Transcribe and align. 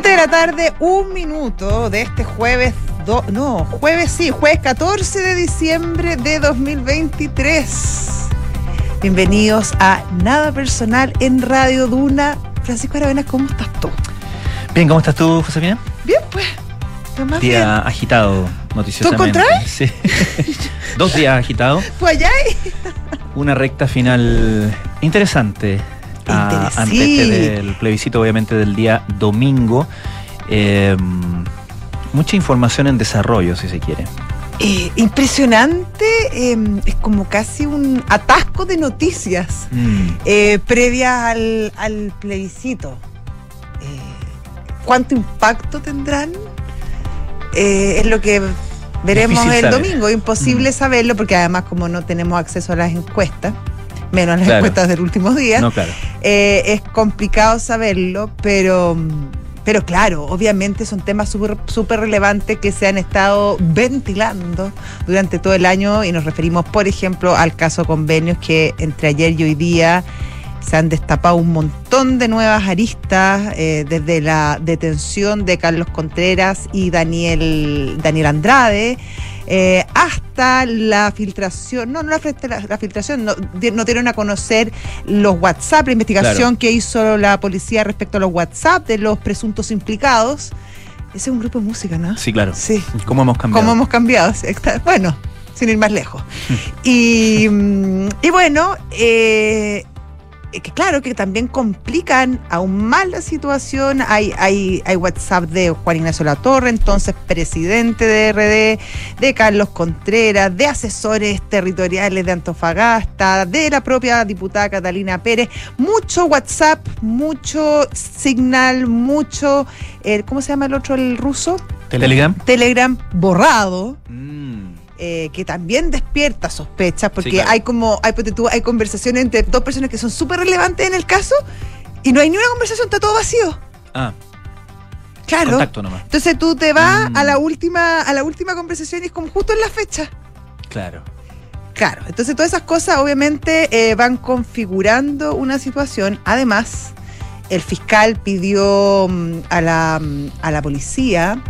7 0.00 0.10
de 0.10 0.16
la 0.16 0.28
tarde, 0.28 0.72
un 0.78 1.12
minuto 1.12 1.90
de 1.90 2.02
este 2.02 2.22
jueves, 2.22 2.72
do- 3.04 3.24
no, 3.32 3.64
jueves 3.64 4.12
sí, 4.12 4.30
jueves 4.30 4.60
14 4.62 5.18
de 5.22 5.34
diciembre 5.34 6.14
de 6.14 6.38
2023. 6.38 8.28
Bienvenidos 9.02 9.72
a 9.80 10.04
Nada 10.22 10.52
Personal 10.52 11.12
en 11.18 11.42
Radio 11.42 11.88
Duna. 11.88 12.38
Francisco 12.62 12.96
Aravena, 12.98 13.24
¿cómo 13.24 13.48
estás 13.48 13.72
tú? 13.80 13.90
Bien, 14.72 14.86
¿cómo 14.86 15.00
estás 15.00 15.16
tú, 15.16 15.42
Josefina? 15.44 15.76
Bien, 16.04 16.20
pues. 16.30 16.46
Más 17.18 17.40
bien. 17.40 17.54
Día 17.54 17.78
agitado, 17.78 18.48
noticiosamente. 18.76 19.40
encontrás? 19.40 19.68
Sí. 19.68 19.90
Dos 20.96 21.12
días 21.12 21.36
agitados. 21.36 21.82
¿Fue 21.98 22.10
allá? 22.12 22.30
Una 23.34 23.56
recta 23.56 23.88
final 23.88 24.72
interesante. 25.00 25.80
A- 26.28 26.50
Interes- 26.50 26.78
antes 26.78 27.28
del 27.28 27.74
plebiscito, 27.76 28.20
obviamente, 28.20 28.54
del 28.54 28.74
día 28.76 29.04
domingo. 29.18 29.86
Eh, 30.48 30.96
mucha 32.12 32.36
información 32.36 32.86
en 32.86 32.98
desarrollo, 32.98 33.56
si 33.56 33.68
se 33.68 33.80
quiere. 33.80 34.04
Eh, 34.60 34.90
impresionante, 34.96 36.04
eh, 36.32 36.56
es 36.84 36.94
como 36.96 37.28
casi 37.28 37.64
un 37.66 38.02
atasco 38.08 38.64
de 38.66 38.76
noticias 38.76 39.68
Mm, 39.70 40.08
eh, 40.24 40.58
previas 40.66 41.12
al, 41.26 41.72
al 41.76 42.12
plebiscito. 42.18 42.96
Eh, 43.82 44.00
¿Cuánto 44.84 45.14
impacto 45.14 45.80
tendrán? 45.80 46.32
Es 47.54 48.06
lo 48.06 48.20
que 48.20 48.40
veremos 49.04 49.42
Difícil 49.44 49.64
el 49.64 49.72
saber. 49.72 49.82
domingo. 49.88 50.10
Imposible 50.10 50.70
Mm. 50.70 50.72
saberlo 50.72 51.14
porque 51.16 51.36
además 51.36 51.64
como 51.68 51.88
no 51.88 52.02
tenemos 52.04 52.38
acceso 52.38 52.72
a 52.72 52.76
las 52.76 52.90
encuestas, 52.92 53.54
menos 54.12 54.36
las 54.38 54.46
Claro. 54.46 54.58
encuestas 54.58 54.88
del 54.88 55.00
último 55.00 55.34
día, 55.34 55.60
No, 55.60 55.70
claro. 55.70 55.90
eh, 56.22 56.62
es 56.66 56.80
complicado 56.80 57.58
saberlo, 57.58 58.30
pero, 58.42 58.96
pero 59.64 59.84
claro, 59.84 60.24
obviamente 60.26 60.86
son 60.86 61.00
temas 61.00 61.28
súper 61.28 62.00
relevantes 62.00 62.58
que 62.58 62.72
se 62.72 62.86
han 62.86 62.96
estado 62.98 63.56
ventilando 63.60 64.72
durante 65.06 65.38
todo 65.38 65.54
el 65.54 65.66
año 65.66 66.04
y 66.04 66.12
nos 66.12 66.24
referimos, 66.24 66.64
por 66.66 66.88
ejemplo, 66.88 67.36
al 67.36 67.54
caso 67.54 67.84
convenios 67.84 68.38
que 68.38 68.74
entre 68.78 69.08
ayer 69.08 69.38
y 69.38 69.44
hoy 69.44 69.54
día 69.54 70.04
se 70.60 70.76
han 70.76 70.88
destapado 70.88 71.36
un 71.36 71.52
montón 71.52 72.18
de 72.18 72.28
nuevas 72.28 72.66
aristas, 72.68 73.52
eh, 73.56 73.84
desde 73.88 74.20
la 74.20 74.58
detención 74.60 75.44
de 75.44 75.56
Carlos 75.58 75.88
Contreras 75.90 76.68
y 76.72 76.90
Daniel, 76.90 77.98
Daniel 78.02 78.26
Andrade, 78.26 78.98
eh, 79.46 79.86
hasta 79.94 80.66
la 80.66 81.10
filtración, 81.14 81.90
no, 81.90 82.02
no 82.02 82.10
la, 82.10 82.18
filtra- 82.18 82.60
la 82.68 82.76
filtración, 82.76 83.24
no, 83.24 83.34
no 83.72 83.84
dieron 83.84 84.06
a 84.08 84.12
conocer 84.12 84.70
los 85.06 85.40
WhatsApp, 85.40 85.86
la 85.86 85.92
investigación 85.94 86.56
Claro. 86.56 86.58
que 86.58 86.70
hizo 86.72 87.16
la 87.16 87.40
policía 87.40 87.82
respecto 87.84 88.18
a 88.18 88.20
los 88.20 88.30
WhatsApp 88.32 88.86
de 88.86 88.98
los 88.98 89.16
presuntos 89.18 89.70
implicados. 89.70 90.50
Ese 91.14 91.16
es 91.16 91.28
un 91.28 91.38
grupo 91.40 91.60
de 91.60 91.64
música, 91.64 91.96
¿no? 91.96 92.14
Sí, 92.18 92.30
claro. 92.34 92.52
Sí. 92.54 92.82
¿Cómo 93.06 93.22
hemos 93.22 93.38
cambiado? 93.38 93.62
¿Cómo 93.62 93.72
hemos 93.72 93.88
cambiado? 93.88 94.34
Bueno, 94.84 95.16
sin 95.54 95.70
ir 95.70 95.78
más 95.78 95.90
lejos. 95.92 96.22
y, 96.84 97.48
mm, 97.48 98.08
y 98.20 98.30
bueno, 98.30 98.76
eh, 98.90 99.86
que 100.52 100.72
claro 100.72 101.02
que 101.02 101.14
también 101.14 101.46
complican 101.46 102.40
aún 102.50 102.84
más 102.86 103.06
la 103.08 103.20
situación. 103.20 104.02
Hay, 104.06 104.32
hay, 104.38 104.82
hay 104.86 104.96
WhatsApp 104.96 105.44
de 105.44 105.70
Juan 105.70 105.96
Ignacio 105.96 106.24
Latorre, 106.24 106.70
entonces 106.70 107.14
presidente 107.26 108.06
de 108.06 108.32
RD, 108.32 109.20
de 109.20 109.34
Carlos 109.34 109.68
Contreras, 109.70 110.56
de 110.56 110.66
asesores 110.66 111.42
territoriales 111.48 112.24
de 112.24 112.32
Antofagasta, 112.32 113.46
de 113.46 113.70
la 113.70 113.82
propia 113.82 114.24
diputada 114.24 114.68
Catalina 114.70 115.22
Pérez. 115.22 115.48
Mucho 115.76 116.26
WhatsApp, 116.26 116.86
mucho 117.02 117.86
Signal, 117.92 118.86
mucho, 118.86 119.66
eh, 120.02 120.22
¿cómo 120.24 120.40
se 120.40 120.48
llama 120.48 120.66
el 120.66 120.74
otro, 120.74 120.94
el 120.94 121.16
ruso? 121.16 121.56
Telegram. 121.88 122.34
Telegram 122.44 122.98
borrado, 123.12 123.96
Mm, 124.08 124.74
eh, 124.98 125.30
que 125.32 125.44
también 125.44 125.90
despierta 125.90 126.50
sospechas, 126.50 127.10
porque 127.10 127.30
Sí, 127.30 127.36
claro. 127.36 127.50
hay 127.50 127.60
como, 127.60 128.00
hay, 128.02 128.12
tú, 128.12 128.48
hay 128.48 128.60
conversaciones 128.60 129.22
entre 129.22 129.42
dos 129.44 129.62
personas 129.62 129.90
que 129.90 129.98
son 129.98 130.10
súper 130.10 130.40
relevantes 130.40 130.86
en 130.86 130.94
el 130.94 131.06
caso, 131.06 131.34
y 132.02 132.12
no 132.12 132.20
hay 132.20 132.30
ni 132.30 132.36
una 132.36 132.48
conversación, 132.50 132.86
está 132.86 132.98
todo 133.00 133.14
vacío. 133.14 133.58
Ah, 133.94 134.12
Claro. 135.26 135.50
contacto 135.50 135.82
nomás. 135.82 136.02
Entonces 136.04 136.38
tú 136.38 136.56
te 136.56 136.72
vas 136.72 137.10
Mm. 137.10 137.16
a 137.16 137.24
la 137.24 137.38
última, 137.38 138.00
a 138.00 138.12
la 138.14 138.24
última 138.24 138.54
conversación 138.54 139.02
y 139.02 139.06
es 139.06 139.12
como 139.12 139.28
justo 139.28 139.52
en 139.52 139.60
la 139.60 139.68
fecha. 139.68 140.08
Claro. 140.70 141.02
Claro. 141.74 142.02
Entonces 142.08 142.34
todas 142.34 142.50
esas 142.52 142.62
cosas 142.62 142.96
obviamente 142.98 143.68
eh, 143.90 143.94
van 143.94 144.16
configurando 144.16 145.34
una 145.34 145.58
situación. 145.58 146.18
Además, 146.24 146.92
el 147.50 147.60
fiscal 147.60 148.16
pidió 148.16 149.06
mm, 149.08 149.40
a 149.50 149.60
la, 149.60 150.00
mm, 150.02 150.30
a 150.42 150.50
la 150.50 150.62
policía 150.62 151.42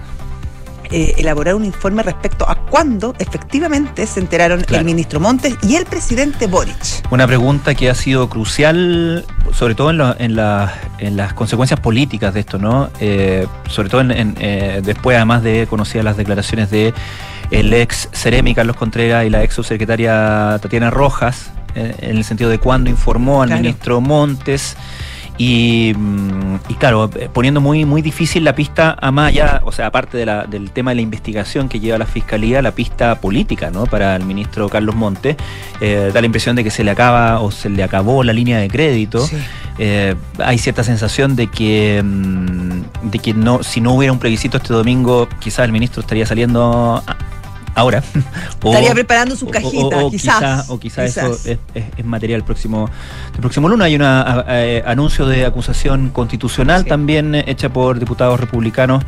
eh, 0.91 1.15
elaborar 1.19 1.55
un 1.55 1.65
informe 1.65 2.03
respecto 2.03 2.49
a 2.49 2.55
cuándo 2.57 3.15
efectivamente 3.19 4.07
se 4.07 4.21
enteraron 4.21 4.61
Claro. 4.63 4.81
el 4.81 4.85
ministro 4.85 5.21
Montes 5.21 5.55
y 5.63 5.77
el 5.77 5.85
presidente 5.85 6.47
Boric. 6.47 6.77
Una 7.11 7.27
pregunta 7.27 7.75
que 7.75 7.91
ha 7.91 7.95
sido 7.95 8.29
crucial, 8.29 9.25
sobre 9.53 9.75
todo 9.75 9.91
en, 9.91 9.99
lo- 9.99 10.17
en 10.19 10.37
la- 10.37 10.73
en 10.99 11.17
las 11.17 11.33
consecuencias 11.35 11.81
políticas 11.81 12.35
de 12.35 12.41
esto, 12.41 12.59
¿no? 12.59 12.91
Eh, 13.01 13.47
sobre 13.69 13.89
todo 13.89 14.01
en- 14.01 14.11
en, 14.11 14.35
eh, 14.41 14.81
después, 14.85 15.17
además 15.17 15.43
de 15.43 15.67
conocidas 15.69 16.05
las 16.05 16.17
declaraciones 16.17 16.71
de 16.71 16.93
el 17.51 17.73
ex 17.73 18.09
Ceremi 18.13 18.55
Carlos 18.55 18.77
Contreras 18.77 19.25
y 19.27 19.31
la 19.31 19.43
ex 19.43 19.55
subsecretaria 19.55 20.59
Tatiana 20.61 20.91
Rojas, 20.91 21.51
en 21.75 22.17
el 22.17 22.25
sentido 22.25 22.51
de 22.51 22.59
cuándo 22.59 22.91
informó 22.91 23.43
al 23.43 23.49
Claro. 23.51 23.63
ministro 23.63 24.01
Montes. 24.01 24.77
Y, 25.39 25.95
mm, 25.97 26.57
y 26.69 26.75
claro, 26.75 27.09
eh, 27.15 27.29
poniendo 27.33 27.61
muy, 27.61 27.85
muy 27.85 28.03
difícil 28.03 28.43
la 28.43 28.55
pista 28.57 28.97
a 29.01 29.13
más 29.13 29.29
allá, 29.29 29.63
o 29.65 29.71
sea, 29.71 29.87
aparte 29.87 30.19
de 30.19 30.27
la- 30.27 30.45
del 30.47 30.73
tema 30.73 30.91
de 30.91 30.97
la 30.97 31.03
investigación 31.03 31.69
que 31.69 31.79
lleva 31.79 31.97
la 31.97 32.07
fiscalía, 32.07 32.61
la 32.61 32.73
pista 32.73 33.21
política, 33.21 33.71
¿no? 33.71 33.87
Para 33.87 34.17
el 34.17 34.25
ministro 34.25 34.69
Carlos 34.69 34.97
Montes, 34.97 35.37
eh, 35.81 36.11
da 36.13 36.21
la 36.21 36.27
impresión 36.27 36.57
de 36.57 36.65
que 36.65 36.71
se 36.73 36.83
le 36.83 36.91
acaba 36.91 37.41
o 37.41 37.53
se 37.53 37.71
le 37.71 37.85
acabó 37.85 38.25
la 38.25 38.33
línea 38.33 38.59
de 38.59 38.69
crédito. 38.69 39.21
Sí. 39.25 39.37
Eh, 39.79 40.17
hay 40.39 40.59
cierta 40.59 40.83
sensación 40.83 41.37
de 41.37 41.47
que, 41.47 42.03
mm, 42.05 43.09
de 43.11 43.19
que 43.21 43.33
no, 43.33 43.63
si 43.63 43.81
no 43.81 43.95
hubiera 43.95 44.13
un 44.13 44.19
plebiscito 44.19 44.57
este 44.57 44.75
domingo, 44.75 45.29
quizás 45.39 45.65
el 45.67 45.73
ministro 45.73 46.01
estaría 46.01 46.27
saliendo 46.27 47.01
a- 47.07 47.17
ahora. 47.79 48.03
O- 48.63 48.71
Estaría 48.71 48.93
preparando 48.93 49.37
su 49.37 49.47
cajita, 49.47 49.97
o- 49.99 50.07
o 50.07 50.11
quizás. 50.11 50.37
quizá- 50.39 50.65
o 50.73 50.81
quizás 50.81 51.17
eso 51.17 51.33
es, 51.33 51.59
es- 51.75 51.85
es 51.97 52.05
material 52.05 52.43
próximo, 52.45 52.91
del 53.33 53.41
próximo 53.41 53.69
lunes. 53.69 53.85
Hay 53.87 53.95
un 53.95 54.03
anuncio 54.03 55.27
de 55.27 55.47
acusación 55.47 56.11
constitucional 56.11 56.83
Sí. 56.83 56.89
también 56.89 57.35
eh, 57.37 57.45
hecha 57.47 57.69
por 57.69 58.01
diputados 58.01 58.41
republicanos, 58.41 59.05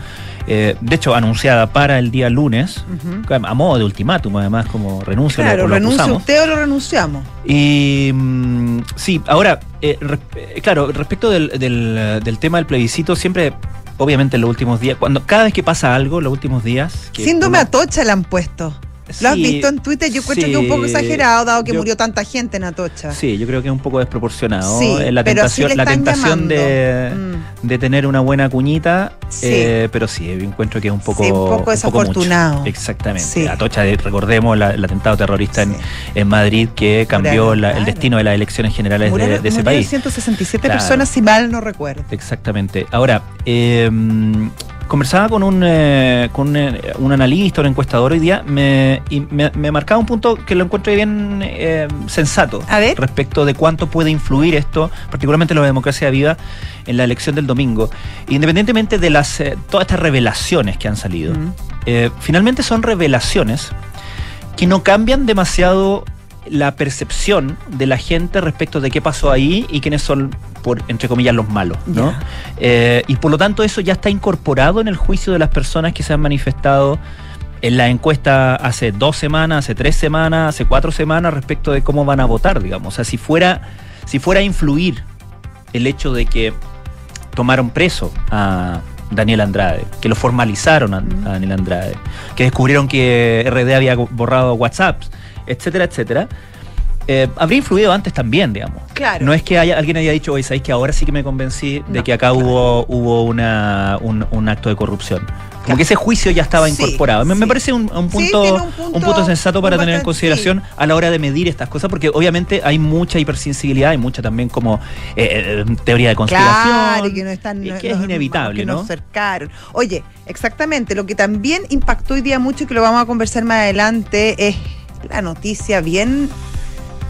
eh, 0.47 0.77
de 0.81 0.95
hecho 0.97 1.15
anunciada 1.17 1.67
para 1.73 1.99
el 1.99 2.13
día 2.13 2.31
lunes, 2.31 2.85
a 3.45 3.55
modo 3.55 3.79
de 3.79 3.85
ultimátum 3.85 4.37
además, 4.37 4.67
como 4.67 5.01
renuncio 5.03 5.43
Claro, 5.43 5.67
lo 5.67 5.75
renuncia 5.75 6.05
usted 6.07 6.43
o 6.43 6.47
lo 6.47 6.57
renunciamos. 6.57 7.25
Y 7.45 8.11
mm, 8.15 8.79
sí, 8.95 9.21
ahora, 9.27 9.59
eh, 9.83 9.99
eh, 10.37 10.61
claro, 10.63 10.93
respecto 10.93 11.29
del, 11.29 11.49
del- 11.59 12.21
del 12.23 12.39
tema 12.39 12.59
del 12.59 12.67
plebiscito, 12.67 13.17
siempre, 13.17 13.53
obviamente 14.01 14.37
en 14.37 14.41
los 14.41 14.51
últimos 14.51 14.81
días, 14.81 14.97
cuando 14.99 15.25
cada 15.27 15.45
vez 15.45 15.53
que 15.53 15.63
pasa 15.63 15.95
algo, 15.95 16.21
los 16.21 16.33
últimos 16.33 16.65
días... 16.65 17.11
que 17.13 17.23
Síndrome 17.25 17.59
uno- 17.59 17.67
Atocha 17.69 18.03
le 18.03 18.11
han 18.11 18.25
puesto. 18.25 18.75
¿Lo 19.21 19.29
has 19.31 19.37
visto 19.37 19.69
en 19.69 19.79
Twitter? 19.79 20.11
Yo 20.11 20.21
encuentro 20.21 20.47
sí, 20.47 20.53
que 20.53 20.57
es 20.59 20.63
un 20.63 20.69
poco 20.69 20.85
exagerado, 20.85 21.45
dado 21.45 21.65
que 21.65 21.73
yo- 21.73 21.79
murió 21.79 21.97
tanta 21.97 22.25
gente 22.25 22.57
en 22.57 22.65
Atocha. 22.65 23.13
Sí, 23.13 23.39
yo 23.39 23.47
creo 23.47 23.63
que 23.63 23.69
es 23.69 23.73
un 23.73 23.79
poco 23.81 23.99
desproporcionado. 23.99 24.79
Sí, 24.79 24.97
eh, 25.01 25.13
la 25.13 25.25
tentación, 25.25 25.77
la 25.77 25.85
tentación 25.85 26.49
de, 26.49 27.79
tener 27.79 28.07
una 28.07 28.21
buena 28.21 28.49
cuñita, 28.49 29.13
Sí. 29.29 29.47
eh, 29.49 29.89
pero 29.93 30.07
sí, 30.09 30.27
yo 30.27 30.33
encuentro 30.45 30.81
que 30.81 30.89
es 30.89 30.95
un 30.95 31.01
poco, 31.01 31.25
Sí, 31.25 31.31
un 31.31 31.49
poco 31.49 31.71
desafortunado. 31.71 32.65
Exactamente. 32.67 33.27
Sí. 33.29 33.47
Atocha, 33.47 33.83
de- 33.83 33.97
recordemos 33.97 34.57
la- 34.59 34.71
el 34.73 34.85
atentado 34.85 35.17
terrorista 35.17 35.63
en, 36.15 36.29
Madrid 36.29 36.69
que 36.75 37.07
cambió 37.09 37.55
la- 37.55 37.73
el 37.77 37.85
destino 37.85 38.17
de 38.19 38.25
las 38.25 38.35
elecciones 38.35 38.75
generales 38.75 39.13
de, 39.13 39.49
ese 39.49 39.63
país. 39.65 39.89
167 39.89 40.69
Claro. 40.69 40.79
personas, 40.81 41.09
si 41.09 41.23
mal 41.23 41.51
no 41.51 41.61
recuerdo. 41.61 42.05
Exactamente. 42.11 42.87
Ahora, 42.91 43.23
eh, 43.47 43.91
conversaba 44.91 45.29
con 45.29 45.45
un, 45.45 45.63
eh, 45.65 46.31
con 46.33 46.49
un, 46.49 46.57
eh, 46.57 46.81
un 46.99 47.13
analista, 47.13 47.61
un 47.61 47.69
encuestador 47.69 48.11
hoy 48.11 48.19
día, 48.19 48.43
me, 48.45 49.03
y 49.09 49.21
me, 49.21 49.53
me 49.55 49.71
marcaba 49.71 50.01
un 50.01 50.05
punto 50.05 50.35
que 50.35 50.57
lo 50.57 50.65
encuentro 50.65 50.93
bien 50.93 51.43
eh, 51.45 51.87
sensato 52.09 52.61
A 52.69 52.81
ver. 52.81 52.99
respecto 52.99 53.45
de 53.45 53.55
cuánto 53.55 53.87
puede 53.87 54.11
influir 54.11 54.57
esto, 54.57 54.91
particularmente 55.09 55.55
en 55.55 55.61
la 55.61 55.67
democracia 55.67 56.11
viva, 56.11 56.37
en 56.89 56.97
la 56.97 57.05
elección 57.05 57.37
del 57.37 57.47
domingo. 57.47 57.89
Independientemente 58.29 58.99
de 58.99 59.11
las 59.11 59.39
eh, 59.41 59.57
todas 59.71 59.85
estas 59.85 60.01
revelaciones 60.01 60.77
que 60.77 60.89
han 60.89 60.97
salido, 60.97 61.35
Mm. 61.35 61.53
finalmente 62.19 62.65
son 62.65 62.83
revelaciones 62.83 63.71
que 64.57 64.67
no 64.67 64.83
cambian 64.83 65.25
demasiado 65.25 66.05
la 66.47 66.75
percepción 66.75 67.57
de 67.69 67.87
la 67.87 67.97
gente 67.97 68.41
respecto 68.41 68.81
de 68.81 68.91
qué 68.91 69.01
pasó 69.01 69.31
ahí 69.31 69.67
y 69.71 69.81
quiénes 69.81 70.03
son, 70.03 70.35
por 70.63 70.83
entre 70.89 71.09
comillas, 71.09 71.35
los 71.35 71.49
malos, 71.49 71.79
¿no? 71.87 72.15
Eh, 72.59 73.03
y 73.07 73.17
por 73.17 73.31
lo 73.31 73.39
tanto 73.39 73.63
eso 73.63 73.81
ya 73.81 73.95
está 73.95 74.11
incorporado 74.11 74.81
en 74.81 74.89
el 74.89 74.97
juicio 74.97 75.33
de 75.33 75.39
las 75.39 75.49
personas 75.49 75.93
que 75.93 76.03
se 76.03 76.13
han 76.13 76.21
manifestado 76.21 76.99
en 77.63 77.77
la 77.77 77.89
encuesta 77.89 78.57
hace 78.57 78.93
dos 78.93 79.17
semanas, 79.17 79.65
hace 79.65 79.75
tres 79.75 79.97
semanas, 79.97 80.55
hace 80.55 80.65
cuatro 80.65 80.93
semanas 80.93 81.35
respecto 81.35 81.73
de 81.73 81.83
cómo 81.83 82.05
van 82.05 82.21
a 82.21 82.25
votar, 82.25 82.63
digamos. 82.63 82.95
O 82.95 82.97
sea, 82.97 83.05
si 83.05 83.17
fuera, 83.19 83.63
si 84.07 84.19
fuera 84.19 84.41
a 84.41 84.43
influir 84.43 85.03
el 85.73 85.87
hecho 85.87 86.13
de 86.13 86.27
que 86.27 86.53
tomaron 87.35 87.71
preso 87.71 88.13
a, 88.31 88.81
Daniel 89.11 89.41
Andrade, 89.41 89.85
que 90.01 90.09
lo 90.09 90.15
formalizaron 90.15 90.95
a, 90.95 91.01
Mm. 91.01 91.27
a 91.27 91.31
Daniel 91.31 91.53
Andrade, 91.53 91.95
que 92.37 92.45
descubrieron 92.45 92.87
que 92.87 93.45
RD 93.45 93.75
había 93.75 93.97
borrado 93.97 94.55
WhatsApp, 94.55 95.03
etcétera, 95.47 95.85
etcétera, 95.85 96.29
eh, 97.07 97.29
habría 97.37 97.59
influido 97.59 97.93
antes 97.93 98.13
también, 98.13 98.53
digamos. 98.53 98.83
Claro. 98.95 99.25
No 99.25 99.33
es 99.33 99.43
que 99.43 99.59
haya, 99.59 99.79
alguien 99.79 99.97
haya 99.97 100.13
dicho, 100.13 100.33
oye, 100.33 100.43
¿sabéis 100.43 100.63
que 100.63 100.73
ahora 100.73 100.93
sí 100.93 101.05
que 101.07 101.13
me 101.13 101.25
convencí 101.25 101.83
de 101.89 101.99
No, 101.99 102.05
que 102.05 102.13
acá 102.13 102.31
claro. 102.31 102.37
hubo, 102.47 102.87
hubo 102.89 103.25
una, 103.25 103.99
un, 104.01 104.27
un 104.31 104.49
acto 104.49 104.69
de 104.69 104.77
corrupción? 104.77 105.21
Como 105.27 105.65
Claro. 105.65 105.77
que 105.77 105.83
ese 105.83 105.95
juicio 105.95 106.31
ya 106.33 106.43
estaba 106.43 106.69
Sí, 106.69 106.73
incorporado. 106.73 107.25
Me, 107.27 107.47
parece 107.47 107.73
un, 107.73 107.83
un 107.95 108.09
punto, 108.09 108.43
un 108.55 108.63
un, 108.95 109.03
punto- 109.03 109.25
sensato 109.27 109.61
para 109.61 109.77
tener 109.77 109.95
en 109.97 110.01
consideración 110.03 110.63
a 110.77 110.87
la 110.87 110.95
hora 110.95 111.11
de 111.11 111.19
medir 111.19 111.49
estas 111.49 111.69
cosas, 111.69 111.91
porque 111.91 112.09
obviamente 112.09 112.63
hay 112.65 112.79
mucha 112.79 113.19
hipersensibilidad 113.19 113.93
y 113.93 113.99
mucha 113.99 114.23
también 114.23 114.49
como 114.49 114.77
eh, 115.17 115.65
eh, 115.69 115.77
teoría 115.85 116.09
de 116.09 116.17
conspiración. 116.17 116.65
Claro, 116.73 117.07
y 117.09 117.15
que 117.15 117.25
no 117.25 117.31
están. 117.31 117.65
y 117.65 117.71
que 117.73 117.91
es 117.91 118.01
inevitable, 118.01 118.61
que 118.61 118.67
¿no? 118.67 118.77
nos 118.77 118.87
cercaron. 118.87 119.51
Oye, 119.75 120.03
exactamente. 120.27 120.95
Lo 120.95 121.05
que 121.05 121.15
también 121.15 121.63
impactó 121.69 122.15
hoy 122.15 122.23
día 122.23 122.39
mucho 122.39 122.65
y 122.65 122.67
que 122.67 122.73
lo 122.75 122.81
vamos 122.81 123.03
a 123.03 123.05
conversar 123.07 123.45
más 123.45 123.59
adelante 123.59 124.49
es 124.49 124.57
la 125.11 125.21
noticia 125.21 125.83
bien 125.83 126.31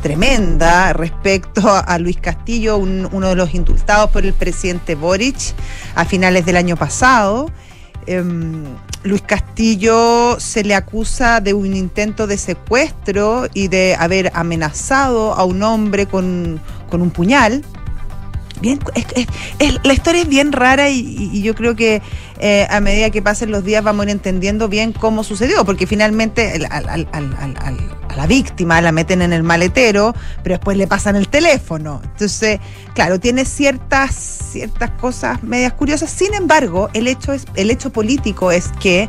tremenda 0.02 0.92
respecto 0.92 1.62
a, 1.70 1.98
Luis 1.98 2.16
Castillo, 2.18 2.76
un- 2.78 3.08
uno 3.12 3.28
de 3.28 3.34
los 3.36 3.54
indultados 3.54 4.10
por 4.10 4.24
el 4.24 4.32
presidente 4.32 4.94
Boric 4.94 5.36
a 5.94 6.04
finales 6.04 6.44
del 6.46 6.56
año 6.56 6.76
pasado. 6.76 7.50
Em, 8.06 8.64
Luis 9.02 9.22
Castillo 9.22 10.36
se 10.40 10.62
le 10.64 10.74
acusa 10.74 11.40
de 11.40 11.54
un 11.54 11.74
intento 11.74 12.26
de 12.26 12.36
secuestro 12.38 13.46
y 13.54 13.68
de 13.68 13.94
haber 13.98 14.30
amenazado 14.34 15.34
a 15.34 15.44
un 15.44 15.62
hombre 15.62 16.06
con, 16.06 16.60
con 16.90 17.00
un 17.02 17.10
puñal. 17.10 17.62
Bien, 18.60 18.78
es- 18.94 19.78
la 19.82 19.92
historia 19.92 20.22
es 20.22 20.28
bien 20.28 20.52
rara 20.52 20.90
y, 20.90 21.42
yo 21.42 21.54
creo 21.54 21.74
que 21.74 22.02
eh, 22.38 22.66
a 22.70 22.80
medida 22.80 23.10
que 23.10 23.22
pasen 23.22 23.50
los 23.50 23.64
días 23.64 23.82
vamos 23.82 24.02
a 24.02 24.04
ir 24.08 24.10
entendiendo 24.10 24.68
bien 24.68 24.92
cómo 24.92 25.24
sucedió, 25.24 25.64
porque 25.64 25.86
finalmente 25.86 26.66
a 26.70 28.16
la 28.16 28.26
víctima 28.26 28.80
la 28.80 28.92
meten 28.92 29.22
en 29.22 29.32
el 29.32 29.42
maletero, 29.42 30.14
pero 30.42 30.54
después 30.56 30.76
le 30.76 30.86
pasan 30.86 31.16
el 31.16 31.28
teléfono. 31.28 32.00
Entonces, 32.04 32.60
claro, 32.94 33.18
tiene 33.20 33.44
ciertas, 33.44 34.14
ciertas 34.14 34.90
cosas 34.92 35.42
medias 35.42 35.72
curiosas. 35.74 36.10
Sin 36.10 36.34
embargo, 36.34 36.90
el 36.92 37.08
hecho, 37.08 37.32
es, 37.32 37.46
el 37.54 37.70
hecho 37.70 37.90
político 37.90 38.50
es 38.52 38.70
que 38.80 39.08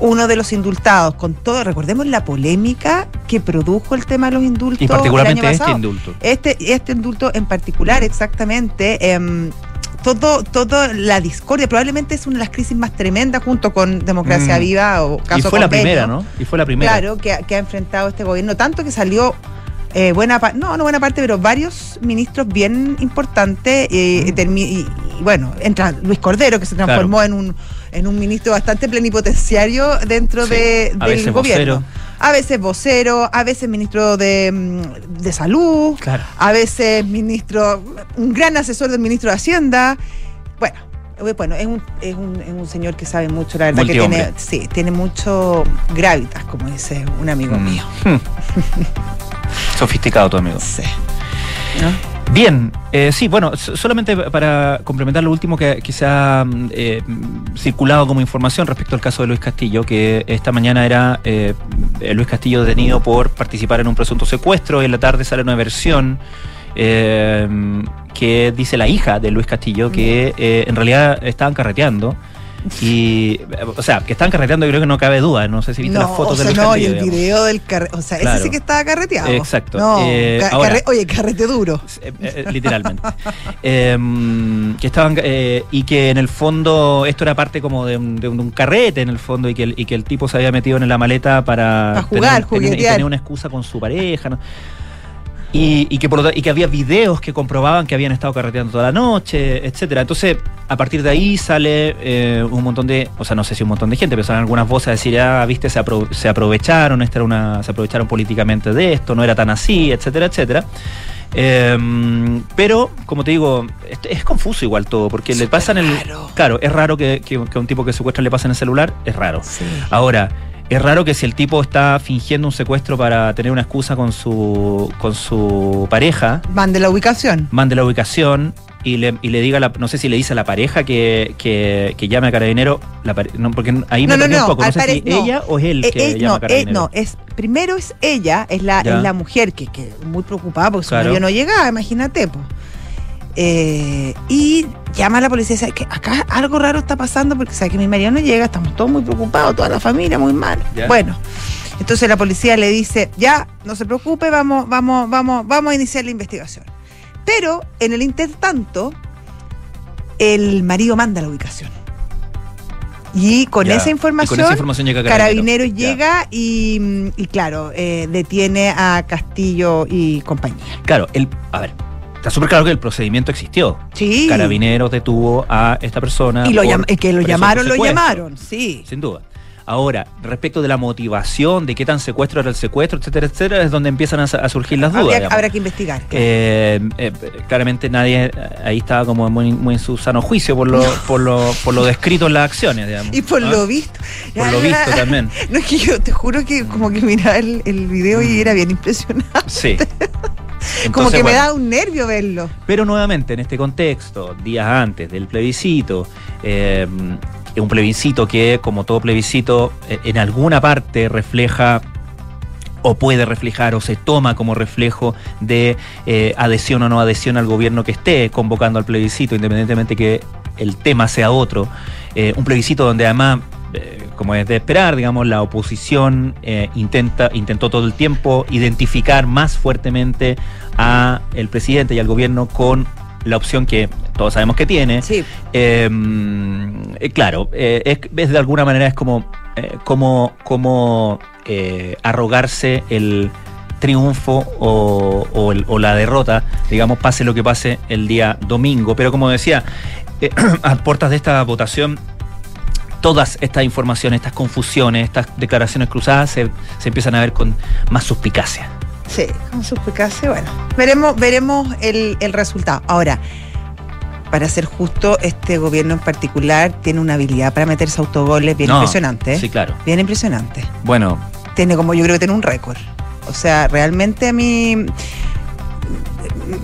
uno 0.00 0.26
de 0.28 0.36
los 0.36 0.52
indultados, 0.52 1.14
con 1.14 1.34
todo, 1.34 1.64
recordemos 1.64 2.06
la 2.06 2.24
polémica 2.24 3.08
que 3.26 3.40
produjo 3.40 3.94
el 3.94 4.04
tema 4.06 4.26
de 4.28 4.34
los 4.34 4.42
indultos. 4.44 4.82
Y 4.82 4.88
particularmente 4.88 5.40
el 5.40 5.46
año 5.46 5.52
este 5.52 5.58
pasado. 5.64 5.76
indulto. 5.76 6.14
Este, 6.20 6.56
este 6.74 6.92
indulto 6.92 7.30
en 7.34 7.46
particular, 7.46 8.04
exactamente, 8.04 9.12
em, 9.12 9.50
todo, 10.02 10.44
todo 10.44 10.92
la 10.92 11.20
discordia, 11.20 11.68
probablemente 11.68 12.14
es 12.14 12.26
una 12.26 12.34
de 12.38 12.40
las 12.44 12.50
crisis 12.50 12.76
más 12.76 12.92
tremendas 12.92 13.42
junto 13.42 13.72
con 13.72 14.04
Democracia 14.04 14.56
Mm. 14.56 14.60
Viva 14.60 15.02
o 15.04 15.18
caso 15.18 15.48
Y 15.48 15.50
fue 15.50 15.58
la 15.60 15.68
primera, 15.68 16.06
¿no? 16.06 16.24
Y 16.38 16.44
fue 16.44 16.58
la 16.58 16.66
primera. 16.66 16.92
Claro, 16.92 17.16
que, 17.16 17.32
ha- 17.32 17.38
que 17.42 17.56
ha 17.56 17.58
enfrentado 17.58 18.08
este 18.08 18.22
gobierno, 18.22 18.56
tanto 18.56 18.84
que 18.84 18.90
salió 18.92 19.34
eh, 19.94 20.12
buena 20.12 20.38
parte, 20.38 20.58
no, 20.58 20.76
no 20.76 20.82
buena 20.82 21.00
parte, 21.00 21.22
pero 21.22 21.38
varios 21.38 21.98
ministros 22.02 22.46
bien 22.46 22.96
importantes, 23.00 23.88
eh, 23.90 24.30
Mm. 24.46 24.58
y 24.58 24.86
bueno, 25.22 25.52
entra 25.60 25.92
Luis 26.02 26.18
Cordero, 26.18 26.60
que 26.60 26.66
se 26.66 26.76
transformó 26.76 27.22
en 27.22 27.32
un 27.32 27.56
en 27.92 28.06
un 28.06 28.18
ministro 28.18 28.52
bastante 28.52 28.88
plenipotenciario 28.88 29.96
dentro 30.06 30.44
Sí, 30.44 30.50
de, 30.50 30.92
a 30.98 31.06
del 31.06 31.16
veces 31.18 31.32
gobierno. 31.32 31.74
vocero. 31.76 31.82
A 32.18 32.32
veces 32.32 32.58
vocero, 32.58 33.28
a 33.32 33.44
veces 33.44 33.68
ministro 33.68 34.16
de, 34.16 34.50
mm, 34.52 35.20
de 35.22 35.32
salud, 35.32 35.96
Claro. 36.00 36.22
a 36.38 36.50
veces 36.52 37.04
ministro, 37.04 37.82
un 38.16 38.32
gran 38.32 38.56
asesor 38.56 38.88
del 38.90 39.00
ministro 39.00 39.28
de 39.30 39.36
Hacienda. 39.36 39.98
Bueno, 40.58 40.76
eh, 41.18 41.32
bueno, 41.36 41.54
es 41.56 41.66
un, 41.66 41.82
es 42.00 42.14
un, 42.14 42.40
es 42.40 42.48
un 42.48 42.66
señor 42.66 42.96
que 42.96 43.04
sabe 43.04 43.28
mucho, 43.28 43.58
la 43.58 43.66
verdad 43.66 43.84
que 43.84 43.92
tiene, 43.92 44.32
sí, 44.36 44.66
tiene 44.72 44.90
mucho 44.90 45.62
gravitas, 45.94 46.44
como 46.44 46.70
dice 46.70 47.04
un 47.20 47.28
amigo 47.28 47.58
Mm. 47.58 47.64
mío. 47.64 47.82
Sofisticado 49.78 50.30
tu 50.30 50.36
amigo. 50.38 50.58
Sí. 50.58 50.82
¿No? 51.80 52.15
Bien, 52.32 52.70
eh, 52.92 53.12
sí, 53.12 53.28
bueno, 53.28 53.56
so- 53.56 53.76
solamente 53.76 54.14
para 54.16 54.80
complementar 54.84 55.24
lo 55.24 55.30
último 55.30 55.56
que, 55.56 55.80
que 55.82 55.92
se 55.92 56.04
ha 56.04 56.44
eh, 56.70 57.00
circulado 57.56 58.06
como 58.06 58.20
información 58.20 58.66
respecto 58.66 58.94
al 58.94 59.00
caso 59.00 59.22
de 59.22 59.28
Luis 59.28 59.40
Castillo, 59.40 59.84
que 59.84 60.22
esta 60.26 60.52
mañana 60.52 60.84
era 60.84 61.20
eh, 61.24 61.54
eh, 62.00 62.12
Luis 62.14 62.26
Castillo 62.28 62.62
detenido 62.64 63.00
por 63.00 63.30
participar 63.30 63.80
en 63.80 63.86
un 63.86 63.94
presunto 63.94 64.26
secuestro 64.26 64.82
y 64.82 64.84
en 64.84 64.90
la 64.90 64.98
tarde 64.98 65.24
sale 65.24 65.42
una 65.42 65.54
versión 65.54 66.18
eh, 66.74 67.48
que 68.12 68.52
dice 68.54 68.76
la 68.76 68.86
hija 68.88 69.18
de 69.18 69.30
Luis 69.30 69.46
Castillo 69.46 69.90
que 69.90 70.34
eh, 70.36 70.64
en 70.66 70.76
realidad 70.76 71.18
estaban 71.24 71.54
carreteando. 71.54 72.16
Y, 72.80 73.40
o 73.76 73.82
sea, 73.82 74.00
que 74.00 74.12
estaban 74.12 74.30
carreteando, 74.32 74.66
creo 74.66 74.80
que 74.80 74.86
no 74.86 74.98
cabe 74.98 75.20
duda. 75.20 75.46
No 75.48 75.62
sé 75.62 75.72
si 75.74 75.82
viste 75.82 75.98
No, 75.98 76.06
las 76.06 76.16
fotos 76.16 76.32
o 76.34 76.36
sea, 76.36 76.46
de 76.46 76.54
Luis 76.54 76.66
no, 76.66 76.76
y 76.76 76.84
el 76.84 76.92
digamos. 76.94 77.14
video 77.14 77.44
del 77.44 77.62
carrete, 77.62 77.96
o 77.96 78.02
sea, 78.02 78.18
Claro. 78.18 78.36
ese 78.36 78.44
sí 78.44 78.50
que 78.50 78.56
estaba 78.56 78.84
carreteado. 78.84 79.28
Exacto. 79.32 79.78
No, 79.78 79.98
Eh, 80.02 80.38
ca- 80.40 80.48
ahora- 80.50 80.70
carre- 80.70 80.82
oye, 80.86 81.06
carrete 81.06 81.46
duro. 81.46 81.80
Eh, 82.02 82.12
eh, 82.20 82.44
literalmente. 82.52 83.02
Em, 83.62 84.76
que 84.76 84.86
estaban 84.86 85.16
y 85.70 85.82
que 85.84 86.10
en 86.10 86.18
el 86.18 86.28
fondo 86.28 87.04
esto 87.06 87.24
era 87.24 87.34
parte 87.34 87.60
como 87.60 87.86
de 87.86 87.96
un, 87.96 88.16
de 88.16 88.28
un- 88.28 88.36
de 88.36 88.42
un 88.42 88.50
carrete 88.50 89.00
en 89.02 89.08
el 89.08 89.18
fondo 89.18 89.48
y 89.48 89.54
que 89.54 89.62
el, 89.62 89.74
y 89.76 89.84
que 89.84 89.94
el 89.94 90.04
tipo 90.04 90.28
se 90.28 90.36
había 90.36 90.52
metido 90.52 90.76
en 90.76 90.88
la 90.88 90.98
maleta 90.98 91.44
para 91.44 91.92
Pa' 91.96 92.02
jugar, 92.02 92.44
tener, 92.46 92.70
tener- 92.70 92.88
tenía 92.92 93.06
una 93.06 93.16
excusa 93.16 93.48
con 93.48 93.62
su 93.62 93.78
pareja. 93.80 94.28
¿no? 94.28 94.38
Y, 95.56 95.86
y 95.88 95.98
que 95.98 96.08
por 96.08 96.22
lo 96.22 96.30
y 96.34 96.42
que 96.42 96.50
había 96.50 96.66
videos 96.66 97.20
que 97.20 97.32
comprobaban 97.32 97.86
que 97.86 97.94
habían 97.94 98.12
estado 98.12 98.32
carreteando 98.34 98.72
toda 98.72 98.84
la 98.84 98.92
noche, 98.92 99.66
etcétera. 99.66 100.02
Entonces, 100.02 100.36
a 100.68 100.76
partir 100.76 101.02
de 101.02 101.08
ahí 101.10 101.38
sale 101.38 101.96
eh, 102.00 102.44
un 102.50 102.62
montón 102.62 102.86
de, 102.86 103.08
o 103.16 103.24
sea, 103.24 103.34
no 103.36 103.42
sé 103.44 103.54
si 103.54 103.62
un 103.62 103.70
montón 103.70 103.88
de 103.88 103.96
gente, 103.96 104.16
pero 104.16 104.24
salen 104.26 104.40
algunas 104.42 104.68
voces 104.68 104.88
a 104.88 104.90
decir, 104.92 105.18
ah, 105.20 105.46
viste, 105.46 105.70
se, 105.70 105.80
apro- 105.80 106.12
se 106.12 106.28
aprovecharon, 106.28 107.00
esta 107.00 107.18
era 107.18 107.24
una, 107.24 107.62
se 107.62 107.70
aprovecharon 107.70 108.06
políticamente 108.06 108.72
de 108.74 108.92
esto, 108.92 109.14
no 109.14 109.24
era 109.24 109.34
tan 109.34 109.48
así, 109.48 109.92
etcétera, 109.92 110.26
etcétera. 110.26 110.64
Eh, 111.34 112.40
pero, 112.54 112.90
como 113.04 113.24
te 113.24 113.30
digo, 113.32 113.66
es, 113.88 113.98
es 114.08 114.24
confuso 114.24 114.64
igual 114.64 114.86
todo, 114.86 115.08
porque 115.08 115.34
le 115.34 115.48
pasan 115.48 115.78
el. 115.78 115.86
raro. 115.96 116.30
Claro, 116.34 116.58
es 116.60 116.72
raro 116.72 116.96
que, 116.96 117.22
que- 117.24 117.44
que 117.44 117.58
a 117.58 117.60
un 117.60 117.66
tipo 117.66 117.84
que 117.84 117.92
secuestran 117.92 118.24
le 118.24 118.30
pasen 118.30 118.50
el 118.50 118.56
celular, 118.56 118.92
es 119.04 119.14
raro. 119.16 119.40
Sí. 119.42 119.64
Ahora, 119.90 120.28
es 120.68 120.82
raro 120.82 121.04
que 121.04 121.14
si 121.14 121.24
el 121.26 121.34
tipo 121.34 121.60
está 121.62 121.98
fingiendo 122.02 122.48
un 122.48 122.52
secuestro 122.52 122.96
para 122.98 123.32
tener 123.34 123.52
una 123.52 123.62
excusa 123.62 123.94
con 123.96 124.12
su, 124.12 124.92
con 124.98 125.14
su 125.14 125.86
pareja, 125.90 126.42
Mande 126.52 126.80
la 126.80 126.90
ubicación. 126.90 127.48
mande 127.50 127.74
la 127.76 127.84
ubicación 127.84 128.52
y 128.82 128.98
le, 128.98 129.14
y 129.22 129.30
le 129.30 129.40
diga, 129.40 129.58
la, 129.58 129.72
no 129.78 129.88
sé 129.88 129.98
si 129.98 130.08
le 130.08 130.16
dice 130.16 130.32
a 130.32 130.36
la 130.36 130.44
pareja 130.44 130.84
que, 130.84 131.34
que, 131.38 131.94
que 131.96 132.06
llame 132.08 132.28
a 132.28 132.32
carabinero, 132.32 132.80
la 133.04 133.14
pare- 133.14 133.30
no, 133.36 133.50
porque 133.50 133.74
ahí 133.90 134.06
No, 134.06 134.16
me 134.16 134.18
no, 134.18 134.24
un 134.36 134.40
no, 134.42 134.46
poco, 134.46 134.62
no 134.62 134.66
al 134.68 134.72
sé 134.72 134.80
si 134.92 135.00
no. 135.02 135.24
ella 135.24 135.42
o 135.48 135.58
es 135.58 135.64
él 135.64 135.84
Eh, 135.84 135.90
que 135.90 136.10
eh, 136.10 136.18
llama 136.18 136.28
no, 136.28 136.34
a 136.36 136.40
carabinero. 136.40 136.70
eh, 136.70 136.72
no, 136.72 136.90
es 136.92 137.16
primero 137.34 137.76
es 137.76 137.94
ella, 138.00 138.46
es 138.48 138.62
la, 138.62 138.80
es 138.82 139.02
la 139.02 139.12
mujer 139.12 139.52
que, 139.52 139.66
que 139.66 139.92
muy 140.06 140.22
preocupada 140.22 140.70
porque 140.70 140.86
Claro. 140.88 141.04
su 141.04 141.08
marido 141.14 141.20
no 141.20 141.30
llegaba, 141.30 141.68
imagínate, 141.68 142.28
pues. 142.28 142.44
Eh, 143.36 144.14
y 144.28 144.66
llama 144.94 145.18
a 145.18 145.20
la 145.20 145.28
policía 145.28 145.54
y 145.56 145.58
dice 145.58 145.72
que 145.72 145.84
acá 145.84 146.24
algo 146.30 146.58
raro 146.58 146.78
está 146.78 146.96
pasando 146.96 147.36
porque 147.36 147.52
sabe 147.52 147.70
que 147.72 147.78
mi 147.78 147.86
marido 147.86 148.10
no 148.10 148.18
llega, 148.20 148.46
estamos 148.46 148.74
todos 148.76 148.90
muy 148.90 149.02
preocupados, 149.02 149.54
toda 149.56 149.68
la 149.68 149.78
familia 149.80 150.18
muy 150.18 150.32
mal. 150.32 150.58
Ya. 150.74 150.86
Bueno, 150.86 151.18
entonces 151.78 152.08
la 152.08 152.16
policía 152.16 152.56
le 152.56 152.68
dice, 152.70 153.10
ya, 153.18 153.46
no 153.64 153.76
se 153.76 153.84
preocupe, 153.84 154.30
vamos, 154.30 154.68
vamos, 154.68 155.10
vamos, 155.10 155.46
vamos 155.46 155.72
a 155.72 155.74
iniciar 155.74 156.04
la 156.04 156.10
investigación. 156.12 156.64
Pero 157.26 157.60
en 157.80 157.92
el 157.92 158.02
intertanto, 158.02 158.94
el 160.18 160.62
marido 160.62 160.96
manda 160.96 161.20
la 161.20 161.28
ubicación. 161.28 161.70
Y 163.14 163.46
con 163.46 163.66
Ya. 163.66 163.76
esa 163.76 163.88
Y 163.88 163.92
información, 163.92 164.36
con 164.36 164.44
esa 164.44 164.52
información 164.52 164.86
llega 164.86 165.02
Carabineros 165.02 165.72
llega 165.74 166.26
y, 166.30 167.10
y 167.16 167.26
claro, 167.26 167.72
eh, 167.74 168.08
detiene 168.10 168.70
a 168.70 169.04
Castillo 169.08 169.86
y 169.88 170.20
compañía. 170.20 170.62
Claro, 170.84 171.06
el, 171.14 171.26
a 171.52 171.60
ver, 171.60 171.72
está 172.26 172.34
súper 172.34 172.48
claro 172.48 172.64
que 172.64 172.72
el 172.72 172.78
procedimiento 172.80 173.30
existió. 173.30 173.78
Sí. 173.92 174.26
Carabineros 174.28 174.90
detuvo 174.90 175.46
a 175.48 175.78
esta 175.80 176.00
persona. 176.00 176.48
Y 176.48 176.54
lo 176.54 176.64
y 176.64 176.96
que 176.96 177.12
lo 177.12 177.20
llamaron, 177.20 177.68
lo 177.68 177.76
llamaron, 177.76 178.36
sí. 178.36 178.82
Sin 178.84 179.00
duda. 179.00 179.20
Ahora, 179.64 180.06
respecto 180.22 180.60
de 180.62 180.66
la 180.68 180.76
motivación, 180.76 181.66
de 181.66 181.74
qué 181.76 181.84
tan 181.84 181.98
secuestro 182.00 182.40
era 182.40 182.48
el 182.50 182.54
secuestro, 182.56 182.98
etcétera, 182.98 183.26
etcétera, 183.26 183.62
es 183.64 183.70
donde 183.70 183.88
empiezan 183.88 184.18
a, 184.20 184.24
a 184.24 184.48
surgir 184.48 184.78
las 184.78 184.92
dudas. 184.92 185.14
Habría- 185.14 185.28
habrá 185.28 185.50
que 185.50 185.58
investigar. 185.58 186.00
claro. 186.02 186.16
Eh, 186.20 186.80
eh, 186.98 187.12
claramente 187.48 187.88
nadie 187.90 188.26
eh, 188.26 188.30
ahí 188.64 188.78
estaba 188.78 189.04
como 189.04 189.28
muy, 189.30 189.52
muy 189.52 189.74
en 189.74 189.80
su 189.80 189.96
sano 189.96 190.20
juicio 190.22 190.54
por 190.56 190.68
lo, 190.68 190.82
por 191.08 191.20
lo, 191.20 191.52
por 191.64 191.74
lo 191.74 191.84
descrito 191.84 192.26
en 192.28 192.34
las 192.34 192.44
acciones, 192.50 192.86
digamos. 192.88 193.14
y 193.16 193.22
por 193.22 193.42
lo 193.42 193.66
visto. 193.68 193.98
Por 194.34 194.50
lo 194.52 194.60
visto 194.60 194.90
también. 194.96 195.30
No 195.50 195.58
es 195.58 195.66
que 195.66 195.78
yo 195.78 196.00
te 196.00 196.10
juro 196.12 196.44
que 196.44 196.64
como 196.66 196.90
que 196.90 197.00
miraba 197.00 197.36
el, 197.38 197.62
el 197.64 197.86
video 197.88 198.20
y 198.22 198.40
era 198.40 198.52
bien 198.52 198.70
impresionante. 198.72 199.28
Sí. 199.46 199.76
como 200.92 201.10
que 201.10 201.22
me 201.22 201.32
da 201.32 201.52
un 201.52 201.68
nervio 201.68 202.06
verlo. 202.06 202.48
Pero 202.66 202.84
nuevamente, 202.84 203.34
en 203.34 203.40
este 203.40 203.56
contexto, 203.56 204.34
días 204.42 204.66
antes 204.66 205.10
del 205.10 205.26
plebiscito, 205.26 206.06
eh, 206.42 206.86
un 207.56 207.68
plebiscito 207.68 208.26
que, 208.28 208.60
como 208.62 208.84
todo 208.84 209.00
plebiscito, 209.00 209.72
eh, 209.88 209.98
en 210.04 210.18
alguna 210.18 210.60
parte 210.60 211.08
refleja 211.08 211.80
o 212.82 212.94
puede 212.94 213.24
reflejar 213.24 213.74
o 213.74 213.80
se 213.80 213.96
toma 213.96 214.36
como 214.36 214.54
reflejo 214.54 215.14
de 215.40 215.76
eh, 216.06 216.34
adhesión 216.36 216.82
o 216.82 216.88
no 216.88 217.00
adhesión 217.00 217.36
al 217.36 217.46
gobierno 217.46 217.82
que 217.82 217.90
esté 217.92 218.30
convocando 218.30 218.78
al 218.78 218.84
plebiscito, 218.84 219.34
independientemente 219.34 219.96
que 219.96 220.20
el 220.56 220.76
tema 220.76 221.08
sea 221.08 221.32
otro. 221.32 221.66
Eh, 222.14 222.32
un 222.36 222.44
plebiscito 222.44 222.84
donde 222.84 223.04
además, 223.04 223.40
eh, 223.72 224.05
como 224.16 224.34
es 224.34 224.46
de 224.46 224.56
esperar, 224.56 224.96
digamos, 224.96 225.26
la 225.26 225.42
oposición 225.42 226.34
eh, 226.42 226.68
intenta, 226.74 227.30
intentó 227.32 227.70
todo 227.70 227.86
el 227.86 227.92
tiempo 227.92 228.44
identificar 228.50 229.26
más 229.26 229.56
fuertemente 229.56 230.36
a 230.76 231.20
el 231.34 231.48
presidente 231.48 231.94
y 231.94 231.98
al 232.00 232.06
gobierno 232.06 232.46
con 232.46 232.86
la 233.24 233.36
opción 233.36 233.66
que 233.66 233.88
todos 234.16 234.34
sabemos 234.34 234.56
que 234.56 234.66
tiene. 234.66 235.02
Sí. 235.02 235.24
Eh, 235.52 235.88
eh, 237.00 237.10
claro, 237.10 237.48
eh, 237.52 237.82
es, 237.84 237.98
es 238.16 238.30
de 238.30 238.38
alguna 238.38 238.64
manera 238.64 238.86
es 238.86 238.94
como, 238.94 239.30
como, 239.84 240.32
como 240.44 241.18
arrogarse 242.02 242.82
el 242.90 243.30
triunfo 243.78 244.44
o, 244.58 245.26
o 245.34 245.52
el- 245.52 245.64
o 245.68 245.78
la 245.78 245.94
derrota, 245.94 246.44
digamos, 246.70 246.98
pase 246.98 247.24
lo 247.24 247.34
que 247.34 247.44
pase 247.44 247.78
el 247.88 248.08
día 248.08 248.38
domingo. 248.46 248.96
Pero 248.96 249.10
como 249.10 249.28
decía, 249.28 249.64
a 250.62 250.76
puertas 250.76 251.10
de 251.10 251.16
esta 251.16 251.42
votación, 251.42 251.98
todas 253.06 253.38
estas 253.40 253.62
informaciones, 253.62 254.18
estas 254.18 254.32
confusiones, 254.32 255.04
estas 255.04 255.28
declaraciones 255.36 255.88
cruzadas 255.88 256.28
se, 256.28 256.50
se 256.80 256.88
empiezan 256.88 257.14
a 257.14 257.20
ver 257.20 257.32
con 257.32 257.54
más 257.88 258.02
suspicacia. 258.02 258.68
Sí, 259.06 259.26
con 259.52 259.62
suspicacia, 259.62 260.28
bueno. 260.30 260.50
Veremos, 260.76 261.14
veremos 261.14 261.68
el, 261.82 262.16
el 262.18 262.32
resultado. 262.32 262.82
Ahora, 262.88 263.20
para 264.32 264.48
ser 264.48 264.64
justo, 264.64 265.20
este 265.20 265.56
gobierno 265.56 265.94
en 265.94 266.00
particular 266.00 266.72
tiene 266.82 266.98
una 266.98 267.14
habilidad 267.14 267.54
para 267.54 267.64
meterse 267.64 268.00
autogoles 268.00 268.56
bien 268.56 268.70
No, 268.70 268.78
impresionante. 268.78 269.34
¿eh? 269.34 269.38
Sí, 269.38 269.50
claro. 269.50 269.76
Bien 269.86 270.00
impresionante. 270.00 270.64
Bueno, 270.82 271.16
Tiene 271.54 271.76
como, 271.76 271.94
yo 271.94 272.02
creo 272.02 272.16
que 272.16 272.18
tiene 272.18 272.34
un 272.34 272.42
récord. 272.42 272.76
O 273.28 273.32
sea, 273.32 273.68
realmente 273.68 274.26
a 274.26 274.32
mí 274.32 274.84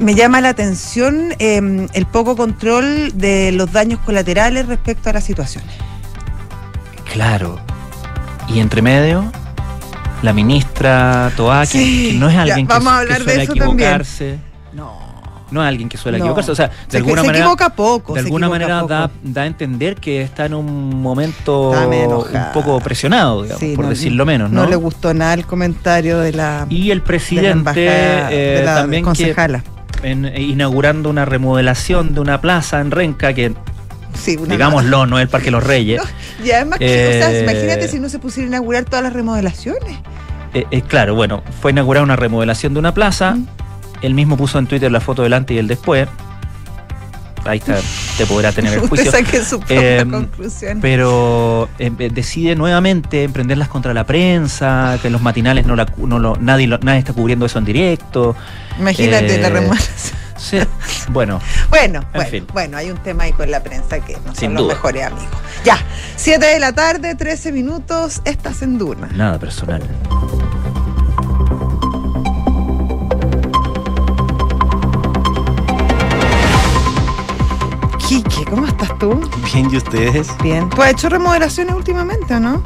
me 0.00 0.16
llama 0.16 0.40
la 0.40 0.48
atención 0.48 1.36
eh, 1.38 1.86
el 1.92 2.06
poco 2.06 2.34
control 2.34 3.12
de 3.16 3.52
los 3.52 3.70
daños 3.70 4.00
colaterales 4.00 4.66
respecto 4.66 5.08
a 5.08 5.12
las 5.12 5.22
situaciones. 5.22 5.72
Claro. 7.12 7.58
Y 8.48 8.58
entre 8.60 8.82
medio, 8.82 9.30
la 10.22 10.32
ministra 10.32 11.30
Toá, 11.36 11.62
que- 11.62 11.66
Sí, 11.66 12.10
que, 12.12 12.18
no 12.18 12.28
es 12.28 12.34
ya, 12.34 12.42
alguien 12.42 12.66
que, 12.66 12.72
a 12.72 12.78
que 12.78 12.84
de 13.24 13.24
suele 13.34 13.46
también. 13.46 13.62
equivocarse. 13.78 14.38
No. 14.72 15.02
No 15.50 15.62
es 15.62 15.68
alguien 15.68 15.88
que 15.90 15.98
suele 15.98 16.18
No. 16.18 16.24
equivocarse. 16.24 16.50
O 16.50 16.54
sea, 16.54 16.68
de 16.68 16.74
Se, 16.88 16.96
alguna 16.96 17.20
se 17.20 17.26
manera. 17.26 17.44
equivoca 17.44 17.68
poco. 17.70 18.14
de 18.14 18.20
alguna 18.20 18.48
manera 18.48 18.80
poco. 18.80 18.88
da, 18.94 19.10
da 19.22 19.42
a 19.42 19.46
entender 19.46 19.96
que 19.96 20.22
está 20.22 20.46
en 20.46 20.54
un 20.54 21.00
momento 21.02 21.70
un 21.70 22.52
poco 22.54 22.80
presionado, 22.80 23.42
digamos, 23.42 23.60
Sí, 23.60 23.74
por 23.76 23.84
no- 23.84 23.90
decirlo 23.90 24.24
menos, 24.24 24.50
¿no? 24.50 24.62
No 24.64 24.70
le 24.70 24.76
gustó 24.76 25.12
nada 25.12 25.34
el 25.34 25.44
comentario 25.46 26.18
de 26.18 26.32
la, 26.32 26.66
y 26.70 26.90
el 26.90 26.98
de 26.98 27.02
la 27.02 27.04
presidente 27.04 27.50
embajada, 27.50 28.32
eh, 28.32 28.56
de 28.58 28.64
la 28.64 28.74
también 28.76 29.02
que 29.02 29.06
concejala. 29.08 29.62
en- 30.02 30.24
inaugurando 30.36 31.10
una 31.10 31.24
remodelación 31.26 32.14
de 32.14 32.20
una 32.20 32.40
plaza 32.40 32.80
en 32.80 32.90
Renca 32.90 33.34
que, 33.34 33.52
Sí, 34.14 34.36
una 34.36 34.52
digámoslo, 34.52 35.06
no 35.06 35.18
es 35.18 35.22
el 35.22 35.28
Parque 35.28 35.50
Los 35.50 35.64
Reyes. 35.64 36.00
Y 36.44 36.50
además, 36.50 36.78
que, 36.78 36.84
o 36.84 37.12
sea, 37.12 37.32
Eh, 37.32 37.42
imagínate 37.42 37.88
si 37.88 37.98
no 38.00 38.08
se 38.08 38.18
pusiera 38.18 38.46
a 38.46 38.48
inaugurar 38.48 38.84
todas 38.84 39.02
las 39.02 39.12
remodelaciones. 39.12 39.98
Eh, 40.54 40.64
eh, 40.70 40.82
claro, 40.82 41.14
bueno, 41.14 41.42
fue 41.60 41.70
inaugurada 41.72 42.04
una 42.04 42.16
remodelación 42.16 42.74
de 42.74 42.80
una 42.80 42.92
plaza. 42.94 43.32
Mm. 43.34 43.46
Él 44.02 44.14
mismo 44.14 44.36
puso 44.36 44.58
en 44.58 44.66
Twitter 44.66 44.90
la 44.92 45.00
foto 45.00 45.22
del 45.22 45.32
antes 45.32 45.54
y 45.54 45.58
el 45.58 45.66
después. 45.68 46.08
Ahí 47.44 47.58
está, 47.58 47.76
te 48.18 48.24
podrá 48.26 48.52
tener 48.52 48.74
el 48.74 48.80
juicio. 48.88 49.10
saque 49.10 49.44
su 49.44 49.58
propia 49.58 50.00
Eh, 50.02 50.06
conclusión. 50.08 50.78
Pero 50.80 51.68
eh, 51.80 51.90
eh, 51.98 52.10
decide 52.12 52.54
nuevamente 52.54 53.24
emprenderlas 53.24 53.66
contra 53.68 53.92
la 53.94 54.04
prensa, 54.04 54.96
que 55.02 55.08
en 55.08 55.12
los 55.12 55.22
matinales 55.22 55.66
no 55.66 55.74
la, 55.74 55.86
no 55.96 56.20
lo- 56.20 56.36
nadie, 56.40 56.68
lo- 56.68 56.78
nadie 56.78 57.00
está 57.00 57.12
cubriendo 57.12 57.44
eso 57.46 57.58
en 57.58 57.64
directo. 57.64 58.36
Imagínate 58.78 59.34
eh, 59.36 59.40
la 59.40 59.48
remodelación. 59.48 60.16
Sí, 60.42 60.58
bueno, 61.10 61.40
Bueno, 61.70 62.00
En 62.00 62.06
bueno, 62.14 62.30
fin. 62.30 62.46
bueno, 62.52 62.76
hay 62.76 62.90
un 62.90 62.98
tema 62.98 63.24
ahí 63.24 63.32
con 63.32 63.48
la 63.50 63.62
prensa 63.62 64.00
que 64.00 64.14
no 64.24 64.34
Sin 64.34 64.46
son 64.48 64.54
los 64.54 64.62
duda. 64.64 64.74
mejores 64.74 65.04
amigos. 65.06 65.28
Ya, 65.64 65.78
7 66.16 66.44
de 66.44 66.58
la 66.58 66.72
tarde, 66.72 67.14
13 67.14 67.52
minutos, 67.52 68.20
estás 68.24 68.62
en 68.62 68.76
Duna. 68.78 69.08
nada 69.14 69.38
personal. 69.38 69.80
Quique, 78.08 78.44
¿cómo 78.50 78.66
estás 78.66 78.96
tú? 78.98 79.20
Bien, 79.52 79.68
¿y 79.72 79.76
ustedes? 79.76 80.28
Bien. 80.42 80.68
¿Tú 80.70 80.82
has 80.82 80.90
hecho 80.90 81.08
remodelaciones 81.08 81.74
últimamente 81.74 82.34
o 82.34 82.40
no? 82.40 82.62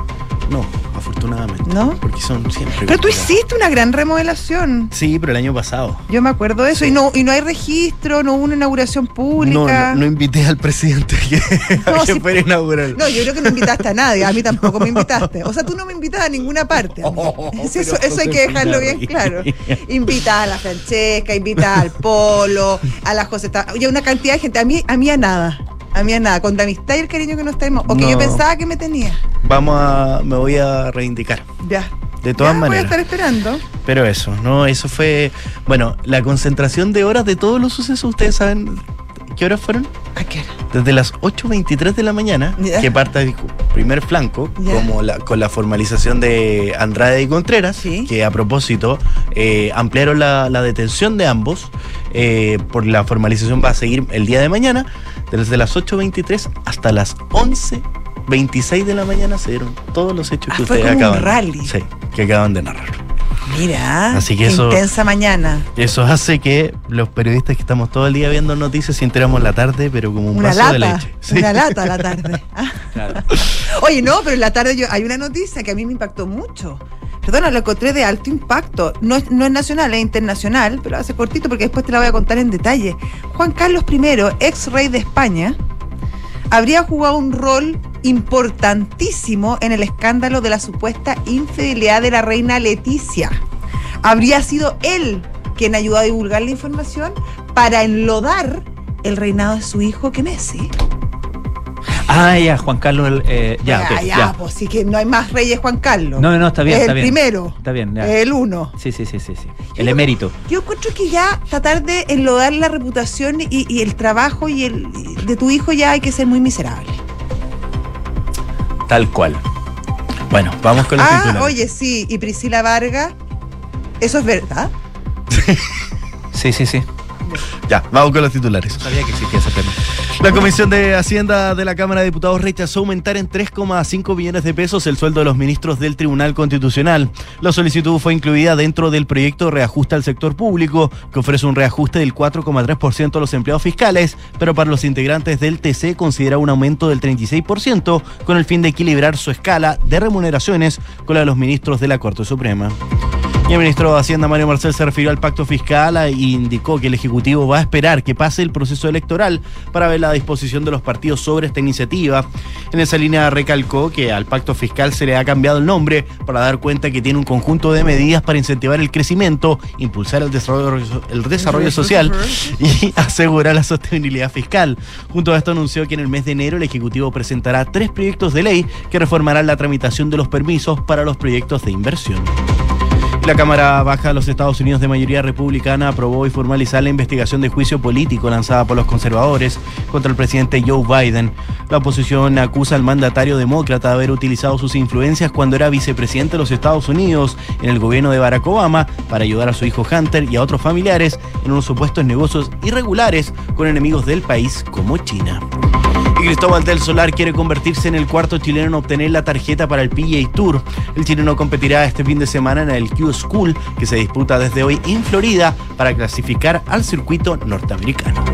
No, 0.50 0.64
afortunadamente. 0.96 1.64
¿No? 1.72 1.94
Porque 2.00 2.20
son 2.20 2.50
siempre. 2.50 2.86
Pero 2.86 2.98
tú 2.98 3.08
hiciste 3.08 3.54
una 3.54 3.68
gran 3.68 3.92
remodelación. 3.92 4.88
Sí, 4.92 5.18
pero 5.18 5.32
el 5.32 5.38
año 5.38 5.54
pasado. 5.54 5.96
Yo 6.10 6.22
me 6.22 6.30
acuerdo 6.30 6.62
de 6.64 6.72
eso. 6.72 6.84
Y 6.84 6.90
no, 6.90 7.10
y 7.14 7.22
no 7.24 7.32
hay 7.32 7.40
registro, 7.40 8.22
no 8.22 8.34
hubo 8.34 8.44
una 8.44 8.54
inauguración 8.54 9.06
pública. 9.06 9.94
no, 9.94 10.00
no 10.00 10.06
invité 10.06 10.44
al 10.46 10.56
presidente 10.56 11.16
que, 11.28 11.36
a 11.36 11.90
No, 11.96 12.00
que 12.06 12.12
sí. 12.14 12.20
fuera 12.20 12.40
a 12.40 12.42
inaugurar. 12.42 12.94
No, 12.96 13.08
yo 13.08 13.22
creo 13.22 13.34
que 13.34 13.40
no 13.40 13.48
invitaste 13.48 13.88
a 13.88 13.94
nadie, 13.94 14.24
a 14.24 14.32
mí 14.32 14.42
tampoco 14.42 14.80
me 14.80 14.88
invitaste. 14.88 15.44
O 15.44 15.52
sea, 15.52 15.64
tú 15.64 15.76
no 15.76 15.84
me 15.86 15.92
invitas 15.92 16.22
a 16.24 16.28
ninguna 16.28 16.66
parte. 16.66 17.02
a. 17.02 17.06
Oh, 17.08 17.50
Sí, 17.70 17.80
eso, 17.80 17.96
eso 18.00 18.20
hay 18.20 18.28
que 18.30 18.46
dejarlo 18.48 18.80
bien 18.80 18.98
claro. 19.06 19.42
Reyes. 19.42 19.56
Invitas 19.88 20.34
a 20.34 20.46
la 20.46 20.58
Francesca, 20.58 21.34
invitas 21.34 21.78
al 21.78 21.90
Polo, 21.90 22.80
a 23.04 23.14
la 23.14 23.24
José. 23.26 23.50
Oye, 23.72 23.88
una 23.88 24.02
cantidad 24.02 24.34
de 24.34 24.40
gente. 24.40 24.58
A 24.58 24.64
mí, 24.64 24.82
a 24.86 24.96
mí 24.96 25.10
a 25.10 25.16
nada. 25.16 25.58
A 25.96 26.02
mí 26.04 26.12
a 26.12 26.20
nada. 26.20 26.40
Con 26.40 26.56
la 26.56 26.64
amistad 26.64 26.94
y 26.96 26.98
el 26.98 27.08
cariño 27.08 27.36
que 27.36 27.42
nos 27.42 27.56
tenemos. 27.56 27.84
O 27.88 27.96
que 27.96 28.10
yo 28.10 28.18
pensaba 28.18 28.54
que 28.56 28.66
me 28.66 28.76
tenía. 28.76 29.18
Vamos 29.44 29.74
a. 29.80 30.20
Me 30.22 30.36
voy 30.36 30.56
a 30.56 30.90
reivindicar. 30.90 31.42
Ya. 31.68 31.88
De 32.22 32.34
todas 32.34 32.52
Ya, 32.54 32.58
Voy 32.58 32.66
a 32.66 32.70
maneras. 32.70 32.84
estar 32.84 33.00
esperando. 33.00 33.58
Pero 33.86 34.04
eso, 34.04 34.34
¿no? 34.42 34.66
Eso 34.66 34.88
fue. 34.88 35.32
Bueno, 35.66 35.96
la 36.04 36.22
concentración 36.22 36.92
de 36.92 37.04
horas 37.04 37.24
de 37.24 37.36
todos 37.36 37.60
los 37.60 37.72
sucesos, 37.72 38.04
¿ustedes 38.10 38.36
saben 38.36 38.78
qué 39.36 39.44
horas 39.44 39.60
fueron? 39.60 39.86
¿A 40.16 40.24
qué 40.24 40.40
hora? 40.40 40.48
Desde 40.72 40.92
las 40.92 41.12
8.23 41.14 41.94
de 41.94 42.02
la 42.02 42.12
mañana, 42.12 42.56
Ya. 42.58 42.80
que 42.80 42.90
parte 42.90 43.20
el 43.22 43.34
primer 43.74 44.02
flanco, 44.02 44.50
como 44.56 45.02
la, 45.02 45.18
con 45.18 45.38
la 45.38 45.48
formalización 45.48 46.20
de 46.20 46.74
Andrade 46.78 47.22
y 47.22 47.28
Contreras, 47.28 47.76
Sí. 47.76 48.04
que 48.06 48.24
a 48.24 48.30
propósito 48.30 48.98
eh, 49.32 49.70
ampliaron 49.74 50.18
la, 50.18 50.48
la 50.50 50.62
detención 50.62 51.16
de 51.18 51.26
ambos, 51.26 51.70
eh, 52.12 52.58
por 52.72 52.86
la 52.86 53.04
formalización 53.04 53.62
va 53.64 53.70
a 53.70 53.74
seguir 53.74 54.06
el 54.10 54.26
día 54.26 54.40
de 54.40 54.48
mañana, 54.48 54.86
desde 55.30 55.56
las 55.56 55.76
8.23 55.76 56.48
hasta 56.64 56.92
las 56.92 57.16
11.26 57.30 58.84
de 58.84 58.94
la 58.94 59.04
mañana 59.04 59.38
se 59.38 59.50
dieron 59.50 59.74
todos 59.92 60.14
los 60.14 60.32
hechos 60.32 60.52
Ah, 60.52 60.56
que 60.56 60.62
ustedes 60.62 60.86
acaban. 60.86 61.52
Sí, 61.64 61.78
que 62.14 62.22
acaban 62.22 62.54
de 62.54 62.62
narrar. 62.62 63.05
Mira. 63.58 64.16
Así 64.16 64.36
que 64.36 64.46
eso- 64.48 64.70
Intensa 64.70 65.04
mañana. 65.04 65.62
Eso 65.76 66.02
hace 66.02 66.38
que 66.38 66.74
los 66.88 67.08
periodistas 67.08 67.56
que 67.56 67.62
estamos 67.62 67.90
todo 67.90 68.06
el 68.06 68.14
día 68.14 68.28
viendo 68.28 68.56
noticias 68.56 68.96
sintiéramos 68.96 69.42
la 69.42 69.52
tarde, 69.52 69.88
pero 69.90 70.12
como 70.12 70.30
un 70.30 70.38
Una 70.38 70.48
vaso 70.48 70.72
de 70.72 70.78
leche. 70.80 71.14
Sí. 71.20 71.38
Una 71.38 71.52
lata 71.52 71.82
a 71.82 71.86
la 71.86 71.98
tarde. 71.98 72.42
Ah. 72.56 72.72
Claro. 72.92 73.22
Oye, 73.82 74.00
no, 74.02 74.20
pero 74.24 74.32
en 74.32 74.40
la 74.40 74.52
tarde 74.52 74.76
yo, 74.76 74.86
hay 74.90 75.04
una 75.04 75.18
noticia 75.18 75.62
que 75.62 75.70
a 75.70 75.74
mí 75.74 75.84
me 75.84 75.92
impactó 75.92 76.26
mucho. 76.26 76.78
Perdona, 77.20 77.50
lo 77.50 77.58
encontré 77.58 77.92
de 77.92 78.04
alto 78.04 78.30
impacto. 78.30 78.92
No 79.00 79.16
es, 79.16 79.30
no 79.30 79.44
es 79.44 79.50
nacional, 79.50 79.92
es 79.92 80.00
internacional, 80.00 80.80
pero 80.82 80.96
hace 80.96 81.14
cortito 81.14 81.48
porque 81.48 81.64
después 81.64 81.84
te 81.84 81.92
la 81.92 81.98
voy 81.98 82.06
a 82.06 82.12
contar 82.12 82.38
en 82.38 82.50
detalle. 82.50 82.96
Juan 83.34 83.52
Carlos 83.52 83.84
I, 83.90 84.00
ex 84.40 84.70
rey 84.72 84.88
de 84.88 84.98
España, 84.98 85.54
habría 86.50 86.84
jugado 86.84 87.16
un 87.18 87.32
rol 87.32 87.78
importantísimo 88.06 89.58
en 89.60 89.72
el 89.72 89.82
escándalo 89.82 90.40
de 90.40 90.50
la 90.50 90.58
supuesta 90.58 91.16
infidelidad 91.26 92.02
de 92.02 92.10
la 92.10 92.22
reina 92.22 92.58
Leticia. 92.58 93.30
Habría 94.02 94.42
sido 94.42 94.78
él 94.82 95.22
quien 95.56 95.74
ayudó 95.74 95.96
a 95.98 96.02
divulgar 96.02 96.42
la 96.42 96.50
información 96.50 97.12
para 97.54 97.82
enlodar 97.82 98.62
el 99.02 99.16
reinado 99.16 99.56
de 99.56 99.62
su 99.62 99.82
hijo, 99.82 100.12
que 100.12 100.22
Messi. 100.22 100.68
Ah, 102.08 102.38
ya, 102.38 102.56
Juan 102.56 102.78
Carlos, 102.78 103.22
eh, 103.26 103.58
ya, 103.64 103.80
ya, 103.80 103.84
ok, 103.84 104.00
ya, 104.02 104.16
ya. 104.16 104.32
pues 104.38 104.54
sí 104.54 104.68
que 104.68 104.84
no 104.84 104.96
hay 104.96 105.04
más 105.04 105.32
reyes 105.32 105.58
Juan 105.58 105.78
Carlos. 105.78 106.20
No, 106.20 106.38
no, 106.38 106.46
está 106.46 106.62
bien, 106.62 106.76
Es 106.76 106.82
está 106.82 106.92
el 106.92 106.96
bien. 106.96 107.06
primero. 107.12 107.54
Está 107.58 107.72
bien, 107.72 107.94
ya. 107.94 108.06
El 108.06 108.32
uno. 108.32 108.70
Sí, 108.78 108.92
sí, 108.92 109.04
sí, 109.04 109.18
sí, 109.18 109.34
sí. 109.34 109.48
El 109.74 109.88
emérito. 109.88 110.30
Yo 110.48 110.60
encuentro 110.60 110.94
que 110.94 111.10
ya 111.10 111.40
tratar 111.50 111.82
de 111.82 112.04
enlodar 112.08 112.52
la 112.52 112.68
reputación 112.68 113.40
y, 113.40 113.66
y 113.68 113.82
el 113.82 113.96
trabajo 113.96 114.48
y 114.48 114.64
el 114.64 114.86
de 115.26 115.36
tu 115.36 115.50
hijo 115.50 115.72
ya 115.72 115.90
hay 115.90 116.00
que 116.00 116.12
ser 116.12 116.26
muy 116.26 116.40
miserable. 116.40 116.88
Tal 118.88 119.08
cual. 119.10 119.36
Bueno, 120.30 120.52
vamos 120.62 120.86
con 120.86 120.98
los 120.98 121.06
Ah, 121.06 121.22
titulares. 121.22 121.42
oye, 121.42 121.68
sí, 121.68 122.06
y 122.08 122.18
Priscila 122.18 122.62
Vargas, 122.62 123.12
¿eso 124.00 124.18
es 124.18 124.24
verdad? 124.24 124.70
Sí, 126.32 126.52
sí, 126.52 126.66
sí. 126.66 126.82
Ya, 127.68 127.82
vamos 127.90 128.12
con 128.12 128.20
los 128.20 128.30
titulares. 128.30 128.74
Sabía 128.74 129.02
que 129.04 129.10
existía 129.10 129.38
ese 129.38 129.50
premio. 129.50 129.72
La 130.22 130.32
Comisión 130.32 130.70
de 130.70 130.94
Hacienda 130.94 131.54
de 131.54 131.64
la 131.64 131.74
Cámara 131.74 132.00
de 132.00 132.06
Diputados 132.06 132.40
rechazó 132.40 132.80
aumentar 132.80 133.16
en 133.16 133.28
3,5 133.28 134.16
billones 134.16 134.44
de 134.44 134.54
pesos 134.54 134.86
el 134.86 134.96
sueldo 134.96 135.20
de 135.20 135.24
los 135.24 135.36
ministros 135.36 135.78
del 135.78 135.94
Tribunal 135.94 136.34
Constitucional. 136.34 137.10
La 137.40 137.52
solicitud 137.52 137.98
fue 137.98 138.14
incluida 138.14 138.56
dentro 138.56 138.90
del 138.90 139.06
proyecto 139.06 139.50
Reajuste 139.50 139.94
al 139.94 140.02
Sector 140.02 140.34
Público, 140.34 140.90
que 141.12 141.18
ofrece 141.20 141.46
un 141.46 141.54
reajuste 141.54 141.98
del 141.98 142.14
4,3% 142.14 143.16
a 143.16 143.20
los 143.20 143.34
empleados 143.34 143.62
fiscales, 143.62 144.16
pero 144.38 144.54
para 144.54 144.70
los 144.70 144.84
integrantes 144.84 145.38
del 145.38 145.60
TC 145.60 145.94
considera 145.96 146.38
un 146.38 146.48
aumento 146.48 146.88
del 146.88 147.00
36% 147.00 148.02
con 148.24 148.36
el 148.36 148.44
fin 148.44 148.62
de 148.62 148.70
equilibrar 148.70 149.16
su 149.16 149.30
escala 149.30 149.78
de 149.84 150.00
remuneraciones 150.00 150.80
con 151.04 151.14
la 151.14 151.20
de 151.20 151.26
los 151.26 151.36
ministros 151.36 151.78
de 151.78 151.88
la 151.88 151.98
Corte 151.98 152.24
Suprema. 152.24 152.70
Y 153.48 153.52
el 153.52 153.60
ministro 153.60 153.94
de 153.94 154.00
Hacienda, 154.00 154.26
Mario 154.26 154.48
Marcel, 154.48 154.74
se 154.74 154.84
refirió 154.84 155.08
al 155.08 155.18
pacto 155.18 155.46
fiscal 155.46 155.96
e 155.96 156.10
indicó 156.10 156.80
que 156.80 156.88
el 156.88 156.94
Ejecutivo 156.94 157.46
va 157.46 157.58
a 157.58 157.60
esperar 157.60 158.02
que 158.02 158.12
pase 158.12 158.42
el 158.42 158.50
proceso 158.50 158.88
electoral 158.88 159.40
para 159.70 159.86
ver 159.86 160.00
la 160.00 160.10
disposición 160.10 160.64
de 160.64 160.72
los 160.72 160.82
partidos 160.82 161.20
sobre 161.20 161.46
esta 161.46 161.60
iniciativa. 161.60 162.26
En 162.72 162.80
esa 162.80 162.98
línea 162.98 163.30
recalcó 163.30 163.92
que 163.92 164.12
al 164.12 164.26
pacto 164.26 164.52
fiscal 164.52 164.92
se 164.92 165.06
le 165.06 165.16
ha 165.16 165.24
cambiado 165.24 165.58
el 165.58 165.64
nombre 165.64 166.04
para 166.26 166.40
dar 166.40 166.58
cuenta 166.58 166.90
que 166.90 167.00
tiene 167.00 167.20
un 167.20 167.24
conjunto 167.24 167.72
de 167.72 167.84
medidas 167.84 168.20
para 168.20 168.36
incentivar 168.36 168.80
el 168.80 168.90
crecimiento, 168.90 169.60
impulsar 169.78 170.24
el 170.24 170.32
desarrollo, 170.32 171.02
el 171.08 171.22
desarrollo 171.22 171.70
social 171.70 172.10
y 172.58 172.92
asegurar 172.96 173.54
la 173.54 173.62
sostenibilidad 173.62 174.32
fiscal. 174.32 174.76
Junto 175.12 175.32
a 175.32 175.38
esto 175.38 175.52
anunció 175.52 175.86
que 175.86 175.94
en 175.94 176.00
el 176.00 176.08
mes 176.08 176.24
de 176.24 176.32
enero 176.32 176.56
el 176.56 176.64
Ejecutivo 176.64 177.12
presentará 177.12 177.64
tres 177.64 177.92
proyectos 177.92 178.34
de 178.34 178.42
ley 178.42 178.66
que 178.90 178.98
reformarán 178.98 179.46
la 179.46 179.56
tramitación 179.56 180.10
de 180.10 180.16
los 180.16 180.26
permisos 180.26 180.80
para 180.80 181.04
los 181.04 181.16
proyectos 181.16 181.62
de 181.62 181.70
inversión. 181.70 182.24
La 183.26 183.34
Cámara 183.34 183.82
Baja 183.82 184.08
de 184.08 184.14
los 184.14 184.28
Estados 184.28 184.60
Unidos 184.60 184.80
de 184.80 184.86
mayoría 184.86 185.20
republicana 185.20 185.88
aprobó 185.88 186.28
y 186.28 186.30
formalizar 186.30 186.80
la 186.84 186.90
investigación 186.90 187.40
de 187.40 187.48
juicio 187.48 187.80
político 187.80 188.30
lanzada 188.30 188.64
por 188.64 188.76
los 188.76 188.86
conservadores 188.86 189.58
contra 189.90 190.10
el 190.10 190.16
presidente 190.16 190.62
Joe 190.64 190.84
Biden. 190.86 191.32
La 191.68 191.78
oposición 191.78 192.38
acusa 192.38 192.76
al 192.76 192.84
mandatario 192.84 193.36
demócrata 193.36 193.88
de 193.88 193.94
haber 193.94 194.12
utilizado 194.12 194.58
sus 194.58 194.76
influencias 194.76 195.32
cuando 195.32 195.56
era 195.56 195.70
vicepresidente 195.70 196.32
de 196.32 196.38
los 196.38 196.52
Estados 196.52 196.88
Unidos 196.88 197.36
en 197.62 197.70
el 197.70 197.80
gobierno 197.80 198.12
de 198.12 198.20
Barack 198.20 198.46
Obama 198.46 198.86
para 199.10 199.24
ayudar 199.24 199.48
a 199.48 199.54
su 199.54 199.64
hijo 199.64 199.84
Hunter 199.90 200.28
y 200.30 200.36
a 200.36 200.42
otros 200.42 200.62
familiares 200.62 201.18
en 201.44 201.50
unos 201.50 201.64
supuestos 201.64 202.04
negocios 202.04 202.52
irregulares 202.62 203.34
con 203.56 203.66
enemigos 203.66 204.06
del 204.06 204.22
país 204.22 204.64
como 204.70 204.98
China. 204.98 205.40
Cristóbal 206.26 206.64
del 206.64 206.80
Solar 206.80 207.12
quiere 207.12 207.32
convertirse 207.32 207.86
en 207.86 207.94
el 207.94 208.08
cuarto 208.08 208.38
chileno 208.38 208.66
en 208.66 208.74
obtener 208.74 209.12
la 209.12 209.22
tarjeta 209.22 209.68
para 209.68 209.82
el 209.82 209.90
PGA 209.90 210.28
Tour. 210.32 210.60
El 210.96 211.04
chileno 211.04 211.36
competirá 211.36 211.84
este 211.84 212.04
fin 212.04 212.18
de 212.18 212.26
semana 212.26 212.62
en 212.62 212.70
el 212.70 212.90
Q 212.90 213.12
School, 213.12 213.56
que 213.78 213.86
se 213.86 213.94
disputa 213.94 214.36
desde 214.36 214.64
hoy 214.64 214.80
en 214.88 215.04
Florida 215.04 215.54
para 215.76 215.94
clasificar 215.94 216.64
al 216.66 216.82
circuito 216.82 217.36
norteamericano. 217.36 218.24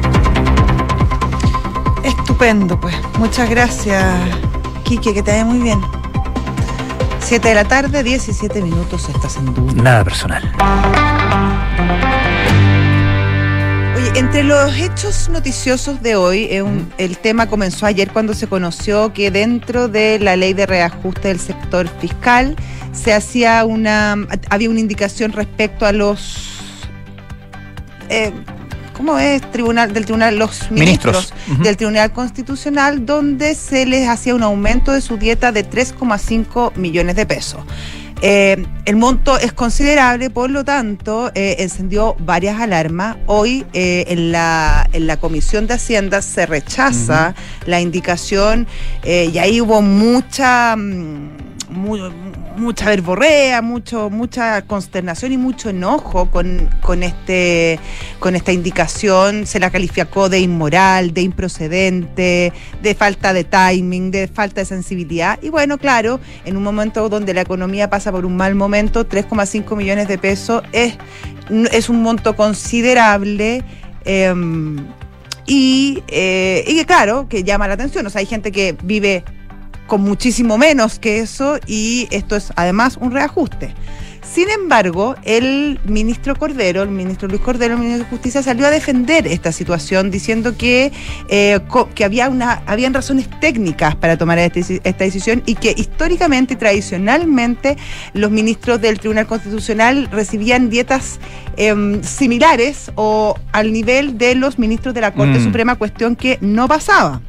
Estupendo, 2.02 2.80
pues. 2.80 2.96
Muchas 3.18 3.50
gracias, 3.50 4.02
Quique, 4.84 5.12
que 5.12 5.22
te 5.22 5.32
vaya 5.32 5.44
muy 5.44 5.58
bien. 5.58 5.78
7 7.20 7.46
de 7.46 7.54
la 7.54 7.64
tarde, 7.64 8.02
17 8.02 8.62
minutos, 8.62 9.06
estás 9.10 9.36
en 9.36 9.52
duda. 9.52 9.74
Nada 9.74 10.02
personal. 10.02 10.50
Oye, 14.10 14.18
entre 14.18 14.42
los 14.42 14.74
hechos 14.76 15.28
noticiosos 15.28 16.02
de 16.02 16.16
hoy, 16.16 16.48
eh, 16.50 16.62
un- 16.62 16.92
el 16.98 17.18
tema 17.18 17.46
comenzó 17.48 17.86
ayer 17.86 18.10
cuando 18.10 18.34
se 18.34 18.46
conoció 18.48 19.12
que 19.12 19.30
dentro 19.30 19.86
de 19.88 20.18
la 20.18 20.34
ley 20.36 20.54
de 20.54 20.66
reajuste 20.66 21.28
del 21.28 21.38
sector 21.38 21.88
fiscal 22.00 22.56
se 22.92 23.12
hacía 23.12 23.64
una, 23.64 24.16
había 24.50 24.70
una 24.70 24.80
indicación 24.80 25.32
respecto 25.32 25.86
a 25.86 25.92
los, 25.92 26.58
eh, 28.08 28.32
¿cómo 28.96 29.18
es? 29.18 29.40
Tribunal 29.52 29.92
del 29.94 30.04
tribunal 30.04 30.36
los 30.36 30.70
ministros, 30.70 31.32
del 31.62 31.76
Tribunal 31.76 32.12
Constitucional 32.12 33.06
donde 33.06 33.54
se 33.54 33.86
les 33.86 34.08
hacía 34.08 34.34
un 34.34 34.42
aumento 34.42 34.90
de 34.92 35.00
su 35.00 35.16
dieta 35.16 35.52
de 35.52 35.62
3,5 35.62 36.72
millones 36.76 37.14
de 37.16 37.24
pesos. 37.24 37.60
Eh, 38.24 38.64
el 38.84 38.96
monto 38.96 39.36
es 39.36 39.52
considerable, 39.52 40.30
por 40.30 40.48
lo 40.48 40.64
tanto, 40.64 41.32
eh, 41.34 41.56
encendió 41.58 42.14
varias 42.20 42.60
alarmas. 42.60 43.16
Hoy 43.26 43.66
eh, 43.72 44.04
en, 44.08 44.30
la, 44.30 44.88
en 44.92 45.08
la 45.08 45.16
Comisión 45.16 45.66
de 45.66 45.74
Hacienda 45.74 46.22
se 46.22 46.46
rechaza 46.46 47.34
la 47.66 47.80
indicación 47.80 48.68
eh, 49.02 49.28
y 49.32 49.38
ahí 49.38 49.60
hubo 49.60 49.82
mucha... 49.82 50.76
mm, 50.76 51.30
mucha 52.56 52.86
verborrea, 52.86 53.62
mucho, 53.62 54.10
mucha 54.10 54.62
consternación 54.62 55.32
y 55.32 55.38
mucho 55.38 55.70
enojo 55.70 56.30
con, 56.30 56.68
con, 56.80 57.02
este, 57.02 57.78
con 58.18 58.34
esta 58.36 58.52
indicación. 58.52 59.46
Se 59.46 59.58
la 59.60 59.70
calificó 59.70 60.28
de 60.28 60.40
inmoral, 60.40 61.14
de 61.14 61.22
improcedente, 61.22 62.52
de 62.82 62.94
falta 62.94 63.32
de 63.32 63.44
timing, 63.44 64.10
de 64.10 64.28
falta 64.28 64.60
de 64.60 64.64
sensibilidad. 64.64 65.38
Y 65.42 65.50
bueno, 65.50 65.78
claro, 65.78 66.20
en 66.44 66.56
un 66.56 66.62
momento 66.62 67.08
donde 67.08 67.34
la 67.34 67.42
economía 67.42 67.90
pasa 67.90 68.12
por 68.12 68.24
un 68.24 68.36
mal 68.36 68.54
momento, 68.54 69.08
3,5 69.08 69.76
millones 69.76 70.08
de 70.08 70.18
pesos 70.18 70.62
es, 70.72 70.96
es 71.72 71.88
un 71.88 72.02
monto 72.02 72.36
considerable. 72.36 73.64
em, 74.04 74.76
y, 75.46 76.02
eh, 76.08 76.64
y 76.66 76.84
claro, 76.84 77.28
que 77.28 77.42
llama 77.42 77.66
la 77.68 77.74
atención. 77.74 78.06
O 78.06 78.10
sea, 78.10 78.20
hay 78.20 78.26
gente 78.26 78.52
que 78.52 78.76
vive 78.82 79.24
con 79.86 80.00
muchísimo 80.02 80.58
menos 80.58 80.98
que 80.98 81.18
eso 81.20 81.58
y 81.66 82.08
esto 82.10 82.36
es 82.36 82.52
además 82.56 82.96
un 83.00 83.12
reajuste. 83.12 83.74
Sin 84.34 84.48
embargo, 84.48 85.14
el 85.24 85.78
ministro 85.84 86.34
Cordero, 86.36 86.80
el 86.82 86.88
ministro 86.88 87.28
Luis 87.28 87.42
Cordero, 87.42 87.74
el 87.74 87.80
ministro 87.80 88.04
de 88.04 88.10
Justicia, 88.10 88.42
salió 88.42 88.66
a 88.66 88.70
defender 88.70 89.26
esta 89.26 89.52
situación 89.52 90.10
diciendo 90.10 90.56
que, 90.56 90.90
eh, 91.28 91.60
que 91.94 92.04
había 92.04 92.30
una, 92.30 92.62
habían 92.66 92.94
razones 92.94 93.28
técnicas 93.40 93.94
para 93.96 94.16
tomar 94.16 94.38
este- 94.38 94.80
esta 94.84 95.04
decisión 95.04 95.42
y 95.44 95.56
que 95.56 95.74
históricamente 95.76 96.54
y 96.54 96.56
tradicionalmente 96.56 97.76
los 98.14 98.30
ministros 98.30 98.80
del 98.80 98.98
Tribunal 99.00 99.26
Constitucional 99.26 100.08
recibían 100.10 100.70
dietas 100.70 101.18
em, 101.58 102.02
similares 102.02 102.90
o 102.94 103.36
al 103.52 103.70
nivel 103.74 104.16
de 104.16 104.34
los 104.34 104.58
ministros 104.58 104.94
de 104.94 105.02
la 105.02 105.12
Corte 105.12 105.38
Mm. 105.40 105.44
Suprema, 105.44 105.74
cuestión 105.74 106.16
que 106.16 106.38
no 106.40 106.66
pasaba. 106.68 107.20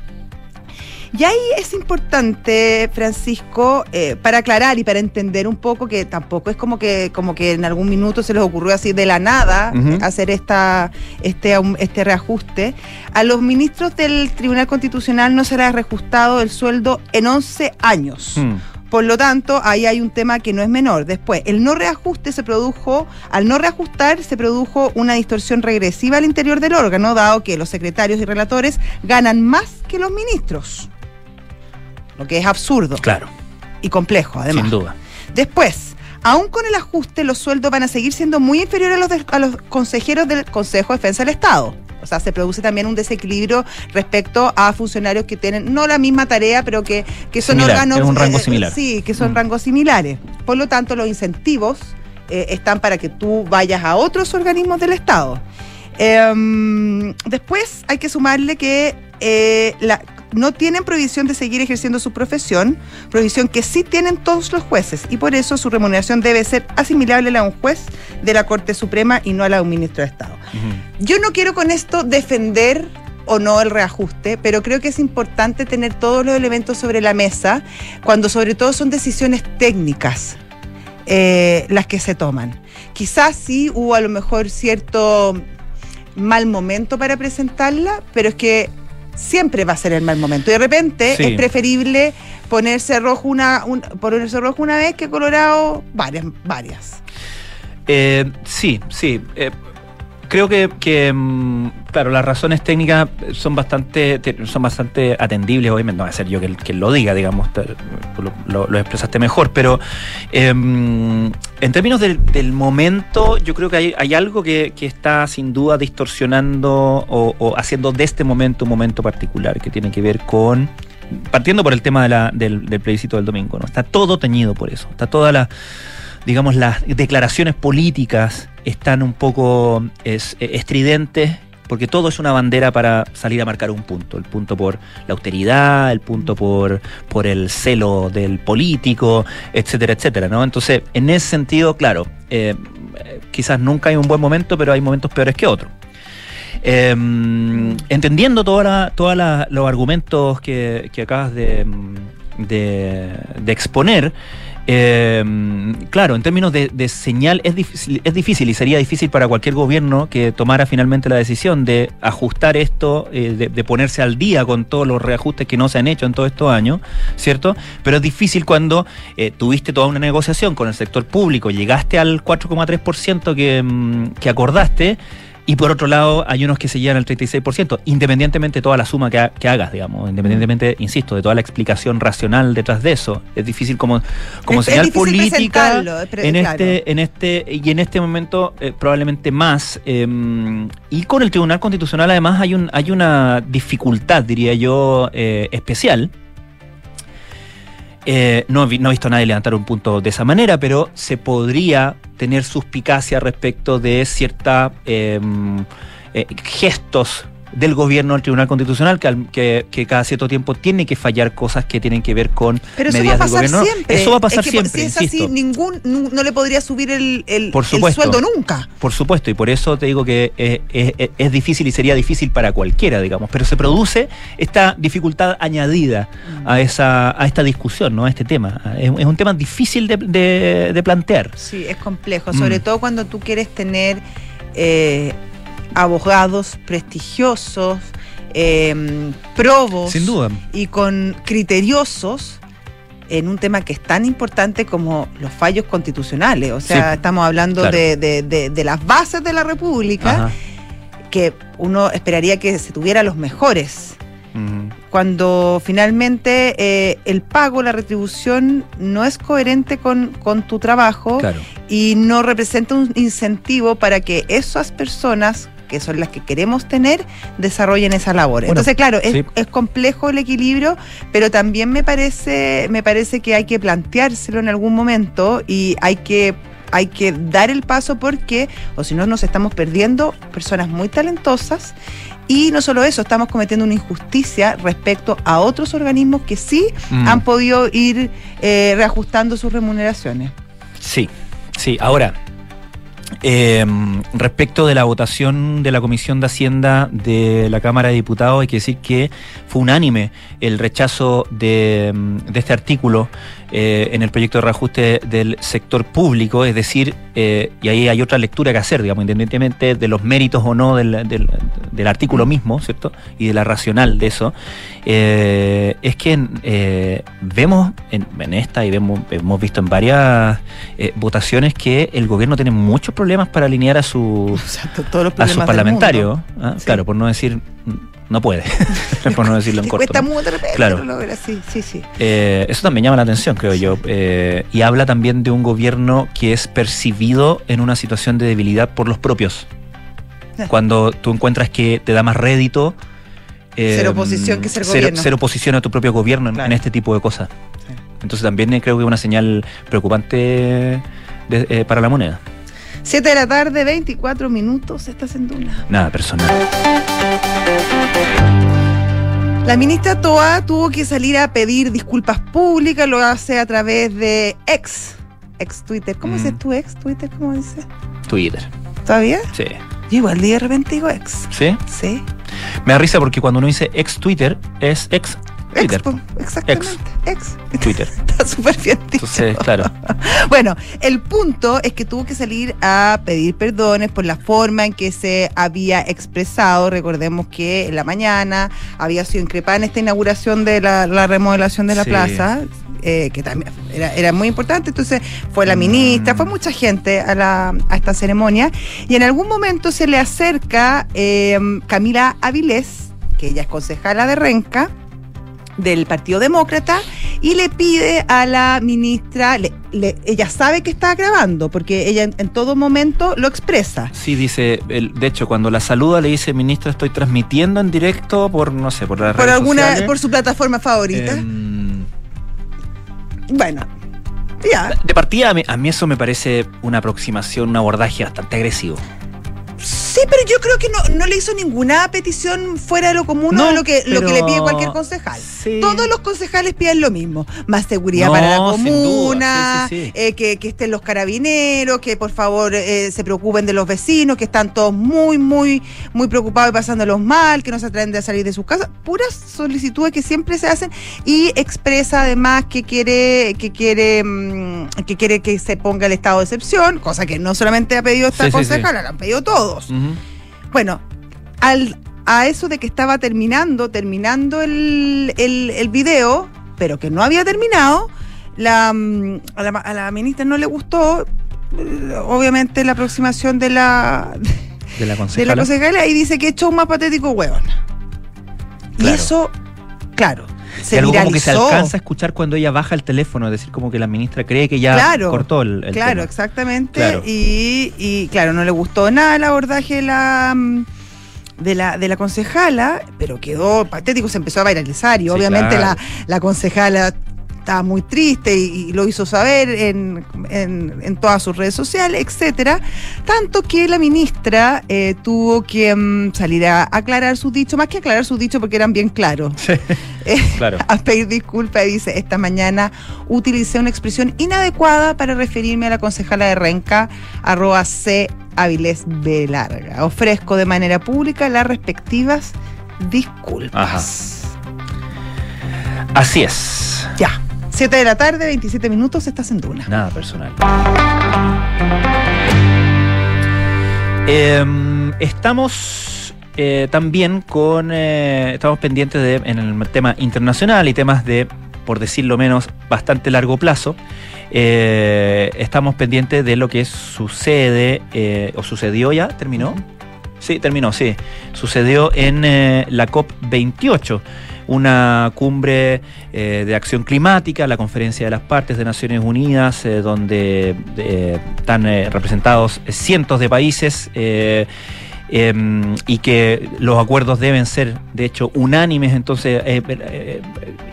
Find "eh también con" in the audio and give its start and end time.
536.36-537.70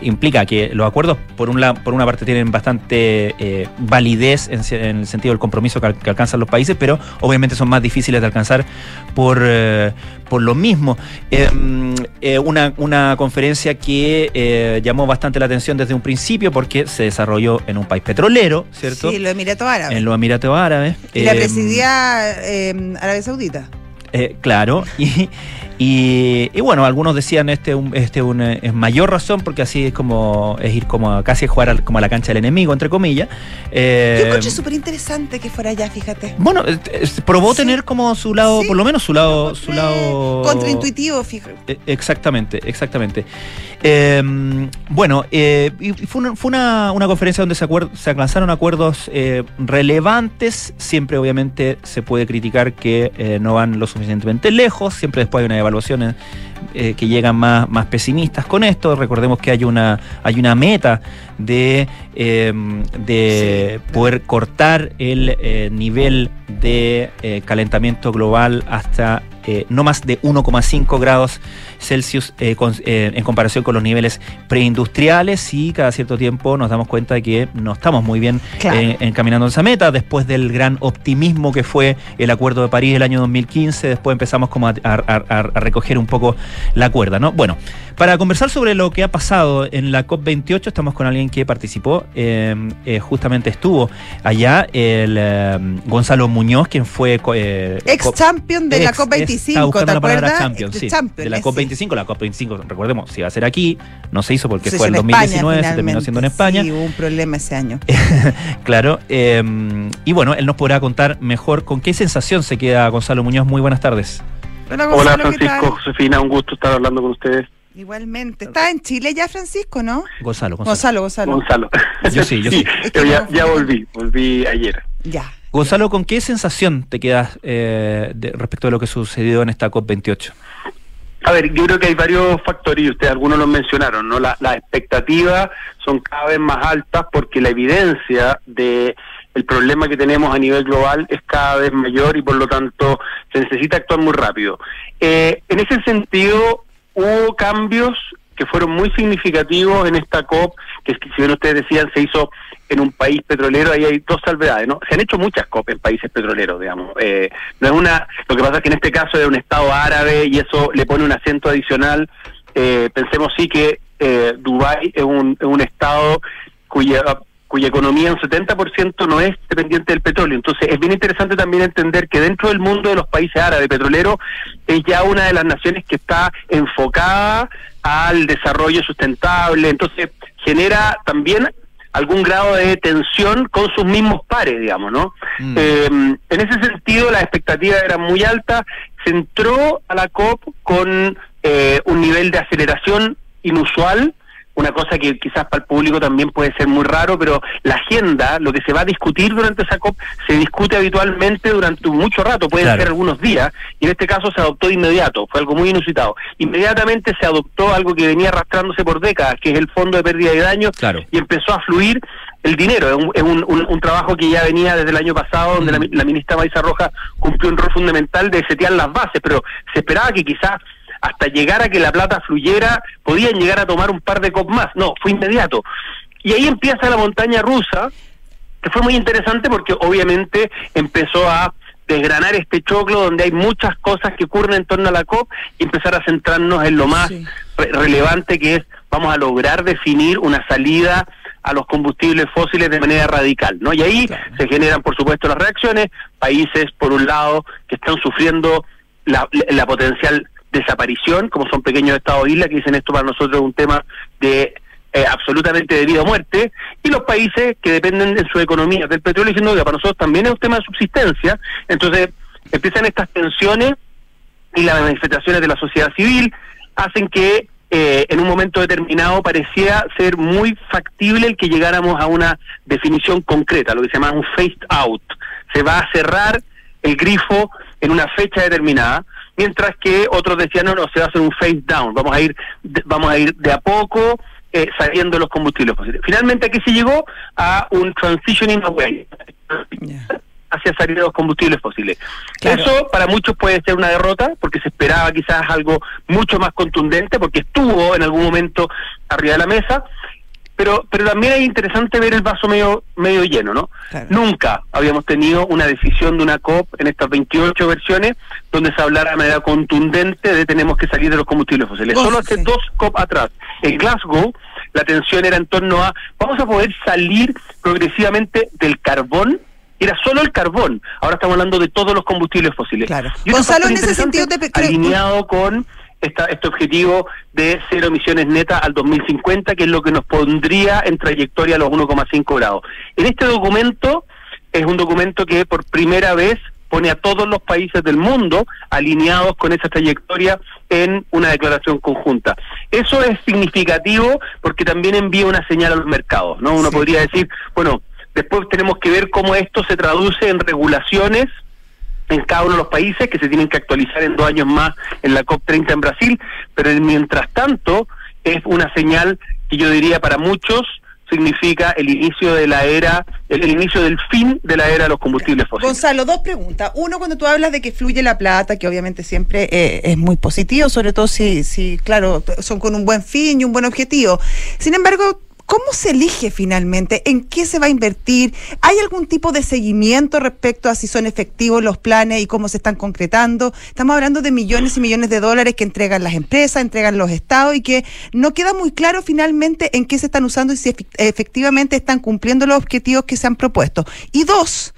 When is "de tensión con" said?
182.55-183.69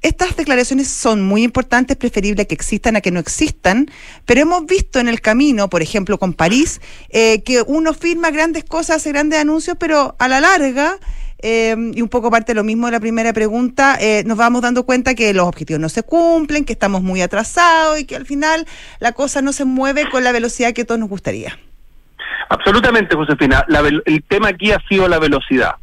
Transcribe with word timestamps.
estas 0.00 0.36
declaraciones 0.36 0.88
son 0.88 1.22
muy 1.22 1.42
importantes, 1.42 1.96
preferible 1.96 2.46
que 2.46 2.54
existan 2.54 2.96
a 2.96 3.00
que 3.00 3.10
no 3.10 3.18
existan, 3.18 3.90
pero 4.26 4.40
hemos 4.40 4.64
visto 4.66 5.00
en 5.00 5.08
el 5.08 5.20
camino, 5.20 5.68
por 5.68 5.82
ejemplo 5.82 6.18
con 6.18 6.34
París, 6.34 6.80
eh, 7.08 7.42
que 7.42 7.62
uno 7.62 7.92
firma 7.94 8.30
grandes 8.30 8.64
cosas, 8.64 8.96
hace 8.96 9.10
grandes 9.10 9.40
anuncios, 9.40 9.76
pero 9.78 10.14
a 10.18 10.28
la 10.28 10.40
larga, 10.40 10.96
eh, 11.40 11.74
y 11.94 12.02
un 12.02 12.08
poco 12.08 12.30
parte 12.30 12.52
de 12.52 12.56
lo 12.56 12.64
mismo 12.64 12.86
de 12.86 12.92
la 12.92 13.00
primera 13.00 13.32
pregunta, 13.32 13.96
eh, 14.00 14.22
nos 14.24 14.36
vamos 14.36 14.62
dando 14.62 14.84
cuenta 14.84 15.14
que 15.14 15.34
los 15.34 15.46
objetivos 15.46 15.80
no 15.80 15.88
se 15.88 16.04
cumplen, 16.04 16.64
que 16.64 16.72
estamos 16.72 17.02
muy 17.02 17.20
atrasados 17.20 17.98
y 17.98 18.04
que 18.04 18.14
al 18.14 18.26
final 18.26 18.66
la 19.00 19.12
cosa 19.12 19.42
no 19.42 19.52
se 19.52 19.64
mueve 19.64 20.08
con 20.10 20.22
la 20.22 20.30
velocidad 20.30 20.72
que 20.74 20.84
todos 20.84 21.00
nos 21.00 21.08
gustaría. 21.08 21.58
Absolutamente, 22.50 23.16
Josefina. 23.16 23.64
el 24.04 24.24
tema 24.28 24.48
aquí 24.48 24.70
ha 24.70 24.78
sido 24.88 25.08
la 25.08 25.18
velocidad. 25.18 25.74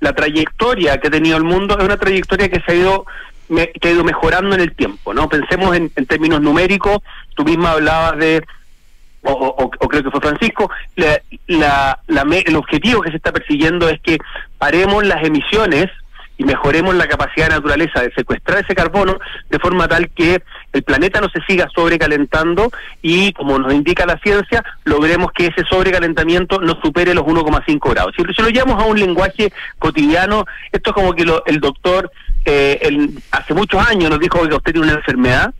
La 0.00 0.12
trayectoria 0.12 0.98
que 0.98 1.08
ha 1.08 1.10
tenido 1.10 1.36
el 1.36 1.44
mundo 1.44 1.78
es 1.78 1.84
una 1.84 1.96
trayectoria 1.96 2.48
que 2.48 2.60
se 2.60 2.72
ha 2.72 2.74
ido 2.74 3.06
me, 3.48 3.68
que 3.68 3.88
ha 3.88 3.92
ido 3.92 4.04
mejorando 4.04 4.54
en 4.54 4.60
el 4.60 4.74
tiempo, 4.74 5.14
¿no? 5.14 5.28
Pensemos 5.28 5.76
en, 5.76 5.90
términos 6.06 6.40
numéricos, 6.40 6.98
tú 7.34 7.44
misma 7.44 7.72
hablabas 7.72 8.18
de, 8.18 8.42
o, 9.22 9.70
creo 9.70 10.02
que 10.02 10.10
fue 10.10 10.20
Francisco, 10.20 10.70
la, 10.96 11.20
la, 11.46 11.98
el 12.44 12.56
objetivo 12.56 13.02
que 13.02 13.10
se 13.10 13.16
está 13.16 13.32
persiguiendo 13.32 13.88
es 13.88 14.00
que 14.00 14.18
paremos 14.58 15.04
las 15.04 15.24
emisiones 15.24 15.90
y 16.36 16.44
mejoremos 16.44 16.94
la 16.94 17.06
capacidad 17.06 17.46
de 17.46 17.50
la 17.50 17.56
naturaleza 17.56 18.02
de 18.02 18.12
secuestrar 18.12 18.64
ese 18.64 18.74
carbono 18.74 19.18
de 19.50 19.58
forma 19.58 19.86
tal 19.86 20.10
que 20.10 20.42
el 20.72 20.82
planeta 20.82 21.20
no 21.20 21.28
se 21.28 21.40
siga 21.46 21.68
sobrecalentando 21.74 22.72
y, 23.02 23.32
como 23.32 23.58
nos 23.58 23.72
indica 23.72 24.04
la 24.04 24.18
ciencia, 24.18 24.64
logremos 24.84 25.30
que 25.32 25.46
ese 25.46 25.64
sobrecalentamiento 25.64 26.60
no 26.60 26.74
supere 26.82 27.14
los 27.14 27.24
1,5 27.24 27.90
grados. 27.90 28.14
Si, 28.16 28.42
lo 28.42 28.48
llevamos 28.48 28.82
a 28.82 28.86
un 28.86 28.98
lenguaje 28.98 29.52
cotidiano, 29.78 30.44
esto 30.72 30.90
es 30.90 30.94
como 30.94 31.14
que 31.14 31.24
el 31.46 31.60
doctor 31.60 32.10
eh, 32.44 33.10
hace 33.30 33.54
muchos 33.54 33.86
años 33.86 34.10
nos 34.10 34.20
dijo 34.20 34.46
que 34.46 34.54
usted 34.54 34.72
tiene 34.72 34.86
una 34.86 34.96
enfermedad 34.96 35.54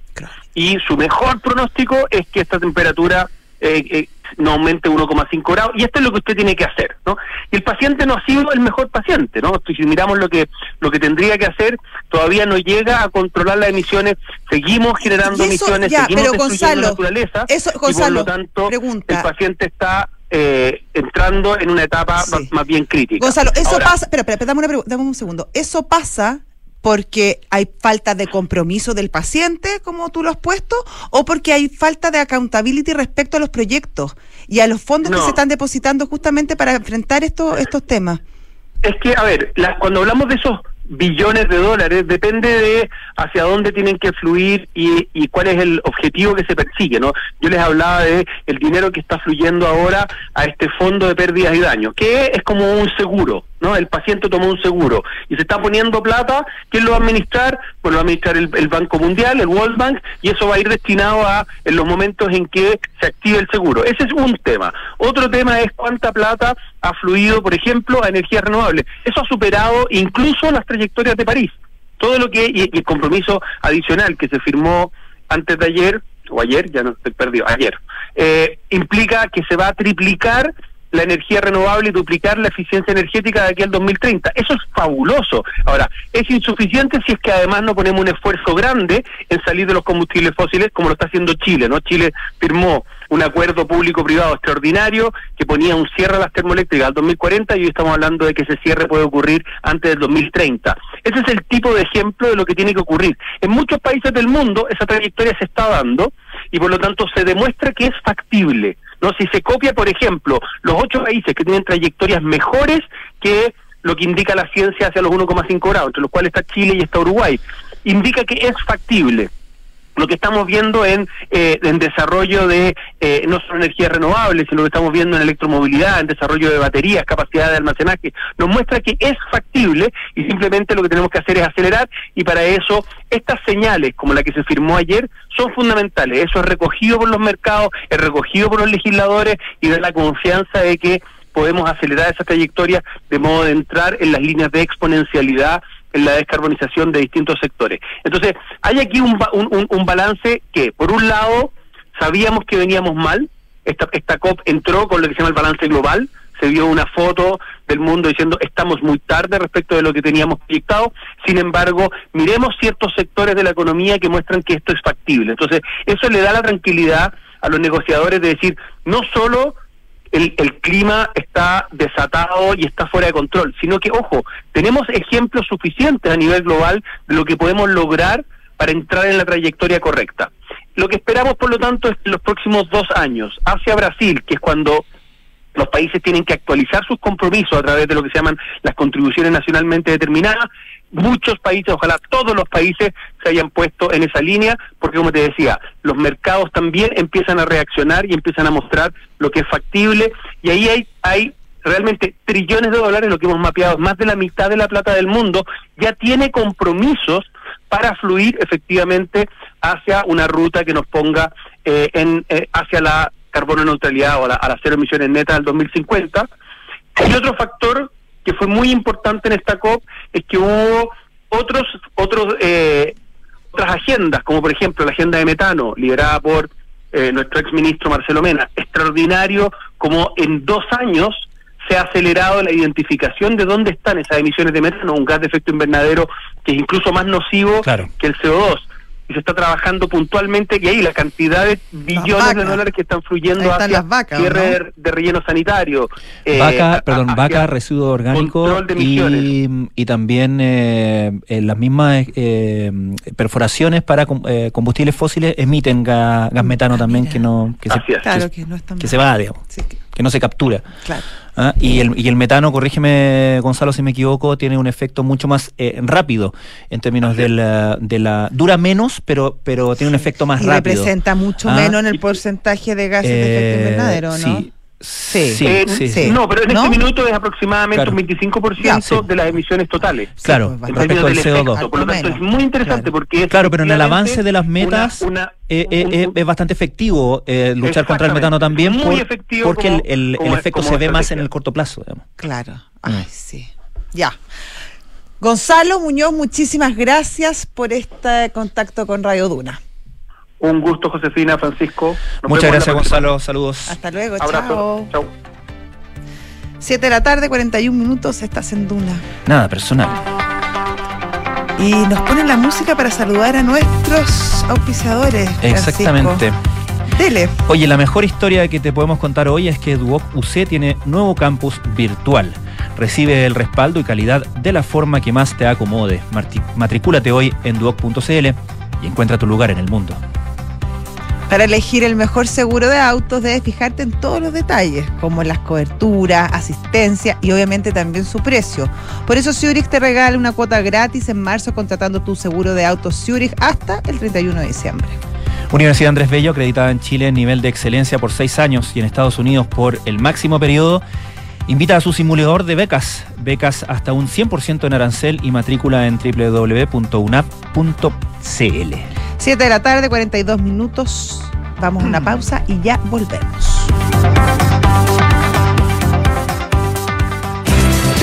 y 0.54 0.78
su 0.86 0.96
mejor 0.96 1.40
pronóstico 1.40 1.96
es 2.10 2.26
que 2.28 2.40
esta 2.40 2.60
temperatura 2.60 3.28
eh, 3.60 3.84
eh, 3.90 4.08
no 4.36 4.52
aumente 4.52 4.88
1,5 4.88 5.52
grados 5.52 5.72
y 5.76 5.84
esto 5.84 5.98
es 5.98 6.04
lo 6.04 6.10
que 6.10 6.18
usted 6.18 6.36
tiene 6.36 6.56
que 6.56 6.64
hacer, 6.64 6.96
¿no? 7.06 7.16
Y 7.50 7.56
el 7.56 7.62
paciente 7.62 8.04
no 8.06 8.14
ha 8.14 8.24
sido 8.24 8.52
el 8.52 8.60
mejor 8.60 8.88
paciente, 8.88 9.40
¿no? 9.40 9.52
Si 9.66 9.82
miramos 9.84 10.18
lo 10.18 10.28
que 10.28 10.48
lo 10.80 10.90
que 10.90 10.98
tendría 10.98 11.38
que 11.38 11.46
hacer, 11.46 11.76
todavía 12.08 12.46
no 12.46 12.56
llega 12.56 13.02
a 13.02 13.08
controlar 13.08 13.58
las 13.58 13.70
emisiones, 13.70 14.16
seguimos 14.50 14.98
generando 14.98 15.44
emisiones, 15.44 15.92
seguimos 15.92 16.32
destruyendo 16.32 16.82
la 16.82 16.88
naturaleza 16.88 17.44
eso, 17.48 17.70
y 17.74 17.94
por 17.94 18.12
lo 18.12 18.24
tanto 18.24 18.70
el 18.70 19.22
paciente 19.22 19.66
está 19.66 20.08
eh, 20.30 20.84
entrando 20.92 21.58
en 21.58 21.70
una 21.70 21.84
etapa 21.84 22.24
más, 22.50 22.66
bien 22.66 22.86
crítica. 22.86 23.24
Gonzalo, 23.24 23.52
eso 23.54 23.78
pasa, 23.78 24.08
pero, 24.10 24.24
pero, 24.24 24.44
dame, 24.44 24.66
una 24.66 24.82
dame 24.84 25.02
un 25.02 25.14
segundo, 25.14 25.48
eso 25.54 25.86
pasa 25.86 26.40
porque 26.84 27.40
hay 27.48 27.66
falta 27.80 28.14
de 28.14 28.26
compromiso 28.26 28.92
del 28.92 29.08
paciente, 29.08 29.80
como 29.82 30.10
tú 30.10 30.22
lo 30.22 30.28
has 30.28 30.36
puesto, 30.36 30.76
o 31.08 31.24
porque 31.24 31.54
hay 31.54 31.70
falta 31.70 32.10
de 32.10 32.18
accountability 32.18 32.92
respecto 32.92 33.38
a 33.38 33.40
los 33.40 33.48
proyectos 33.48 34.14
y 34.48 34.60
a 34.60 34.66
los 34.66 34.82
fondos 34.82 35.10
que 35.10 35.18
se 35.18 35.28
están 35.30 35.48
depositando 35.48 36.06
justamente 36.06 36.56
para 36.56 36.72
enfrentar 36.72 37.24
estos 37.24 37.58
estos 37.58 37.86
temas. 37.86 38.20
Es 38.82 38.96
que, 39.02 39.14
a 39.16 39.22
ver, 39.22 39.54
cuando 39.78 40.00
hablamos 40.00 40.28
de 40.28 40.34
esos 40.34 40.60
billones 40.84 41.48
de 41.48 41.56
dólares, 41.56 42.06
depende 42.06 42.50
de 42.50 42.90
hacia 43.16 43.44
dónde 43.44 43.72
tienen 43.72 43.96
que 43.96 44.12
fluir 44.12 44.68
y, 44.74 45.08
y, 45.14 45.28
cuál 45.28 45.46
es 45.46 45.62
el 45.62 45.80
objetivo 45.84 46.34
que 46.34 46.44
se 46.44 46.54
persigue, 46.54 47.00
¿no? 47.00 47.14
Yo 47.40 47.48
les 47.48 47.60
hablaba 47.60 48.02
de 48.02 48.26
el 48.44 48.58
dinero 48.58 48.92
que 48.92 49.00
está 49.00 49.18
fluyendo 49.20 49.66
ahora 49.66 50.06
a 50.34 50.44
este 50.44 50.68
fondo 50.78 51.08
de 51.08 51.14
pérdidas 51.14 51.54
y 51.56 51.60
daños, 51.60 51.94
que 51.94 52.30
es 52.34 52.42
como 52.42 52.74
un 52.74 52.90
seguro, 52.98 53.44
¿no? 53.64 53.74
El 53.74 53.86
paciente 53.86 54.28
tomó 54.28 54.46
un 54.48 54.60
seguro 54.60 55.02
y 55.28 55.36
se 55.36 55.42
está 55.42 55.60
poniendo 55.60 56.02
plata, 56.02 56.46
¿quién 56.68 56.84
lo 56.84 56.90
va 56.90 56.98
a 56.98 57.00
administrar? 57.00 57.58
Pues 57.80 57.92
lo 57.92 57.96
va 57.96 58.02
a 58.02 58.02
administrar 58.02 58.36
el, 58.36 58.68
Banco 58.68 58.98
Mundial, 58.98 59.40
el 59.40 59.46
World 59.46 59.76
Bank, 59.76 59.98
y 60.20 60.30
eso 60.30 60.46
va 60.46 60.56
a 60.56 60.58
ir 60.58 60.68
destinado 60.68 61.26
a 61.26 61.46
en 61.64 61.76
los 61.76 61.86
momentos 61.86 62.28
en 62.30 62.46
que 62.46 62.78
se 63.00 63.06
active 63.06 63.38
el 63.38 63.48
seguro. 63.50 63.84
Ese 63.84 64.04
es 64.04 64.12
un 64.12 64.36
tema. 64.42 64.72
Otro 64.98 65.30
tema 65.30 65.60
es 65.60 65.72
cuánta 65.74 66.12
plata 66.12 66.54
ha 66.82 66.92
fluido, 66.94 67.42
por 67.42 67.54
ejemplo, 67.54 68.04
a 68.04 68.08
energías 68.08 68.42
renovables. 68.42 68.84
Eso 69.04 69.22
ha 69.22 69.24
superado 69.26 69.86
incluso 69.90 70.50
las 70.50 70.66
trayectorias 70.66 71.16
de 71.16 71.24
París. 71.24 71.50
Todo 71.98 72.18
lo 72.18 72.30
que, 72.30 72.50
y, 72.52 72.70
el 72.70 72.84
compromiso 72.84 73.40
adicional 73.62 74.16
que 74.18 74.28
se 74.28 74.40
firmó 74.40 74.92
antes 75.28 75.58
de 75.58 75.66
ayer, 75.66 76.02
o 76.28 76.40
ayer, 76.40 76.70
ya 76.70 76.82
no 76.82 76.90
estoy 76.90 77.12
perdido, 77.12 77.46
ayer, 77.48 77.74
eh, 78.14 78.58
implica 78.70 79.26
que 79.28 79.42
se 79.48 79.56
va 79.56 79.68
a 79.68 79.72
triplicar 79.72 80.52
la 80.94 81.02
energía 81.02 81.40
renovable 81.40 81.88
y 81.88 81.92
duplicar 81.92 82.38
la 82.38 82.48
eficiencia 82.48 82.92
energética 82.92 83.42
de 83.42 83.48
aquí 83.50 83.62
al 83.62 83.70
2030. 83.70 84.30
Eso 84.34 84.54
es 84.54 84.60
fabuloso. 84.74 85.44
Ahora, 85.64 85.90
es 86.12 86.28
insuficiente 86.30 87.00
si 87.04 87.12
es 87.12 87.18
que 87.18 87.32
además 87.32 87.62
no 87.62 87.74
ponemos 87.74 88.00
un 88.00 88.08
esfuerzo 88.08 88.54
grande 88.54 89.04
en 89.28 89.42
salir 89.44 89.66
de 89.66 89.74
los 89.74 89.82
combustibles 89.82 90.32
fósiles 90.36 90.68
como 90.72 90.88
lo 90.88 90.94
está 90.94 91.06
haciendo 91.06 91.34
Chile, 91.34 91.68
¿no? 91.68 91.80
Chile 91.80 92.12
firmó 92.38 92.84
un 93.08 93.22
acuerdo 93.22 93.66
público-privado 93.66 94.34
extraordinario 94.34 95.12
que 95.36 95.46
ponía 95.46 95.76
un 95.76 95.86
cierre 95.96 96.16
a 96.16 96.20
las 96.20 96.32
termoeléctricas 96.32 96.88
al 96.88 96.94
2040 96.94 97.56
y 97.56 97.60
hoy 97.62 97.68
estamos 97.68 97.92
hablando 97.92 98.26
de 98.26 98.34
que 98.34 98.42
ese 98.42 98.58
cierre 98.62 98.86
puede 98.86 99.04
ocurrir 99.04 99.44
antes 99.62 99.90
del 99.90 100.00
2030. 100.00 100.76
Ese 101.02 101.20
es 101.20 101.28
el 101.28 101.44
tipo 101.44 101.74
de 101.74 101.82
ejemplo 101.82 102.28
de 102.28 102.36
lo 102.36 102.44
que 102.44 102.54
tiene 102.54 102.72
que 102.72 102.80
ocurrir. 102.80 103.16
En 103.40 103.50
muchos 103.50 103.80
países 103.80 104.12
del 104.12 104.28
mundo 104.28 104.66
esa 104.70 104.86
trayectoria 104.86 105.36
se 105.38 105.44
está 105.44 105.68
dando 105.68 106.12
y 106.50 106.58
por 106.58 106.70
lo 106.70 106.78
tanto 106.78 107.06
se 107.14 107.24
demuestra 107.24 107.72
que 107.72 107.86
es 107.86 107.94
factible. 108.04 108.76
¿No? 109.04 109.12
Si 109.18 109.26
se 109.28 109.42
copia, 109.42 109.72
por 109.72 109.88
ejemplo, 109.88 110.40
los 110.62 110.82
ocho 110.82 111.02
países 111.04 111.34
que 111.34 111.44
tienen 111.44 111.64
trayectorias 111.64 112.22
mejores 112.22 112.80
que 113.20 113.54
lo 113.82 113.94
que 113.94 114.04
indica 114.04 114.34
la 114.34 114.48
ciencia 114.48 114.88
hacia 114.88 115.02
los 115.02 115.12
1,5 115.12 115.70
grados, 115.70 115.88
entre 115.88 116.02
los 116.02 116.10
cuales 116.10 116.32
está 116.34 116.42
Chile 116.54 116.74
y 116.74 116.82
está 116.82 117.00
Uruguay, 117.00 117.38
indica 117.84 118.24
que 118.24 118.46
es 118.46 118.54
factible 118.64 119.28
lo 119.96 120.06
que 120.06 120.14
estamos 120.14 120.46
viendo 120.46 120.84
en, 120.84 121.08
eh, 121.30 121.58
en 121.62 121.78
desarrollo 121.78 122.46
de 122.46 122.74
eh, 123.00 123.24
no 123.28 123.40
solo 123.40 123.56
energías 123.56 123.92
renovables, 123.92 124.46
sino 124.48 124.62
que 124.62 124.68
estamos 124.68 124.92
viendo 124.92 125.16
en 125.16 125.22
electromovilidad, 125.22 126.00
en 126.00 126.06
desarrollo 126.06 126.50
de 126.50 126.58
baterías, 126.58 127.04
capacidad 127.04 127.50
de 127.50 127.58
almacenaje, 127.58 128.12
nos 128.38 128.48
muestra 128.48 128.80
que 128.80 128.96
es 128.98 129.16
factible 129.30 129.92
y 130.14 130.24
simplemente 130.24 130.74
lo 130.74 130.82
que 130.82 130.88
tenemos 130.88 131.10
que 131.10 131.18
hacer 131.18 131.38
es 131.38 131.46
acelerar 131.46 131.88
y 132.14 132.24
para 132.24 132.42
eso 132.44 132.84
estas 133.10 133.40
señales, 133.46 133.94
como 133.94 134.14
la 134.14 134.22
que 134.22 134.32
se 134.32 134.44
firmó 134.44 134.76
ayer, 134.76 135.08
son 135.36 135.52
fundamentales. 135.52 136.24
Eso 136.24 136.40
es 136.40 136.46
recogido 136.46 136.98
por 136.98 137.08
los 137.08 137.20
mercados, 137.20 137.68
es 137.88 137.98
recogido 137.98 138.50
por 138.50 138.60
los 138.60 138.70
legisladores 138.70 139.36
y 139.60 139.68
da 139.68 139.78
la 139.78 139.92
confianza 139.92 140.60
de 140.60 140.78
que 140.78 141.02
podemos 141.32 141.68
acelerar 141.68 142.12
esa 142.12 142.24
trayectoria 142.24 142.82
de 143.10 143.18
modo 143.18 143.44
de 143.44 143.52
entrar 143.52 143.96
en 144.00 144.12
las 144.12 144.20
líneas 144.20 144.50
de 144.52 144.62
exponencialidad 144.62 145.62
en 145.94 146.04
la 146.04 146.12
descarbonización 146.12 146.92
de 146.92 147.00
distintos 147.00 147.38
sectores. 147.40 147.80
Entonces, 148.02 148.34
hay 148.60 148.80
aquí 148.80 149.00
un, 149.00 149.16
un, 149.70 149.86
balance 149.86 150.42
que, 150.52 150.72
por 150.72 150.92
un 150.92 151.08
lado, 151.08 151.52
sabíamos 151.98 152.44
que 152.44 152.56
veníamos 152.56 152.94
mal, 152.94 153.30
esta, 153.64 153.88
esta 153.92 154.18
COP 154.18 154.40
entró 154.44 154.88
con 154.88 155.00
lo 155.00 155.08
que 155.08 155.14
se 155.14 155.20
llama 155.20 155.28
el 155.28 155.34
balance 155.34 155.66
global, 155.68 156.08
se 156.40 156.48
vio 156.48 156.66
una 156.66 156.84
foto 156.86 157.38
del 157.68 157.78
mundo 157.78 158.08
diciendo 158.08 158.36
estamos 158.40 158.82
muy 158.82 158.98
tarde 158.98 159.38
respecto 159.38 159.76
de 159.76 159.82
lo 159.82 159.92
que 159.92 160.02
teníamos 160.02 160.40
proyectado, 160.40 160.92
sin 161.24 161.38
embargo, 161.38 161.90
miremos 162.12 162.56
ciertos 162.60 162.92
sectores 162.96 163.36
de 163.36 163.44
la 163.44 163.50
economía 163.50 163.98
que 163.98 164.08
muestran 164.08 164.42
que 164.42 164.54
esto 164.54 164.74
es 164.74 164.82
factible. 164.82 165.30
Entonces, 165.30 165.60
eso 165.86 166.10
le 166.10 166.20
da 166.20 166.32
la 166.32 166.42
tranquilidad 166.42 167.14
a 167.40 167.48
los 167.48 167.60
negociadores 167.60 168.20
de 168.20 168.34
decir, 168.34 168.56
no 168.84 169.02
solo 169.12 169.54
el, 170.14 170.60
clima 170.60 171.10
está 171.14 171.66
desatado 171.72 172.54
y 172.56 172.66
está 172.66 172.86
fuera 172.86 173.08
de 173.08 173.12
control, 173.12 173.54
sino 173.60 173.80
que, 173.80 173.90
ojo, 173.90 174.24
tenemos 174.52 174.88
ejemplos 174.88 175.46
suficientes 175.48 176.10
a 176.10 176.16
nivel 176.16 176.42
global 176.42 176.82
de 177.08 177.14
lo 177.16 177.24
que 177.24 177.36
podemos 177.36 177.68
lograr 177.68 178.24
para 178.56 178.72
entrar 178.72 179.06
en 179.06 179.18
la 179.18 179.24
trayectoria 179.24 179.80
correcta. 179.80 180.30
Lo 180.76 180.88
que 180.88 180.96
esperamos, 180.96 181.34
por 181.34 181.50
lo 181.50 181.58
tanto, 181.58 181.88
es 181.88 181.96
que 181.98 182.10
los 182.10 182.20
próximos 182.20 182.68
dos 182.70 182.86
años, 182.94 183.38
hacia 183.44 183.74
Brasil, 183.74 184.22
que 184.24 184.34
es 184.34 184.40
cuando 184.40 184.84
los 185.54 185.68
países 185.68 186.02
tienen 186.02 186.24
que 186.24 186.34
actualizar 186.34 186.84
sus 186.86 186.98
compromisos 186.98 187.58
a 187.58 187.62
través 187.62 187.86
de 187.86 187.94
lo 187.94 188.02
que 188.02 188.10
se 188.10 188.16
llaman 188.16 188.38
las 188.62 188.74
contribuciones 188.74 189.32
nacionalmente 189.32 189.92
determinadas, 189.92 190.46
muchos 190.90 191.38
países, 191.40 191.74
ojalá 191.74 191.98
todos 192.08 192.34
los 192.34 192.48
países 192.48 192.90
se 193.22 193.30
hayan 193.30 193.50
puesto 193.50 193.92
en 193.92 194.04
esa 194.04 194.20
línea, 194.20 194.56
porque 194.78 194.98
como 194.98 195.12
te 195.12 195.28
decía, 195.28 195.60
los 195.82 195.96
mercados 195.96 196.50
también 196.52 196.90
empiezan 196.96 197.40
a 197.40 197.44
reaccionar 197.44 198.06
y 198.06 198.14
empiezan 198.14 198.46
a 198.46 198.50
mostrar 198.50 198.92
lo 199.18 199.30
que 199.30 199.40
es 199.40 199.48
factible 199.48 200.12
y 200.42 200.50
ahí 200.50 200.68
hay, 200.68 200.88
hay 201.02 201.34
realmente 201.64 202.14
trillones 202.24 202.70
de 202.70 202.78
dólares, 202.78 203.10
lo 203.10 203.18
que 203.18 203.26
hemos 203.26 203.38
mapeado, 203.38 203.78
más 203.78 203.96
de 203.96 204.06
la 204.06 204.16
mitad 204.16 204.50
de 204.50 204.56
la 204.56 204.68
plata 204.68 204.94
del 204.94 205.06
mundo, 205.06 205.44
ya 205.76 205.92
tiene 205.92 206.30
compromisos 206.30 207.24
para 207.68 207.96
fluir 207.96 208.38
efectivamente 208.40 209.28
hacia 209.60 210.04
una 210.06 210.28
ruta 210.28 210.64
que 210.64 210.74
nos 210.74 210.86
ponga 210.86 211.32
eh, 211.64 211.88
en, 211.94 212.24
eh, 212.28 212.48
hacia 212.52 212.80
la 212.80 213.12
carbono 213.34 213.64
neutralidad 213.64 214.20
o 214.20 214.26
a 214.26 214.28
la, 214.28 214.58
cero 214.62 214.76
emisiones 214.76 215.10
netas 215.10 215.36
del 215.36 215.46
2050. 215.46 216.28
Y 217.08 217.12
otro 217.14 217.34
factor 217.34 217.90
que 218.24 218.32
fue 218.34 218.46
muy 218.46 218.70
importante 218.70 219.28
en 219.28 219.34
esta 219.34 219.58
COP 219.58 219.82
es 220.12 220.24
que 220.24 220.38
hubo 220.38 220.92
otros 221.28 221.64
otros 221.96 222.36
eh, 222.40 222.94
otras 223.50 223.74
agendas, 223.74 224.22
como 224.22 224.40
por 224.40 224.52
ejemplo 224.52 224.84
la 224.84 224.92
agenda 224.92 225.18
de 225.18 225.24
metano, 225.24 225.74
liderada 225.76 226.20
por 226.20 226.48
eh, 226.92 227.10
nuestro 227.12 227.40
exministro 227.40 227.90
Marcelo 227.90 228.22
Mena. 228.22 228.48
Extraordinario 228.54 229.52
como 229.78 230.12
en 230.16 230.44
dos 230.44 230.64
años 230.70 231.10
se 231.68 231.76
ha 231.76 231.82
acelerado 231.82 232.42
la 232.42 232.52
identificación 232.52 233.36
de 233.36 233.46
dónde 233.46 233.72
están 233.72 233.98
esas 233.98 234.18
emisiones 234.18 234.52
de 234.52 234.60
metano, 234.60 234.92
un 234.92 235.04
gas 235.04 235.20
de 235.20 235.26
efecto 235.26 235.50
invernadero 235.50 236.08
que 236.44 236.52
es 236.52 236.58
incluso 236.58 236.92
más 236.92 237.06
nocivo 237.06 237.62
que 237.98 238.06
el 238.06 238.14
CO2 238.16 238.60
y 239.08 239.12
se 239.12 239.18
está 239.18 239.34
trabajando 239.34 239.88
puntualmente 239.88 240.58
y 240.60 240.68
ahí 240.68 240.82
la 240.82 240.92
cantidad 240.92 241.44
de 241.44 241.58
billones 241.72 242.34
de 242.34 242.44
dólares 242.44 242.72
que 242.74 242.82
están 242.82 243.02
fluyendo 243.02 243.52
hacia 243.52 243.68
las 243.68 243.86
vacas, 243.88 244.18
cierre 244.18 244.72
de, 244.76 244.90
relleno 244.90 245.22
sanitario 245.26 245.88
eh, 246.24 246.38
vaca 246.38 246.82
perdón 246.84 247.14
vaca 247.14 247.46
residuo 247.46 247.90
orgánico 247.90 248.62
y, 248.76 249.68
y, 249.74 249.84
también 249.84 250.38
eh, 250.40 251.20
las 251.28 251.56
mismas 251.58 252.06
eh, 252.14 252.72
perforaciones 253.16 253.82
para 253.82 254.06
eh, 254.26 254.50
combustibles 254.52 254.96
fósiles 254.96 255.34
emiten 255.36 255.82
gas, 255.82 256.32
metano 256.44 256.78
también 256.78 257.06
que 257.06 257.18
no 257.18 257.54
que 257.60 257.68
se, 257.70 257.80
que, 258.78 258.88
se 258.88 258.96
va 258.96 259.16
digamos. 259.18 259.42
Que 259.46 259.78
no 260.02 260.10
se 260.10 260.20
captura 260.20 260.62
claro 260.84 261.02
¿ah? 261.36 261.54
y, 261.60 261.80
el, 261.80 261.92
y 261.98 262.08
el 262.08 262.16
metano, 262.16 262.52
corrígeme 262.52 263.38
Gonzalo 263.42 263.72
si 263.72 263.82
me 263.82 263.90
equivoco, 263.90 264.36
tiene 264.38 264.58
un 264.58 264.66
efecto 264.66 265.02
mucho 265.02 265.28
más 265.28 265.52
eh, 265.58 265.78
rápido 265.82 266.34
en 266.70 266.80
términos 266.80 267.16
de 267.16 267.28
la, 267.28 267.78
de 267.80 267.98
la... 267.98 268.28
Dura 268.32 268.56
menos, 268.56 269.00
pero, 269.04 269.38
pero 269.42 269.74
tiene 269.76 269.88
un 269.88 269.94
efecto 269.94 270.26
más 270.26 270.42
y 270.42 270.46
rápido. 270.46 270.76
representa 270.76 271.14
mucho 271.14 271.48
¿Ah? 271.50 271.54
menos 271.56 271.80
en 271.80 271.86
el 271.86 271.98
porcentaje 271.98 272.74
de 272.74 272.88
gases 272.88 273.10
de 273.10 273.22
efecto 273.22 273.60
eh, 273.60 273.62
invernadero, 273.62 274.10
¿no? 274.18 274.38
Sí, 274.38 274.52
Sí. 274.86 275.34
Sí, 275.34 275.46
Eh, 275.46 275.64
sí, 275.68 275.88
sí. 275.88 276.10
No, 276.10 276.28
pero 276.28 276.42
en 276.42 276.54
¿No? 276.54 276.64
este 276.64 276.78
minuto 276.78 277.06
es 277.06 277.12
aproximadamente 277.14 277.76
Claro. 277.76 277.90
un 277.92 277.96
25% 277.98 278.62
Ya, 278.62 278.80
sí. 278.80 278.94
de 279.06 279.16
las 279.16 279.26
emisiones 279.28 279.68
totales. 279.68 280.08
Claro, 280.22 280.52
En 280.66 280.74
respecto 280.74 281.06
al 281.06 281.14
del 281.14 281.24
CO2. 281.24 281.54
efecto. 281.54 281.70
Por 281.70 281.80
lo 281.80 281.86
tanto, 281.86 282.08
es 282.08 282.20
muy 282.20 282.42
interesante 282.42 282.82
menos, 282.90 282.92
porque 282.92 283.22
es 283.24 283.28
Claro, 283.28 283.50
pero 283.50 283.62
en 283.64 283.70
el 283.70 283.80
avance 283.80 284.22
de 284.22 284.32
las 284.32 284.46
metas 284.46 285.02
una- 285.02 285.10
una- 285.10 285.32
eh, 285.48 285.66
eh, 285.70 285.84
un- 285.86 285.94
eh, 285.94 286.06
un- 286.08 286.18
es 286.18 286.24
bastante 286.24 286.52
efectivo 286.54 287.22
eh, 287.26 287.54
luchar 287.56 287.86
contra 287.86 288.06
el 288.06 288.12
metano 288.12 288.38
también 288.38 288.72
Muy 288.72 288.82
por- 288.84 288.94
efectivo 288.94 289.44
porque 289.46 289.68
como- 289.68 289.82
el, 289.84 290.10
el- 290.10 290.16
como- 290.18 290.32
el 290.32 290.38
efecto 290.38 290.62
se 290.62 290.76
ve 290.76 290.90
más 290.90 291.10
en 291.10 291.18
el 291.18 291.28
corto 291.28 291.52
plazo. 291.52 291.82
digamos. 291.86 292.04
Claro. 292.16 292.60
Ay, 292.82 292.92
Mm. 292.94 293.06
sí. 293.08 293.48
Ya. 293.92 294.12
Gonzalo 295.20 295.80
Muñoz, 295.80 296.12
muchísimas 296.12 296.76
gracias 296.76 297.46
por 297.46 297.72
este 297.72 298.30
contacto 298.34 298.86
con 298.86 299.02
Radio 299.02 299.28
Duna. 299.28 299.60
Un 300.44 300.60
gusto, 300.60 300.90
Josefina, 300.90 301.38
Francisco. 301.38 301.96
Nos 302.22 302.28
Muchas 302.30 302.50
gracias. 302.50 302.74
Gonzalo. 302.74 303.18
Saludos. 303.18 303.70
Hasta 303.70 303.90
luego, 303.90 304.16
Abrazo. 304.20 304.46
chao. 304.48 304.86
Chao. 304.92 305.04
7 306.58 306.86
de 306.86 306.90
la 306.90 307.02
tarde, 307.02 307.28
41 307.28 307.76
minutos, 307.78 308.22
estás 308.22 308.52
en 308.52 308.68
Duna. 308.68 308.92
Nada 309.26 309.48
personal. 309.48 309.88
Y 311.58 311.70
nos 311.72 312.00
ponen 312.02 312.26
la 312.28 312.36
música 312.36 312.74
para 312.76 312.90
saludar 312.90 313.36
a 313.36 313.42
nuestros 313.42 314.44
auspiciadores. 314.48 315.30
Francisco. 315.30 315.46
Exactamente. 315.70 316.32
Dele. 316.98 317.28
Oye, 317.48 317.66
la 317.66 317.76
mejor 317.76 318.04
historia 318.04 318.46
que 318.48 318.60
te 318.60 318.72
podemos 318.72 318.98
contar 318.98 319.28
hoy 319.28 319.48
es 319.48 319.58
que 319.58 319.76
Duoc 319.76 320.02
UC 320.14 320.46
tiene 320.48 320.76
nuevo 320.84 321.14
campus 321.14 321.60
virtual. 321.76 322.32
Recibe 322.76 323.24
el 323.24 323.34
respaldo 323.34 323.80
y 323.80 323.84
calidad 323.84 324.26
de 324.26 324.52
la 324.52 324.62
forma 324.62 325.00
que 325.00 325.12
más 325.12 325.36
te 325.36 325.46
acomode. 325.46 326.00
Marti- 326.12 326.42
Matricúlate 326.56 327.12
hoy 327.12 327.34
en 327.44 327.58
duoc.cl 327.58 328.26
y 328.82 328.86
encuentra 328.86 329.16
tu 329.18 329.26
lugar 329.26 329.50
en 329.50 329.58
el 329.58 329.68
mundo. 329.70 329.94
Para 331.30 331.44
elegir 331.44 331.82
el 331.82 331.96
mejor 331.96 332.26
seguro 332.26 332.68
de 332.68 332.78
autos 332.78 333.22
debes 333.22 333.42
fijarte 333.42 333.82
en 333.82 333.90
todos 333.90 334.20
los 334.20 334.32
detalles, 334.32 334.86
como 335.00 335.24
las 335.24 335.38
coberturas, 335.40 336.30
asistencia 336.32 337.18
y 337.22 337.32
obviamente 337.32 337.72
también 337.72 338.04
su 338.04 338.18
precio. 338.20 338.68
Por 339.06 339.16
eso 339.16 339.32
Zurich 339.32 339.68
te 339.68 339.80
regala 339.80 340.16
una 340.18 340.32
cuota 340.32 340.60
gratis 340.60 341.08
en 341.08 341.20
marzo 341.20 341.54
contratando 341.54 342.02
tu 342.02 342.14
seguro 342.14 342.54
de 342.54 342.64
autos 342.64 342.94
Zurich 342.94 343.34
hasta 343.40 343.80
el 343.88 343.98
31 343.98 344.40
de 344.40 344.46
diciembre. 344.46 344.88
Universidad 345.52 345.90
Andrés 345.90 346.10
Bello, 346.10 346.32
acreditada 346.32 346.70
en 346.70 346.80
Chile 346.80 347.08
en 347.08 347.14
nivel 347.14 347.40
de 347.40 347.48
excelencia 347.48 347.98
por 347.98 348.12
seis 348.12 348.38
años 348.38 348.72
y 348.74 348.80
en 348.80 348.86
Estados 348.86 349.18
Unidos 349.18 349.46
por 349.46 349.80
el 349.84 349.98
máximo 350.00 350.40
periodo, 350.40 350.82
invita 351.46 351.76
a 351.76 351.80
su 351.80 351.92
simulador 351.92 352.44
de 352.44 352.54
becas. 352.54 353.04
Becas 353.18 353.64
hasta 353.68 353.92
un 353.92 354.08
100% 354.08 354.66
en 354.66 354.74
arancel 354.74 355.20
y 355.22 355.30
matrícula 355.30 355.86
en 355.86 355.98
www.unap.cl. 355.98 356.64
7 359.18 359.42
de 359.42 359.50
la 359.50 359.62
tarde, 359.62 359.88
42 359.88 360.40
minutos. 360.40 361.22
Vamos 361.60 361.82
a 361.82 361.86
una 361.86 362.00
pausa 362.04 362.42
y 362.46 362.60
ya 362.60 362.78
volvemos. 362.90 363.66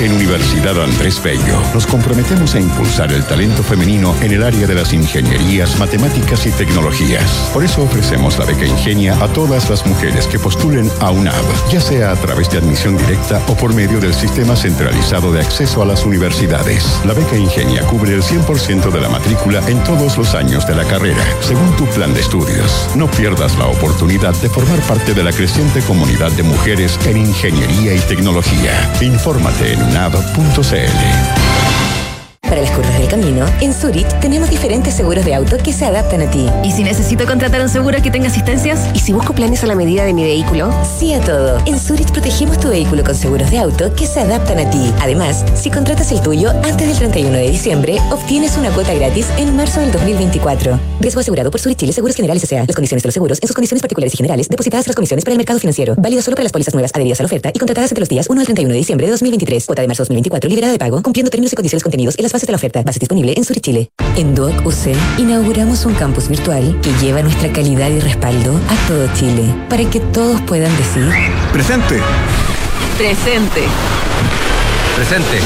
En 0.02 0.12
Universidad 0.14 0.82
Andrés 0.82 1.22
Bello 1.22 1.62
nos 1.72 1.86
comprometemos 1.86 2.56
a 2.56 2.60
impulsar 2.60 3.12
el 3.12 3.24
talento 3.24 3.62
femenino 3.62 4.16
en 4.20 4.32
el 4.32 4.42
área 4.42 4.66
de 4.66 4.74
las 4.74 4.92
ingenierías, 4.92 5.78
matemáticas 5.78 6.44
y 6.44 6.50
tecnologías. 6.50 7.22
Por 7.54 7.62
eso 7.62 7.82
ofrecemos 7.82 8.36
la 8.36 8.44
beca 8.44 8.66
Ingenia 8.66 9.14
a 9.22 9.28
todas 9.28 9.70
las 9.70 9.86
mujeres 9.86 10.26
que 10.26 10.40
postulen 10.40 10.90
a 10.98 11.12
UNAV, 11.12 11.70
ya 11.70 11.80
sea 11.80 12.10
a 12.10 12.16
través 12.16 12.50
de 12.50 12.58
admisión 12.58 12.96
directa 12.96 13.40
o 13.46 13.54
por 13.54 13.74
medio 13.74 14.00
del 14.00 14.12
sistema 14.12 14.56
centralizado 14.56 15.30
de 15.30 15.40
acceso 15.40 15.82
a 15.82 15.86
las 15.86 16.04
universidades. 16.04 17.00
La 17.04 17.14
beca 17.14 17.36
Ingenia 17.36 17.86
cubre 17.86 18.12
el 18.12 18.24
100% 18.24 18.90
de 18.90 19.00
la 19.00 19.08
matrícula 19.08 19.62
en 19.68 19.84
todos 19.84 20.18
los 20.18 20.34
años 20.34 20.66
de 20.66 20.74
la 20.74 20.84
carrera, 20.84 21.24
según 21.40 21.76
tu 21.76 21.86
plan 21.86 22.12
de 22.12 22.22
estudios. 22.22 22.88
No 22.96 23.08
pierdas 23.08 23.56
la 23.56 23.66
oportunidad 23.68 24.34
de 24.42 24.48
formar 24.50 24.80
parte 24.80 25.14
de 25.14 25.22
la 25.22 25.30
creciente 25.30 25.80
comunidad 25.82 26.32
de 26.32 26.42
mujeres 26.42 26.98
en 27.06 27.18
ingeniería 27.18 27.94
y 27.94 28.00
tecnología. 28.00 28.92
Infórmate 29.00 29.74
en 29.74 29.91
unab.cl. 29.92 31.41
Para 32.52 32.60
las 32.60 32.70
curvas 32.72 32.98
del 32.98 33.08
camino, 33.08 33.46
en 33.62 33.72
Zurich 33.72 34.06
tenemos 34.20 34.50
diferentes 34.50 34.92
seguros 34.92 35.24
de 35.24 35.34
auto 35.34 35.56
que 35.56 35.72
se 35.72 35.86
adaptan 35.86 36.20
a 36.20 36.30
ti. 36.30 36.46
¿Y 36.62 36.70
si 36.70 36.84
necesito 36.84 37.24
contratar 37.24 37.62
un 37.62 37.68
seguro 37.70 38.02
que 38.02 38.10
tenga 38.10 38.28
asistencias? 38.28 38.90
¿Y 38.92 38.98
si 38.98 39.14
busco 39.14 39.32
planes 39.32 39.64
a 39.64 39.66
la 39.68 39.74
medida 39.74 40.04
de 40.04 40.12
mi 40.12 40.22
vehículo? 40.22 40.70
Sí 40.98 41.14
a 41.14 41.20
todo. 41.20 41.62
En 41.64 41.78
Zurich 41.78 42.12
protegemos 42.12 42.60
tu 42.60 42.68
vehículo 42.68 43.04
con 43.04 43.14
seguros 43.14 43.50
de 43.50 43.58
auto 43.58 43.94
que 43.94 44.06
se 44.06 44.20
adaptan 44.20 44.58
a 44.58 44.68
ti. 44.68 44.92
Además, 45.00 45.46
si 45.54 45.70
contratas 45.70 46.12
el 46.12 46.20
tuyo 46.20 46.50
antes 46.62 46.88
del 46.88 46.98
31 46.98 47.38
de 47.38 47.50
diciembre, 47.50 47.98
obtienes 48.10 48.58
una 48.58 48.70
cuota 48.70 48.92
gratis 48.92 49.28
en 49.38 49.56
marzo 49.56 49.80
del 49.80 49.90
2024. 49.92 50.78
Riesgo 51.00 51.20
asegurado 51.20 51.50
por 51.50 51.58
Zurich 51.58 51.78
Chile 51.78 51.94
Seguros 51.94 52.16
Generales 52.16 52.44
S.A. 52.44 52.66
Las 52.66 52.76
condiciones 52.76 53.02
de 53.02 53.06
los 53.06 53.14
seguros 53.14 53.38
en 53.40 53.48
sus 53.48 53.54
condiciones 53.54 53.80
particulares 53.80 54.12
y 54.12 54.18
generales 54.18 54.50
depositadas 54.50 54.84
en 54.84 54.90
las 54.90 54.96
comisiones 54.96 55.24
para 55.24 55.32
el 55.32 55.38
mercado 55.38 55.58
financiero. 55.58 55.94
Válido 55.96 56.20
solo 56.20 56.34
para 56.34 56.44
las 56.44 56.52
pólizas 56.52 56.74
nuevas 56.74 56.90
adheridas 56.94 57.18
a 57.18 57.22
la 57.22 57.28
oferta 57.28 57.50
y 57.54 57.58
contratadas 57.58 57.92
entre 57.92 58.00
los 58.00 58.10
días 58.10 58.26
1 58.28 58.38
al 58.38 58.44
31 58.44 58.72
de 58.74 58.78
diciembre 58.78 59.06
de 59.06 59.12
2023. 59.12 59.64
Cuota 59.64 59.80
de 59.80 59.88
marzo 59.88 60.02
2024 60.02 60.50
liberada 60.50 60.72
de 60.72 60.78
pago, 60.78 61.00
cumpliendo 61.02 61.30
términos 61.30 61.50
y 61.54 61.56
condiciones 61.56 61.82
contenidos 61.82 62.18
en 62.18 62.24
las 62.24 62.32
bases 62.32 62.41
de 62.46 62.52
la 62.52 62.56
oferta. 62.56 62.82
Base 62.82 62.98
disponible 62.98 63.34
en 63.36 63.44
Zurich 63.44 63.62
Chile. 63.62 63.90
En 64.16 64.34
Duoc 64.34 64.66
UC 64.66 64.94
inauguramos 65.18 65.84
un 65.86 65.94
campus 65.94 66.28
virtual 66.28 66.78
que 66.82 66.92
lleva 66.94 67.22
nuestra 67.22 67.52
calidad 67.52 67.90
y 67.90 68.00
respaldo 68.00 68.58
a 68.68 68.88
todo 68.88 69.08
Chile 69.14 69.44
para 69.68 69.88
que 69.88 70.00
todos 70.00 70.40
puedan 70.42 70.74
decir 70.76 71.08
Presente. 71.52 72.00
Presente. 72.98 73.62
Presente. 74.94 75.38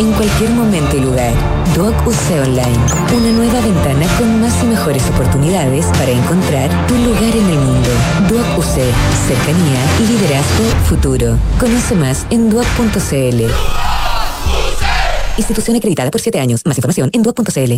en 0.00 0.12
cualquier 0.12 0.50
momento 0.50 0.96
y 0.96 1.00
lugar. 1.00 1.32
Duoc 1.74 1.94
UC 2.06 2.42
Online, 2.42 2.78
una 3.16 3.30
nueva 3.32 3.60
ventana 3.60 4.06
con 4.18 4.40
más 4.40 4.62
y 4.62 4.66
mejores 4.66 5.08
oportunidades 5.10 5.86
para 5.86 6.10
encontrar 6.10 6.86
tu 6.86 6.94
lugar 6.94 7.34
en 7.34 7.50
el 7.50 7.58
mundo. 7.58 7.88
Duoc 8.28 8.58
UC, 8.58 8.82
cercanía, 9.28 9.80
liderazgo, 10.00 10.64
futuro. 10.88 11.38
Conoce 11.58 11.94
más 11.94 12.26
en 12.30 12.50
duoc.cl. 12.50 13.93
Institución 15.36 15.76
acreditada 15.76 16.10
por 16.10 16.20
7 16.20 16.38
años. 16.38 16.62
Más 16.64 16.78
información 16.78 17.10
en 17.12 17.22
duoc.cl. 17.22 17.72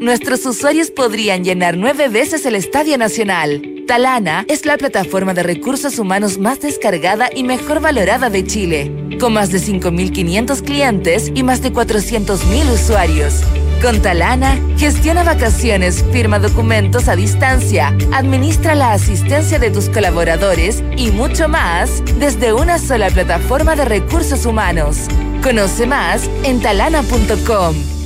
Nuestros 0.00 0.44
usuarios 0.46 0.90
podrían 0.90 1.44
llenar 1.44 1.76
nueve 1.76 2.08
veces 2.08 2.46
el 2.46 2.54
Estadio 2.54 2.96
Nacional. 2.98 3.62
Talana 3.86 4.44
es 4.48 4.64
la 4.64 4.78
plataforma 4.78 5.34
de 5.34 5.42
recursos 5.42 5.98
humanos 5.98 6.38
más 6.38 6.60
descargada 6.60 7.28
y 7.34 7.44
mejor 7.44 7.80
valorada 7.80 8.30
de 8.30 8.46
Chile, 8.46 9.16
con 9.20 9.34
más 9.34 9.50
de 9.52 9.58
5.500 9.58 10.62
clientes 10.62 11.30
y 11.34 11.42
más 11.42 11.60
de 11.60 11.72
400.000 11.72 12.72
usuarios. 12.72 13.42
Con 13.82 14.00
Talana, 14.00 14.58
gestiona 14.76 15.22
vacaciones, 15.22 16.04
firma 16.12 16.38
documentos 16.38 17.08
a 17.08 17.16
distancia, 17.16 17.88
administra 18.12 18.74
la 18.74 18.92
asistencia 18.92 19.58
de 19.58 19.70
tus 19.70 19.88
colaboradores 19.88 20.82
y 20.96 21.10
mucho 21.10 21.48
más 21.48 22.02
desde 22.18 22.52
una 22.52 22.78
sola 22.78 23.10
plataforma 23.10 23.76
de 23.76 23.84
recursos 23.84 24.46
humanos. 24.46 25.08
Conoce 25.42 25.86
más 25.86 26.28
en 26.44 26.60
talana.com. 26.60 27.99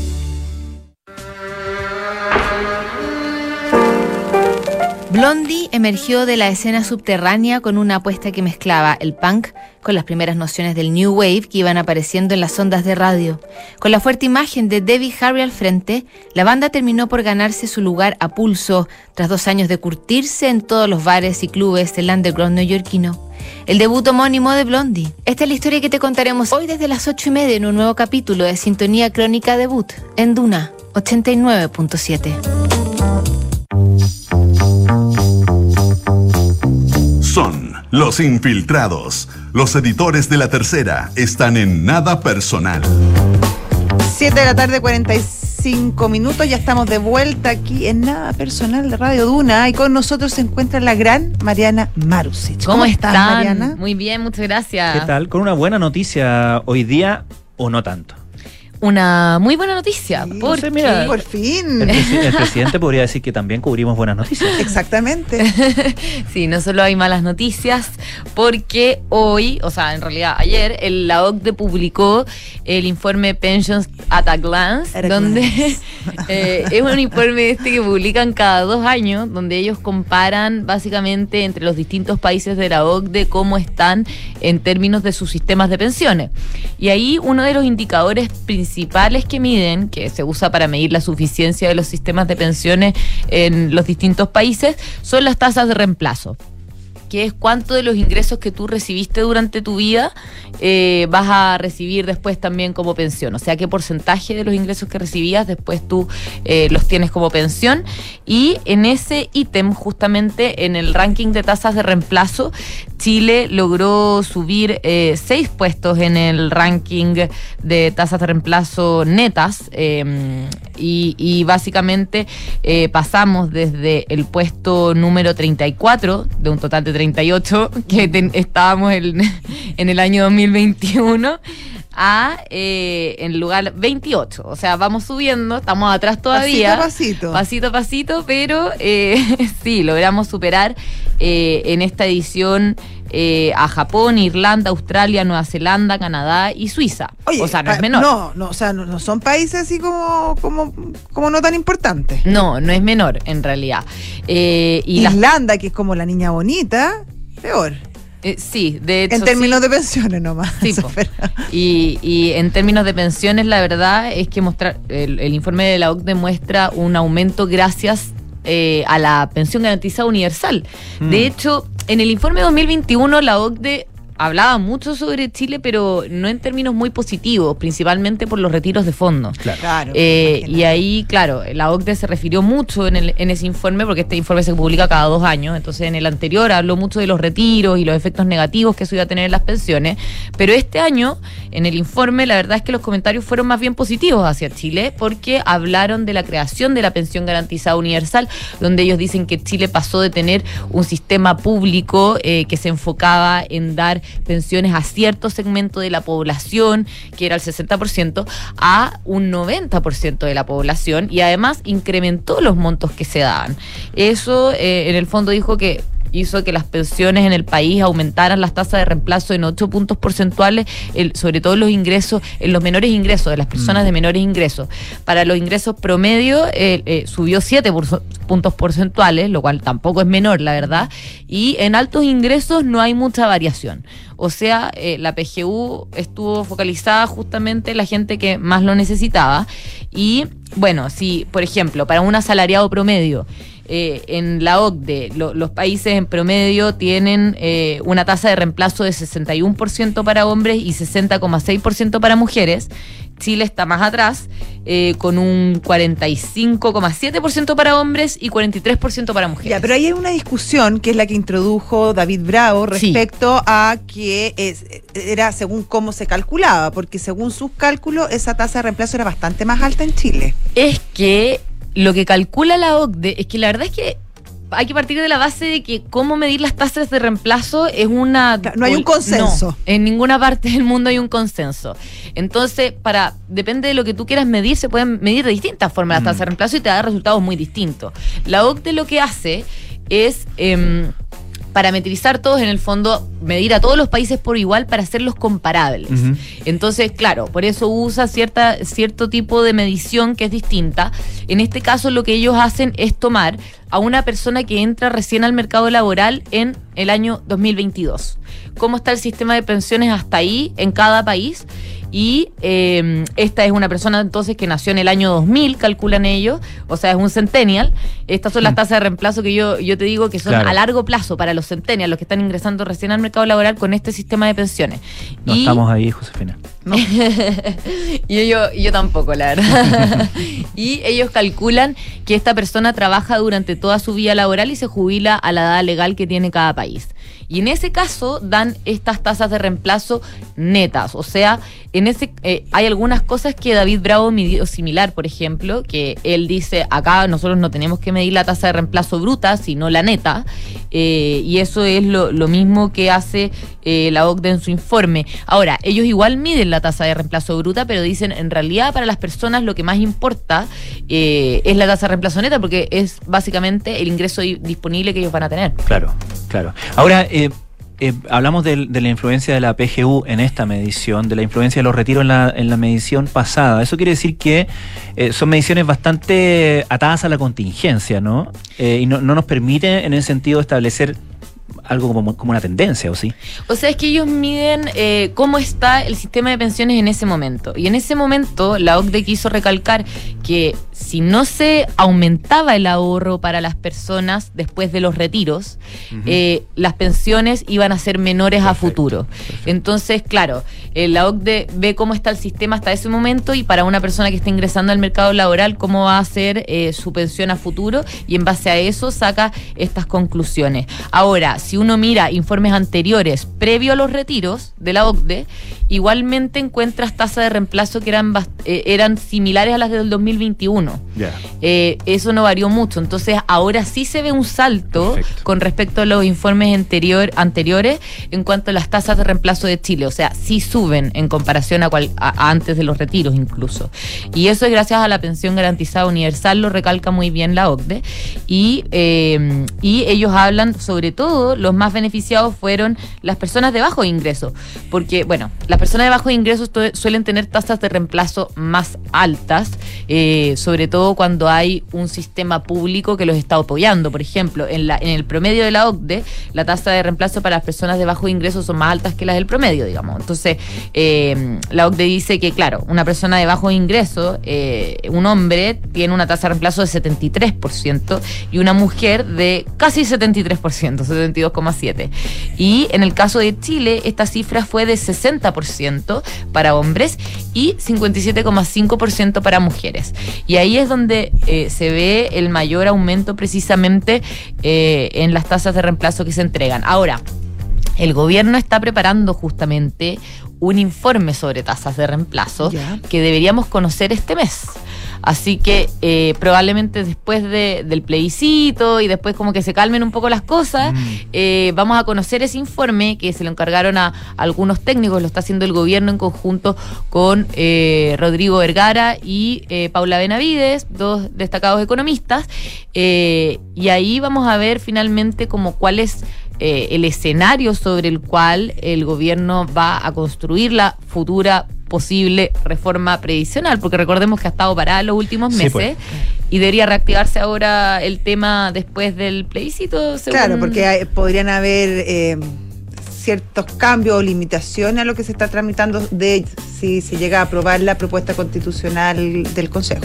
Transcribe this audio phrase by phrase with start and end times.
[5.14, 9.50] Blondie emergió de la escena subterránea con una apuesta que mezclaba el punk
[9.80, 13.40] con las primeras nociones del new wave que iban apareciendo en las ondas de radio.
[13.78, 16.04] Con la fuerte imagen de Debbie Harry al frente,
[16.34, 20.62] la banda terminó por ganarse su lugar a pulso tras dos años de curtirse en
[20.62, 23.30] todos los bares y clubes del underground neoyorquino.
[23.66, 25.12] El debut homónimo de Blondie.
[25.26, 27.76] Esta es la historia que te contaremos hoy desde las ocho y media en un
[27.76, 32.83] nuevo capítulo de Sintonía Crónica Debut en Duna 89.7.
[37.34, 39.28] Son los infiltrados.
[39.52, 42.80] Los editores de la tercera están en nada personal.
[44.16, 46.48] 7 de la tarde, 45 minutos.
[46.48, 49.68] Ya estamos de vuelta aquí en Nada Personal de Radio Duna.
[49.68, 52.64] Y con nosotros se encuentra la gran Mariana Marusic.
[52.66, 53.12] ¿Cómo, estás?
[53.12, 53.74] Mariana?
[53.76, 55.00] Muy bien, muchas gracias.
[55.00, 55.28] ¿Qué tal?
[55.28, 57.24] Con una buena noticia hoy día
[57.56, 58.14] o no tanto.
[58.84, 60.24] Una muy buena noticia.
[60.24, 61.06] Sí, porque mira.
[61.06, 61.82] Por fin.
[61.82, 64.50] El, presi- el presidente podría decir que también cubrimos buenas noticias.
[64.60, 65.44] Exactamente.
[66.32, 67.90] Sí, no solo hay malas noticias,
[68.34, 72.24] porque hoy, o sea, en realidad ayer, el, la OCDE publicó
[72.64, 75.78] el informe Pensions at a Glance, At a donde glance.
[76.28, 81.64] eh, es un informe este que publican cada dos años, donde ellos comparan básicamente entre
[81.64, 84.06] los distintos países de la OCDE cómo están
[84.40, 86.30] en términos de sus sistemas de pensiones.
[86.78, 88.73] Y ahí uno de los indicadores principales
[89.28, 92.94] que miden, que se usa para medir la suficiencia de los sistemas de pensiones
[93.28, 96.36] en los distintos países, son las tasas de reemplazo
[97.14, 100.12] que es cuánto de los ingresos que tú recibiste durante tu vida
[100.58, 103.34] eh, vas a recibir después también como pensión.
[103.36, 106.08] O sea, qué porcentaje de los ingresos que recibías después tú
[106.44, 107.84] eh, los tienes como pensión.
[108.26, 112.52] Y en ese ítem, justamente en el ranking de tasas de reemplazo,
[112.98, 117.26] Chile logró subir eh, seis puestos en el ranking
[117.62, 119.70] de tasas de reemplazo netas.
[119.72, 122.26] eh, y, y básicamente
[122.62, 129.20] eh, pasamos desde el puesto número 34 de un total de 38 que estábamos en,
[129.76, 131.38] en el año 2021
[131.96, 134.42] a eh, en lugar 28.
[134.44, 136.76] O sea, vamos subiendo, estamos atrás todavía.
[136.76, 137.32] Pasito a pasito.
[137.32, 140.74] Pasito a pasito, pero eh, sí, logramos superar
[141.20, 142.76] eh, en esta edición
[143.10, 147.10] eh, a Japón, Irlanda, Australia, Nueva Zelanda, Canadá y Suiza.
[147.26, 148.02] Oye, o sea, no es menor.
[148.02, 150.74] No, no, o sea, no, no son países así como, como,
[151.12, 152.26] como no tan importantes.
[152.26, 153.84] No, no es menor en realidad.
[154.26, 157.04] Eh, y las- Irlanda, que es como la niña bonita,
[157.40, 157.74] peor.
[158.24, 159.16] Eh, sí, de hecho.
[159.16, 159.26] En sí.
[159.26, 160.52] términos de pensiones nomás.
[160.60, 160.74] Sí,
[161.52, 165.78] y, y en términos de pensiones, la verdad es que mostrar, el, el informe de
[165.78, 168.14] la OCDE muestra un aumento gracias
[168.44, 170.64] eh, a la pensión garantizada universal.
[171.00, 171.10] Mm.
[171.10, 173.86] De hecho, en el informe 2021 la OCDE
[174.16, 178.92] hablaba mucho sobre Chile, pero no en términos muy positivos, principalmente por los retiros de
[178.92, 179.36] fondos.
[179.38, 179.92] Claro.
[179.94, 184.02] Eh, y ahí, claro, la OCDE se refirió mucho en, el- en ese informe, porque
[184.02, 187.20] este informe se publica cada dos años, entonces en el anterior habló mucho de los
[187.20, 189.98] retiros y los efectos negativos que eso iba a tener en las pensiones,
[190.38, 191.18] pero este año,
[191.50, 194.92] en el informe, la verdad es que los comentarios fueron más bien positivos hacia Chile,
[194.96, 198.28] porque hablaron de la creación de la pensión garantizada universal,
[198.60, 203.42] donde ellos dicen que Chile pasó de tener un sistema público eh, que se enfocaba
[203.48, 206.86] en dar pensiones a cierto segmento de la población,
[207.16, 208.26] que era el 60%,
[208.56, 213.56] a un 90% de la población y además incrementó los montos que se daban.
[213.94, 215.82] Eso eh, en el fondo dijo que
[216.14, 219.98] hizo que las pensiones en el país aumentaran las tasas de reemplazo en 8 puntos
[219.98, 224.22] porcentuales, el- sobre todo los ingresos, en los menores ingresos, de las personas de menores
[224.22, 224.68] ingresos.
[225.04, 230.06] Para los ingresos promedio eh, eh, subió 7 por- puntos porcentuales, lo cual tampoco es
[230.06, 230.88] menor, la verdad,
[231.28, 233.84] y en altos ingresos no hay mucha variación.
[234.16, 239.46] O sea, eh, la PGU estuvo focalizada justamente en la gente que más lo necesitaba.
[239.90, 243.26] Y bueno, si, por ejemplo, para un asalariado promedio,
[243.66, 248.84] eh, en la OCDE, lo- los países en promedio tienen eh, una tasa de reemplazo
[248.84, 252.68] de 61% para hombres y 60,6% para mujeres.
[253.20, 254.28] Chile está más atrás,
[254.66, 259.50] eh, con un 45,7% para hombres y 43% para mujeres.
[259.50, 262.92] Ya, pero ahí hay una discusión que es la que introdujo David Bravo Sí.
[262.92, 268.58] respecto a que es, era según cómo se calculaba, porque según sus cálculos esa tasa
[268.60, 270.34] de reemplazo era bastante más alta en Chile.
[270.54, 271.40] es que
[271.74, 273.98] lo que calcula la OCDE es que la verdad es que
[274.50, 277.86] hay que partir de la base de que cómo medir las tasas de reemplazo es
[277.86, 278.40] una...
[278.54, 279.50] No hay un consenso.
[279.50, 281.76] No, en ninguna parte del mundo hay un consenso.
[282.14, 285.96] Entonces, para depende de lo que tú quieras medir, se pueden medir de distintas formas
[285.96, 287.92] las tasas de reemplazo y te da resultados muy distintos.
[288.26, 289.44] La OCDE lo que hace
[289.88, 290.26] es...
[290.36, 290.92] em,
[291.54, 295.88] parametrizar todos en el fondo, medir a todos los países por igual para hacerlos comparables.
[296.44, 300.90] Entonces, claro, por eso usa cierta, cierto tipo de medición que es distinta.
[301.28, 303.38] En este caso, lo que ellos hacen es tomar
[303.70, 308.18] a una persona que entra recién al mercado laboral en el año 2022.
[308.58, 311.46] ¿Cómo está el sistema de pensiones hasta ahí en cada país?
[311.96, 316.40] Y eh, esta es una persona entonces que nació en el año 2000, calculan ellos,
[316.66, 317.72] o sea, es un centennial.
[318.08, 320.48] Estas son las tasas de reemplazo que yo, yo te digo que son Claro.
[320.48, 323.74] a largo plazo para los centennials, los que están ingresando recién al mercado laboral con
[323.74, 324.80] este sistema de pensiones.
[325.24, 326.36] No Y- estamos ahí, Josefina.
[328.08, 330.08] y yo, y yo tampoco, la verdad.
[330.56, 335.14] y ellos calculan que esta persona trabaja durante toda su vida laboral y se jubila
[335.14, 336.88] a la edad legal que tiene cada país.
[337.28, 340.02] Y en ese caso dan estas tasas de reemplazo
[340.36, 340.94] netas.
[340.94, 341.40] O sea,
[341.74, 346.26] en ese eh, hay algunas cosas que David Bravo midió similar, por ejemplo, que él
[346.28, 350.24] dice, acá nosotros no tenemos que medir la tasa de reemplazo bruta, sino la neta.
[350.70, 353.30] eh, y eso es lo, lo mismo que hace
[353.62, 355.06] eh, la OCDE en su informe.
[355.26, 358.96] Ahora, ellos igual miden la tasa de reemplazo bruta, pero dicen, en realidad para las
[358.96, 360.46] personas lo que más importa
[360.88, 365.00] eh, es la tasa de reemplazo neta, porque es básicamente el ingreso di- disponible que
[365.00, 365.52] ellos van a tener.
[365.66, 365.92] Claro,
[366.28, 366.52] claro.
[366.76, 367.06] Ahora,
[367.80, 371.64] eh, hablamos de, la influencia de la PGU en esta medición, de la influencia de
[371.64, 373.62] los retiros en la, en la medición pasada.
[373.62, 374.46] Eso quiere decir que
[374.96, 378.30] eh, son mediciones bastante atadas a la contingencia, ¿no?
[378.58, 380.96] Eh, y no, no nos permite en ese sentido establecer
[381.64, 383.12] algo como, como una tendencia, ¿o sí?
[383.48, 387.06] O sea, es que ellos miden eh, cómo está el sistema de pensiones en ese
[387.06, 387.52] momento.
[387.56, 389.84] Y en ese momento la OCDE quiso recalcar
[390.22, 395.58] que si no se aumentaba el ahorro para las personas después de los retiros,
[396.06, 399.06] eh, las pensiones iban a ser menores a futuro.
[399.46, 400.42] Entonces, claro,
[400.74, 404.10] eh, la OCDE ve cómo está el sistema hasta ese momento y para una persona
[404.10, 407.84] que está ingresando al mercado laboral, cómo va a ser eh, su pensión a futuro
[408.06, 410.66] y en base a eso saca estas conclusiones.
[410.90, 415.26] Ahora, si uno mira informes anteriores, previo a los retiros de la OCDE,
[415.68, 418.12] igualmente encuentras tasas de reemplazo que eran,
[418.44, 420.78] eh, eran similares a las del 2021.
[420.96, 421.12] Ya.
[421.40, 422.80] Eh, eso no varió mucho.
[422.80, 427.80] Entonces, ahora sí se ve un salto con respecto a los informes anterior, anteriores
[428.10, 429.86] en cuanto a las tasas de reemplazo de Chile.
[429.86, 433.70] O sea, sí suben en comparación a, cual- a- a antes de los retiros incluso.
[434.14, 437.82] Y eso es gracias a la pensión garantizada universal, lo recalca muy bien la OCDE.
[438.26, 443.84] Y, eh, y ellos hablan, sobre todo, los más beneficiados fueron las personas de bajo
[443.84, 444.32] ingreso.
[444.70, 449.50] Porque, bueno, las personas de bajo ingreso suelen tener tasas de reemplazo más altas,
[449.86, 453.90] eh, sobre todo cuando hay un sistema público que los está apoyando.
[453.90, 457.36] Por ejemplo, en, la, en el promedio de la OCDE, la tasa de reemplazo para
[457.36, 460.00] las personas de bajo ingreso son más altas que las del promedio, digamos.
[460.00, 460.38] Entonces,
[460.72, 465.92] eh, la OCDE dice que, claro, una persona de bajo ingreso, eh, un hombre, tiene
[465.92, 468.00] una tasa de reemplazo de 73%
[468.32, 470.84] y una mujer de casi 73%,
[471.34, 471.90] 72,7%.
[472.36, 476.98] Y en el caso de Chile, esta cifra fue de 60% para hombres
[477.32, 479.94] y 57,5% para mujeres.
[480.26, 484.02] Y ahí es donde eh, se ve el mayor aumento precisamente
[484.42, 486.62] eh, en las tasas de reemplazo que se entregan.
[486.64, 487.00] Ahora,
[487.76, 489.98] el gobierno está preparando justamente
[490.40, 492.52] un informe sobre tasas de reemplazo
[492.88, 494.42] que deberíamos conocer este mes.
[495.06, 499.90] Así que eh, probablemente después de- del plebiscito y después como que se calmen un
[499.90, 500.72] poco las cosas,
[501.12, 505.20] eh, vamos a conocer ese informe que se lo encargaron a, algunos técnicos, lo está
[505.20, 506.56] haciendo el gobierno en conjunto
[506.88, 512.26] con eh, Rodrigo Vergara y eh, Paula Benavides, dos destacados economistas,
[512.72, 516.02] y ahí vamos a ver finalmente como cuál es
[516.40, 521.46] el escenario sobre el cual el gobierno va a construir la futura
[521.78, 525.76] posible reforma previsional, porque recordemos que ha estado parada los últimos Sí, meses pues.
[526.30, 529.98] y debería reactivarse ahora el tema después del plebiscito.
[529.98, 532.16] según- Claro, porque hay- podrían haber eh,
[533.04, 536.24] ciertos cambios o limitaciones a lo que se está tramitando de
[536.60, 539.82] si se llega a aprobar la propuesta constitucional del Consejo.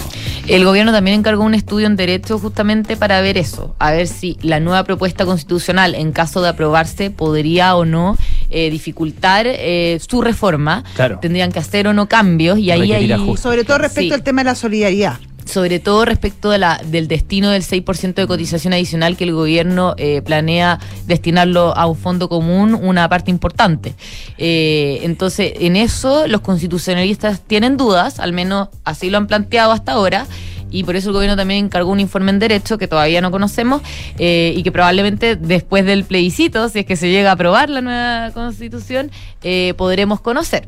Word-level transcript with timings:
El 0.48 0.64
gobierno 0.64 0.92
también 0.94 1.20
encargó 1.20 1.44
un 1.44 1.54
estudio 1.54 1.88
en 1.88 1.96
derecho 1.98 2.40
justamente 2.40 2.96
para 2.98 3.20
ver 3.22 3.38
eso, 3.38 3.76
a 3.80 3.92
ver 3.92 4.08
si 4.08 4.38
la 4.42 4.60
nueva 4.60 4.84
propuesta 4.86 5.26
constitucional, 5.26 5.96
en 5.96 6.12
caso 6.14 6.42
de 6.42 6.50
aprobarse, 6.50 7.12
podría 7.12 7.76
o 7.76 7.84
no 7.84 8.16
eh, 8.50 8.70
dificultar 8.70 9.46
eh, 9.48 10.00
su 10.08 10.22
reforma. 10.22 10.84
Claro. 10.96 11.20
Tendrían 11.20 11.52
que 11.52 11.60
hacer 11.60 11.88
o 11.88 11.94
no 11.94 12.08
cambios 12.08 12.60
y 12.60 12.72
ahí 12.72 12.92
hay... 12.92 13.10
Sobre 13.38 13.64
todo 13.64 13.78
respecto 13.78 14.10
Sí. 14.10 14.14
al 14.14 14.24
tema 14.24 14.42
de 14.42 14.46
la 14.46 14.56
solidaridad. 14.56 15.20
sobre 15.46 15.80
todo 15.80 16.06
respecto 16.06 16.52
de 16.52 16.60
la, 16.60 16.80
del 16.86 17.08
destino 17.08 17.50
del 17.50 17.64
6% 17.64 18.14
de 18.14 18.28
cotización 18.28 18.72
adicional 18.74 19.18
que 19.18 19.24
el 19.24 19.34
gobierno 19.34 19.96
eh, 19.98 20.22
planea 20.22 20.78
destinarlo 21.08 21.76
a 21.76 21.88
un 21.88 21.96
fondo 21.96 22.30
común, 22.30 22.76
una 22.80 23.10
parte 23.10 23.32
importante. 23.32 23.96
Eh, 24.38 25.00
entonces, 25.02 25.54
en 25.60 25.76
eso 25.76 26.28
los 26.28 26.42
constitucionalistas 26.42 27.42
tienen 27.42 27.78
dudas, 27.78 28.20
al 28.20 28.32
menos 28.32 28.68
así 28.84 29.10
lo 29.10 29.18
han 29.18 29.26
planteado 29.26 29.72
hasta 29.72 29.94
ahora. 29.94 30.28
Y 30.72 30.84
por 30.84 30.96
eso 30.96 31.10
el 31.10 31.14
gobierno 31.14 31.36
también 31.36 31.66
encargó 31.66 31.92
un 31.92 32.00
informe 32.00 32.32
en 32.32 32.40
derecho 32.40 32.78
que 32.78 32.88
todavía 32.88 33.22
no 33.22 33.32
conocemos 33.32 33.82
eh, 34.18 34.54
y 34.56 34.64
que 34.64 34.72
probablemente 34.72 35.36
después 35.36 35.86
del 35.86 36.04
plebiscito, 36.04 36.70
si 36.70 36.80
es 36.80 36.86
que 36.86 36.96
se 36.96 37.10
llega 37.10 37.30
a 37.30 37.34
aprobar 37.34 37.70
la 37.70 37.82
nueva 37.82 38.32
constitución, 38.32 39.12
eh, 39.44 39.74
podremos 39.78 40.22
conocer. 40.22 40.66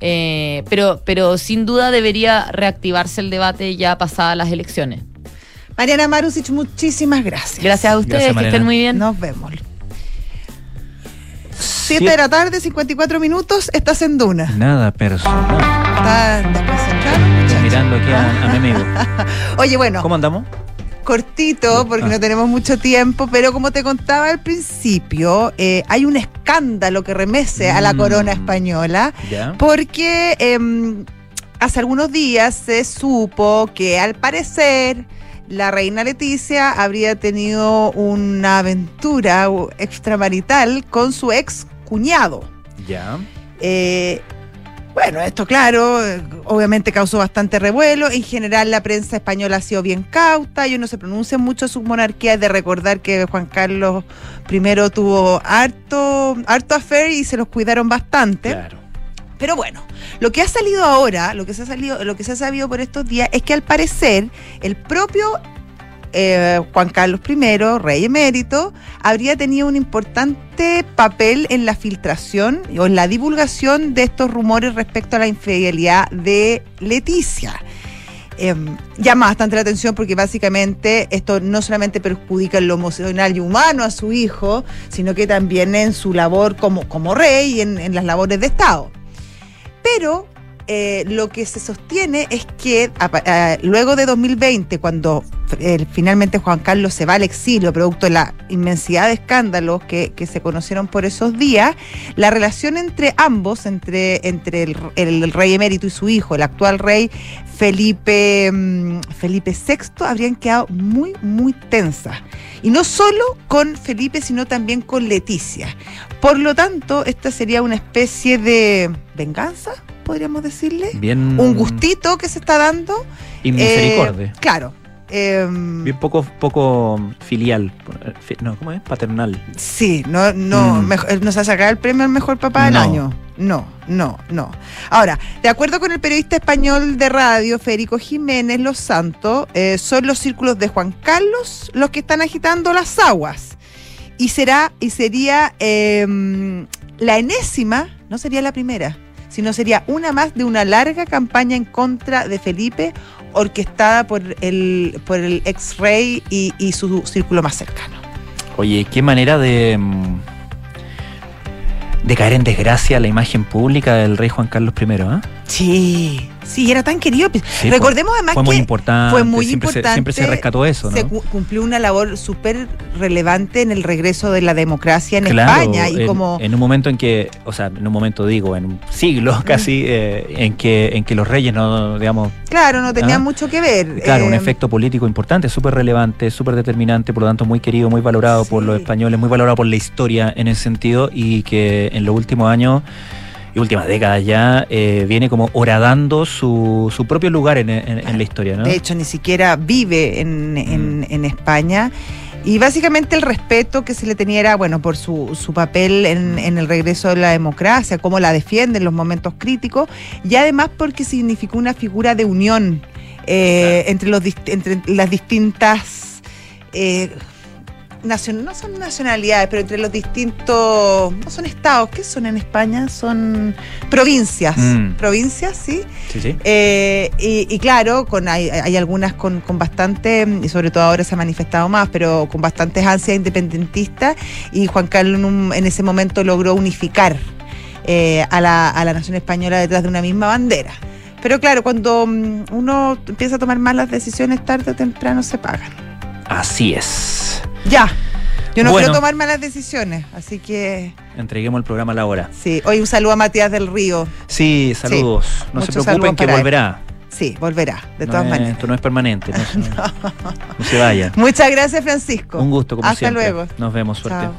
Eh, 0.00 0.64
pero, 0.68 1.00
pero 1.04 1.38
sin 1.38 1.64
duda 1.64 1.90
debería 1.90 2.50
reactivarse 2.50 3.20
el 3.20 3.30
debate 3.30 3.76
ya 3.76 3.98
pasadas 3.98 4.36
las 4.36 4.50
elecciones. 4.50 5.04
Mariana 5.76 6.08
Marusic, 6.08 6.50
muchísimas 6.50 7.24
gracias. 7.24 7.62
Gracias 7.62 7.92
a 7.92 7.98
ustedes, 7.98 8.24
Gracias, 8.24 8.42
que 8.42 8.48
estén 8.48 8.64
muy 8.64 8.78
bien. 8.78 8.98
Nos 8.98 9.18
vemos. 9.18 9.52
7 11.98 12.10
de 12.10 12.16
la 12.16 12.28
tarde, 12.28 12.60
54 12.60 13.20
minutos, 13.20 13.70
estás 13.72 14.02
en 14.02 14.16
Duna. 14.18 14.50
Nada 14.56 14.90
personal. 14.92 15.60
Está 15.96 16.36
desconcentrado. 16.42 17.46
Estoy 17.46 17.62
mirando 17.62 17.96
aquí 17.96 18.10
a, 18.12 18.44
a 18.44 18.48
mi 18.48 18.56
amigo. 18.56 18.78
Oye, 19.58 19.76
bueno. 19.76 20.02
¿Cómo 20.02 20.14
andamos? 20.14 20.44
cortito 21.04 21.84
porque 21.88 22.04
Ah. 22.04 22.08
no 22.10 22.20
tenemos 22.20 22.48
mucho 22.48 22.78
tiempo, 22.78 23.26
pero 23.30 23.52
como 23.52 23.72
te 23.72 23.82
contaba 23.82 24.28
al 24.30 24.40
principio, 24.40 25.52
eh, 25.58 25.82
hay 25.88 26.04
un 26.04 26.16
escándalo 26.16 27.02
que 27.02 27.12
remece 27.12 27.72
a 27.72 27.80
la 27.80 27.92
Mm. 27.92 27.96
corona 27.96 28.32
española 28.32 29.12
porque 29.58 30.36
em, 30.38 31.04
hace 31.58 31.80
algunos 31.80 32.12
días 32.12 32.54
se 32.54 32.84
supo 32.84 33.68
que 33.74 33.98
al 33.98 34.14
parecer 34.14 35.04
la 35.48 35.72
reina 35.72 36.04
Leticia 36.04 36.70
habría 36.70 37.16
tenido 37.16 37.90
una 37.92 38.60
aventura 38.60 39.48
extramarital 39.78 40.84
con 40.88 41.12
su 41.12 41.32
ex 41.32 41.66
cuñado. 41.92 42.40
Ya. 42.88 43.18
Eh, 43.60 44.22
Bueno, 44.94 45.20
esto 45.20 45.46
claro, 45.46 46.00
obviamente 46.44 46.90
causó 46.90 47.18
bastante 47.18 47.58
revuelo. 47.58 48.10
En 48.10 48.22
general 48.22 48.70
la 48.70 48.82
prensa 48.82 49.16
española 49.16 49.56
ha 49.56 49.60
sido 49.60 49.82
bien 49.82 50.02
cauta, 50.02 50.66
ellos 50.66 50.80
no 50.80 50.86
se 50.86 50.96
pronuncian 50.96 51.40
mucho 51.40 51.68
su 51.68 51.82
monarquía, 51.82 52.38
de 52.38 52.48
recordar 52.48 53.00
que 53.00 53.26
Juan 53.26 53.46
Carlos 53.46 54.04
I 54.50 54.60
tuvo 54.90 55.40
harto, 55.44 56.36
harto 56.46 56.74
affair 56.74 57.10
y 57.10 57.24
se 57.24 57.36
los 57.36 57.48
cuidaron 57.48 57.88
bastante. 57.88 58.50
Claro. 58.50 58.78
Pero 59.38 59.56
bueno, 59.56 59.82
lo 60.20 60.30
que 60.30 60.40
ha 60.40 60.48
salido 60.48 60.84
ahora, 60.84 61.34
lo 61.34 61.44
que 61.44 61.52
se 61.52 61.62
ha 61.62 61.66
salido, 61.66 62.04
lo 62.04 62.14
que 62.16 62.24
se 62.24 62.32
ha 62.32 62.36
sabido 62.36 62.68
por 62.68 62.80
estos 62.80 63.04
días 63.06 63.28
es 63.32 63.42
que 63.42 63.52
al 63.52 63.62
parecer 63.62 64.28
el 64.60 64.76
propio 64.76 65.40
eh, 66.12 66.60
Juan 66.72 66.88
Carlos 66.90 67.20
I, 67.28 67.56
rey 67.78 68.04
emérito, 68.04 68.72
habría 69.02 69.36
tenido 69.36 69.68
un 69.68 69.76
importante 69.76 70.84
papel 70.96 71.46
en 71.50 71.64
la 71.66 71.74
filtración 71.74 72.62
o 72.78 72.86
en 72.86 72.94
la 72.94 73.08
divulgación 73.08 73.94
de 73.94 74.04
estos 74.04 74.30
rumores 74.30 74.74
respecto 74.74 75.16
a 75.16 75.20
la 75.20 75.26
infidelidad 75.26 76.10
de 76.10 76.62
Leticia. 76.80 77.54
Eh, 78.38 78.54
llama 78.96 79.26
bastante 79.26 79.56
la 79.56 79.62
atención 79.62 79.94
porque 79.94 80.14
básicamente 80.14 81.06
esto 81.10 81.40
no 81.40 81.60
solamente 81.60 82.00
perjudica 82.00 82.58
en 82.58 82.66
lo 82.66 82.74
emocional 82.74 83.36
y 83.36 83.40
humano 83.40 83.84
a 83.84 83.90
su 83.90 84.12
hijo, 84.12 84.64
sino 84.88 85.14
que 85.14 85.26
también 85.26 85.74
en 85.74 85.92
su 85.92 86.14
labor 86.14 86.56
como, 86.56 86.88
como 86.88 87.14
rey 87.14 87.56
y 87.56 87.60
en, 87.60 87.78
en 87.78 87.94
las 87.94 88.04
labores 88.04 88.40
de 88.40 88.46
Estado. 88.46 88.90
Pero 89.82 90.31
eh, 90.66 91.04
lo 91.06 91.28
que 91.28 91.46
se 91.46 91.60
sostiene 91.60 92.26
es 92.30 92.46
que 92.58 92.90
a, 92.98 93.06
a, 93.06 93.58
luego 93.62 93.96
de 93.96 94.06
2020, 94.06 94.78
cuando 94.78 95.24
eh, 95.58 95.84
finalmente 95.92 96.38
Juan 96.38 96.60
Carlos 96.60 96.94
se 96.94 97.04
va 97.04 97.14
al 97.14 97.22
exilio, 97.22 97.72
producto 97.72 98.06
de 98.06 98.10
la 98.10 98.34
inmensidad 98.48 99.08
de 99.08 99.14
escándalos 99.14 99.82
que, 99.84 100.12
se 100.22 100.40
conocieron 100.40 100.86
por 100.86 101.04
esos 101.04 101.36
días, 101.36 101.74
la 102.16 102.30
relación 102.30 102.76
entre 102.76 103.12
ambos, 103.16 103.66
entre, 103.66 104.26
entre 104.26 104.62
el, 104.62 105.32
rey 105.32 105.54
emérito 105.54 105.86
y 105.86 105.90
su 105.90 106.08
hijo, 106.08 106.34
el 106.34 106.42
actual 106.42 106.78
rey 106.78 107.10
Felipe, 107.56 108.50
um, 108.50 109.00
Felipe 109.02 109.52
VI, 109.52 110.04
habrían 110.04 110.36
quedado 110.36 110.66
muy, 110.68 111.14
muy 111.22 111.52
tensas. 111.52 112.22
Y 112.62 112.70
no 112.70 112.84
solo 112.84 113.36
con 113.48 113.76
Felipe, 113.76 114.20
sino 114.20 114.46
también 114.46 114.80
con 114.80 115.08
Leticia. 115.08 115.68
Por 116.20 116.38
lo 116.38 116.54
tanto, 116.54 117.04
esta 117.04 117.30
sería 117.30 117.62
una 117.62 117.74
especie 117.74 118.38
de 118.38 118.90
venganza, 119.16 119.74
podríamos 120.02 120.42
decirle. 120.42 120.90
Bien. 120.94 121.38
Un 121.38 121.54
gustito 121.54 122.18
que 122.18 122.28
se 122.28 122.38
está 122.38 122.58
dando. 122.58 122.94
Y 123.42 123.52
misericordia. 123.52 124.26
Eh, 124.26 124.32
claro. 124.40 124.72
Eh, 125.14 125.46
Bien 125.50 125.98
poco, 126.00 126.24
poco 126.40 126.98
filial. 127.20 127.70
No, 128.40 128.56
¿cómo 128.56 128.72
es? 128.72 128.80
Paternal. 128.80 129.40
Sí, 129.56 130.02
no, 130.08 130.32
no, 130.32 130.76
mm. 130.76 130.86
mejor, 130.86 131.22
nos 131.22 131.36
ha 131.36 131.44
sacado 131.44 131.70
el 131.70 131.76
premio 131.76 132.04
al 132.04 132.08
mejor 132.08 132.38
papá 132.38 132.64
del 132.64 132.74
No. 132.74 132.80
año. 132.80 133.12
No, 133.36 133.66
no, 133.88 134.18
no. 134.30 134.50
Ahora, 134.88 135.18
de 135.42 135.48
acuerdo 135.50 135.80
con 135.80 135.92
el 135.92 136.00
periodista 136.00 136.36
español 136.36 136.96
de 136.96 137.08
radio, 137.08 137.58
Federico 137.58 137.98
Jiménez 137.98 138.60
Los 138.60 138.78
Santos, 138.78 139.48
eh, 139.52 139.76
son 139.78 140.06
los 140.06 140.18
círculos 140.18 140.58
de 140.58 140.68
Juan 140.68 140.92
Carlos 141.02 141.70
los 141.74 141.90
que 141.90 142.00
están 142.00 142.22
agitando 142.22 142.72
las 142.72 142.98
aguas. 142.98 143.58
Y 144.16 144.28
será, 144.28 144.72
y 144.80 144.90
sería 144.90 145.54
eh, 145.58 146.66
la 146.98 147.18
enésima, 147.18 147.88
no 148.08 148.16
sería 148.16 148.40
la 148.40 148.52
primera, 148.52 148.96
sino 149.32 149.52
sería 149.52 149.82
una 149.86 150.12
más 150.12 150.34
de 150.34 150.44
una 150.44 150.64
larga 150.64 151.06
campaña 151.06 151.56
en 151.56 151.64
contra 151.64 152.28
de 152.28 152.38
Felipe, 152.38 152.92
orquestada 153.32 154.06
por 154.06 154.22
el, 154.42 155.00
por 155.06 155.18
el 155.18 155.42
ex 155.46 155.78
rey 155.78 156.22
y, 156.28 156.52
y 156.58 156.72
su 156.72 157.02
círculo 157.06 157.42
más 157.42 157.56
cercano. 157.56 157.96
Oye, 158.58 158.84
qué 158.84 159.00
manera 159.00 159.38
de. 159.38 159.78
de 162.04 162.16
caer 162.16 162.34
en 162.34 162.44
desgracia 162.44 163.00
la 163.00 163.08
imagen 163.08 163.44
pública 163.44 163.94
del 163.94 164.18
rey 164.18 164.28
Juan 164.28 164.48
Carlos 164.48 164.74
I, 164.78 164.84
¿eh? 164.92 165.20
Sí, 165.52 166.30
sí, 166.46 166.70
era 166.70 166.82
tan 166.82 166.98
querido. 166.98 167.28
Sí, 167.60 167.68
Recordemos 167.68 168.14
además 168.16 168.32
fue 168.32 168.42
que 168.42 168.46
muy 168.46 168.56
importante. 168.56 169.10
fue 169.12 169.22
muy 169.22 169.44
siempre 169.44 169.66
importante. 169.68 169.88
Se, 169.88 169.92
siempre 169.94 170.12
se 170.14 170.26
rescató 170.26 170.64
eso, 170.64 170.90
¿no? 170.90 170.96
Se 170.96 171.04
cu- 171.04 171.22
cumplió 171.30 171.62
una 171.62 171.78
labor 171.78 172.16
súper 172.16 172.68
relevante 172.98 173.60
en 173.60 173.70
el 173.70 173.82
regreso 173.82 174.30
de 174.30 174.40
la 174.40 174.54
democracia 174.54 175.18
en 175.18 175.24
Claro, 175.24 175.52
España 175.60 175.90
y 175.90 176.00
en, 176.00 176.06
como 176.06 176.38
en 176.40 176.54
un 176.54 176.58
momento 176.60 176.88
en 176.88 176.96
que, 176.96 177.30
o 177.44 177.52
sea, 177.52 177.66
en 177.66 177.86
un 177.86 177.92
momento 177.92 178.24
digo, 178.26 178.56
en 178.56 178.64
un 178.64 178.80
siglo 178.90 179.42
casi, 179.44 179.82
eh, 179.86 180.24
en 180.38 180.54
que 180.54 180.90
en 180.94 181.04
que 181.04 181.14
los 181.14 181.28
reyes 181.28 181.52
no, 181.52 181.98
digamos, 181.98 182.30
claro 182.48 182.80
no 182.80 182.94
tenían 182.94 183.20
Ah, 183.20 183.24
mucho 183.24 183.50
que 183.50 183.60
ver. 183.60 184.00
claro, 184.02 184.24
un 184.24 184.32
Eh, 184.32 184.38
efecto 184.38 184.70
político 184.70 185.06
importante, 185.06 185.50
súper 185.50 185.74
relevante, 185.74 186.30
súper 186.30 186.54
determinante, 186.54 187.12
por 187.12 187.24
lo 187.24 187.26
tanto 187.28 187.44
muy 187.44 187.60
querido, 187.60 187.90
muy 187.90 188.00
valorado 188.00 188.46
por 188.46 188.62
los 188.62 188.80
españoles, 188.80 189.20
muy 189.20 189.28
valorado 189.28 189.56
por 189.56 189.66
la 189.66 189.76
historia 189.76 190.32
en 190.34 190.48
ese 190.48 190.62
sentido 190.62 191.10
y 191.12 191.42
que 191.42 191.90
en 191.92 192.06
los 192.06 192.16
últimos 192.16 192.50
años 192.50 192.82
y 193.54 193.58
últimas 193.58 193.86
décadas 193.86 194.24
ya 194.24 194.66
eh, 194.70 195.04
viene 195.08 195.28
como 195.28 195.50
horadando 195.52 196.24
su, 196.26 196.92
su 196.94 197.04
propio 197.06 197.30
lugar 197.30 197.58
en, 197.58 197.68
en- 197.70 198.06
en 198.08 198.16
la 198.16 198.22
historia, 198.22 198.56
¿no? 198.56 198.64
De 198.64 198.74
hecho, 198.74 198.94
ni 198.94 199.04
siquiera 199.04 199.56
vive 199.56 200.20
en, 200.20 200.56
en- 200.56 201.06
en 201.10 201.24
España. 201.24 201.90
Y 202.44 202.58
básicamente 202.58 203.14
el 203.14 203.22
respeto 203.22 203.84
que 203.84 203.94
se 203.94 204.04
le 204.04 204.16
tenía 204.16 204.40
era, 204.40 204.56
bueno, 204.56 204.82
por 204.82 204.96
su, 204.96 205.38
su 205.40 205.52
papel 205.52 206.06
en, 206.06 206.40
en 206.40 206.58
el 206.58 206.66
regreso 206.66 207.08
de 207.10 207.16
la 207.16 207.30
democracia, 207.30 207.98
cómo 207.98 208.18
la 208.18 208.32
defiende 208.32 208.78
en 208.78 208.84
los 208.84 208.92
momentos 208.92 209.34
críticos, 209.38 209.88
y 210.28 210.34
además 210.34 210.68
porque 210.76 211.04
significó 211.04 211.58
una 211.58 211.72
figura 211.72 212.16
de 212.16 212.24
unión 212.24 212.82
eh, 213.28 213.84
entre, 213.86 214.08
los, 214.08 214.22
entre 214.46 214.80
las 214.86 215.08
distintas... 215.08 216.20
eh, 216.72 217.10
nacion- 218.04 218.42
no 218.44 218.54
son 218.54 218.78
nacionalidades, 218.78 219.48
pero 219.48 219.60
entre 219.62 219.78
los 219.78 219.90
distintos, 219.92 221.12
no 221.12 221.30
son 221.30 221.46
estados, 221.46 221.88
¿qué 221.90 222.02
son 222.04 222.26
en 222.26 222.36
España? 222.36 222.88
Son 222.88 223.54
provincias, 223.90 224.56
Mm. 224.56 224.92
provincias, 224.94 225.56
sí. 225.56 225.82
Sí, 226.12 226.20
sí. 226.20 226.36
Eh, 226.44 227.10
y, 227.18 227.46
y 227.54 227.58
claro, 227.58 228.04
con 228.06 228.28
hay, 228.28 228.50
hay 228.50 228.76
algunas 228.76 229.12
con, 229.14 229.40
con 229.40 229.58
bastante, 229.58 230.26
y 230.42 230.48
sobre 230.48 230.70
todo 230.70 230.84
ahora 230.84 231.04
se 231.04 231.14
ha 231.14 231.18
manifestado 231.18 231.68
más, 231.68 231.88
pero 231.90 232.28
con 232.30 232.40
bastantes 232.40 232.86
ansias 232.86 233.16
independentistas, 233.16 234.16
y 234.52 234.66
Juan 234.66 234.86
Carlos 234.86 235.18
en, 235.18 235.24
un- 235.24 235.52
en 235.54 235.66
ese 235.66 235.82
momento 235.82 236.24
logró 236.24 236.54
unificar 236.54 237.16
eh, 237.84 238.24
a, 238.30 238.40
la, 238.40 238.70
a 238.70 238.84
la 238.84 238.92
nación 238.92 239.16
española 239.16 239.58
detrás 239.58 239.82
de 239.82 239.88
una 239.88 240.02
misma 240.02 240.26
bandera. 240.28 240.72
Pero 241.20 241.38
claro, 241.40 241.62
cuando 241.62 242.06
mm, 242.06 242.44
uno 242.52 242.98
empieza 243.08 243.36
a 243.36 243.38
tomar 243.38 243.58
malas 243.58 243.90
decisiones 243.90 244.44
tarde 244.44 244.70
o 244.72 244.74
temprano 244.74 245.22
se 245.22 245.38
pagan. 245.38 245.70
Así 246.26 246.74
es. 246.74 247.21
Ya. 247.68 247.88
Yo 248.54 248.64
no 248.64 248.70
Bueno. 248.72 248.86
quiero 248.88 248.94
tomar 249.00 249.14
malas 249.14 249.40
decisiones, 249.40 250.04
así 250.14 250.38
que 250.38 250.94
Entreguemos 251.16 251.58
el 251.58 251.64
programa 251.64 251.92
a 251.92 251.94
la 251.94 252.04
hora. 252.06 252.28
sí. 252.38 252.60
Hoy 252.66 252.80
un 252.80 252.86
saludo 252.86 253.12
a 253.12 253.16
Matías 253.16 253.50
del 253.50 253.66
Río. 253.66 254.06
Sí, 254.26 254.74
saludos. 254.78 255.26
no 255.54 255.62
se 255.62 255.72
preocupen 255.72 256.14
que 256.16 256.24
él. 256.24 256.30
volverá. 256.32 256.80
Sí, 257.08 257.36
volverá, 257.40 257.82
de 257.98 258.06
No 258.06 258.12
todas 258.12 258.24
es- 258.26 258.30
maneras. 258.30 258.52
Esto 258.54 258.66
no 258.66 258.74
es 258.74 258.80
permanente, 258.80 259.32
no, 259.32 259.44
se- 259.44 259.58
no 260.58 260.64
se 260.64 260.78
vaya. 260.78 261.12
Muchas 261.16 261.50
gracias, 261.50 261.82
Francisco. 261.82 262.38
Un 262.38 262.50
gusto, 262.50 262.76
como 262.76 262.88
Hasta 262.88 262.98
siempre. 263.00 263.30
luego. 263.32 263.46
Nos 263.58 263.72
vemos, 263.72 263.98
suerte. 263.98 264.24
Chao. 264.24 264.32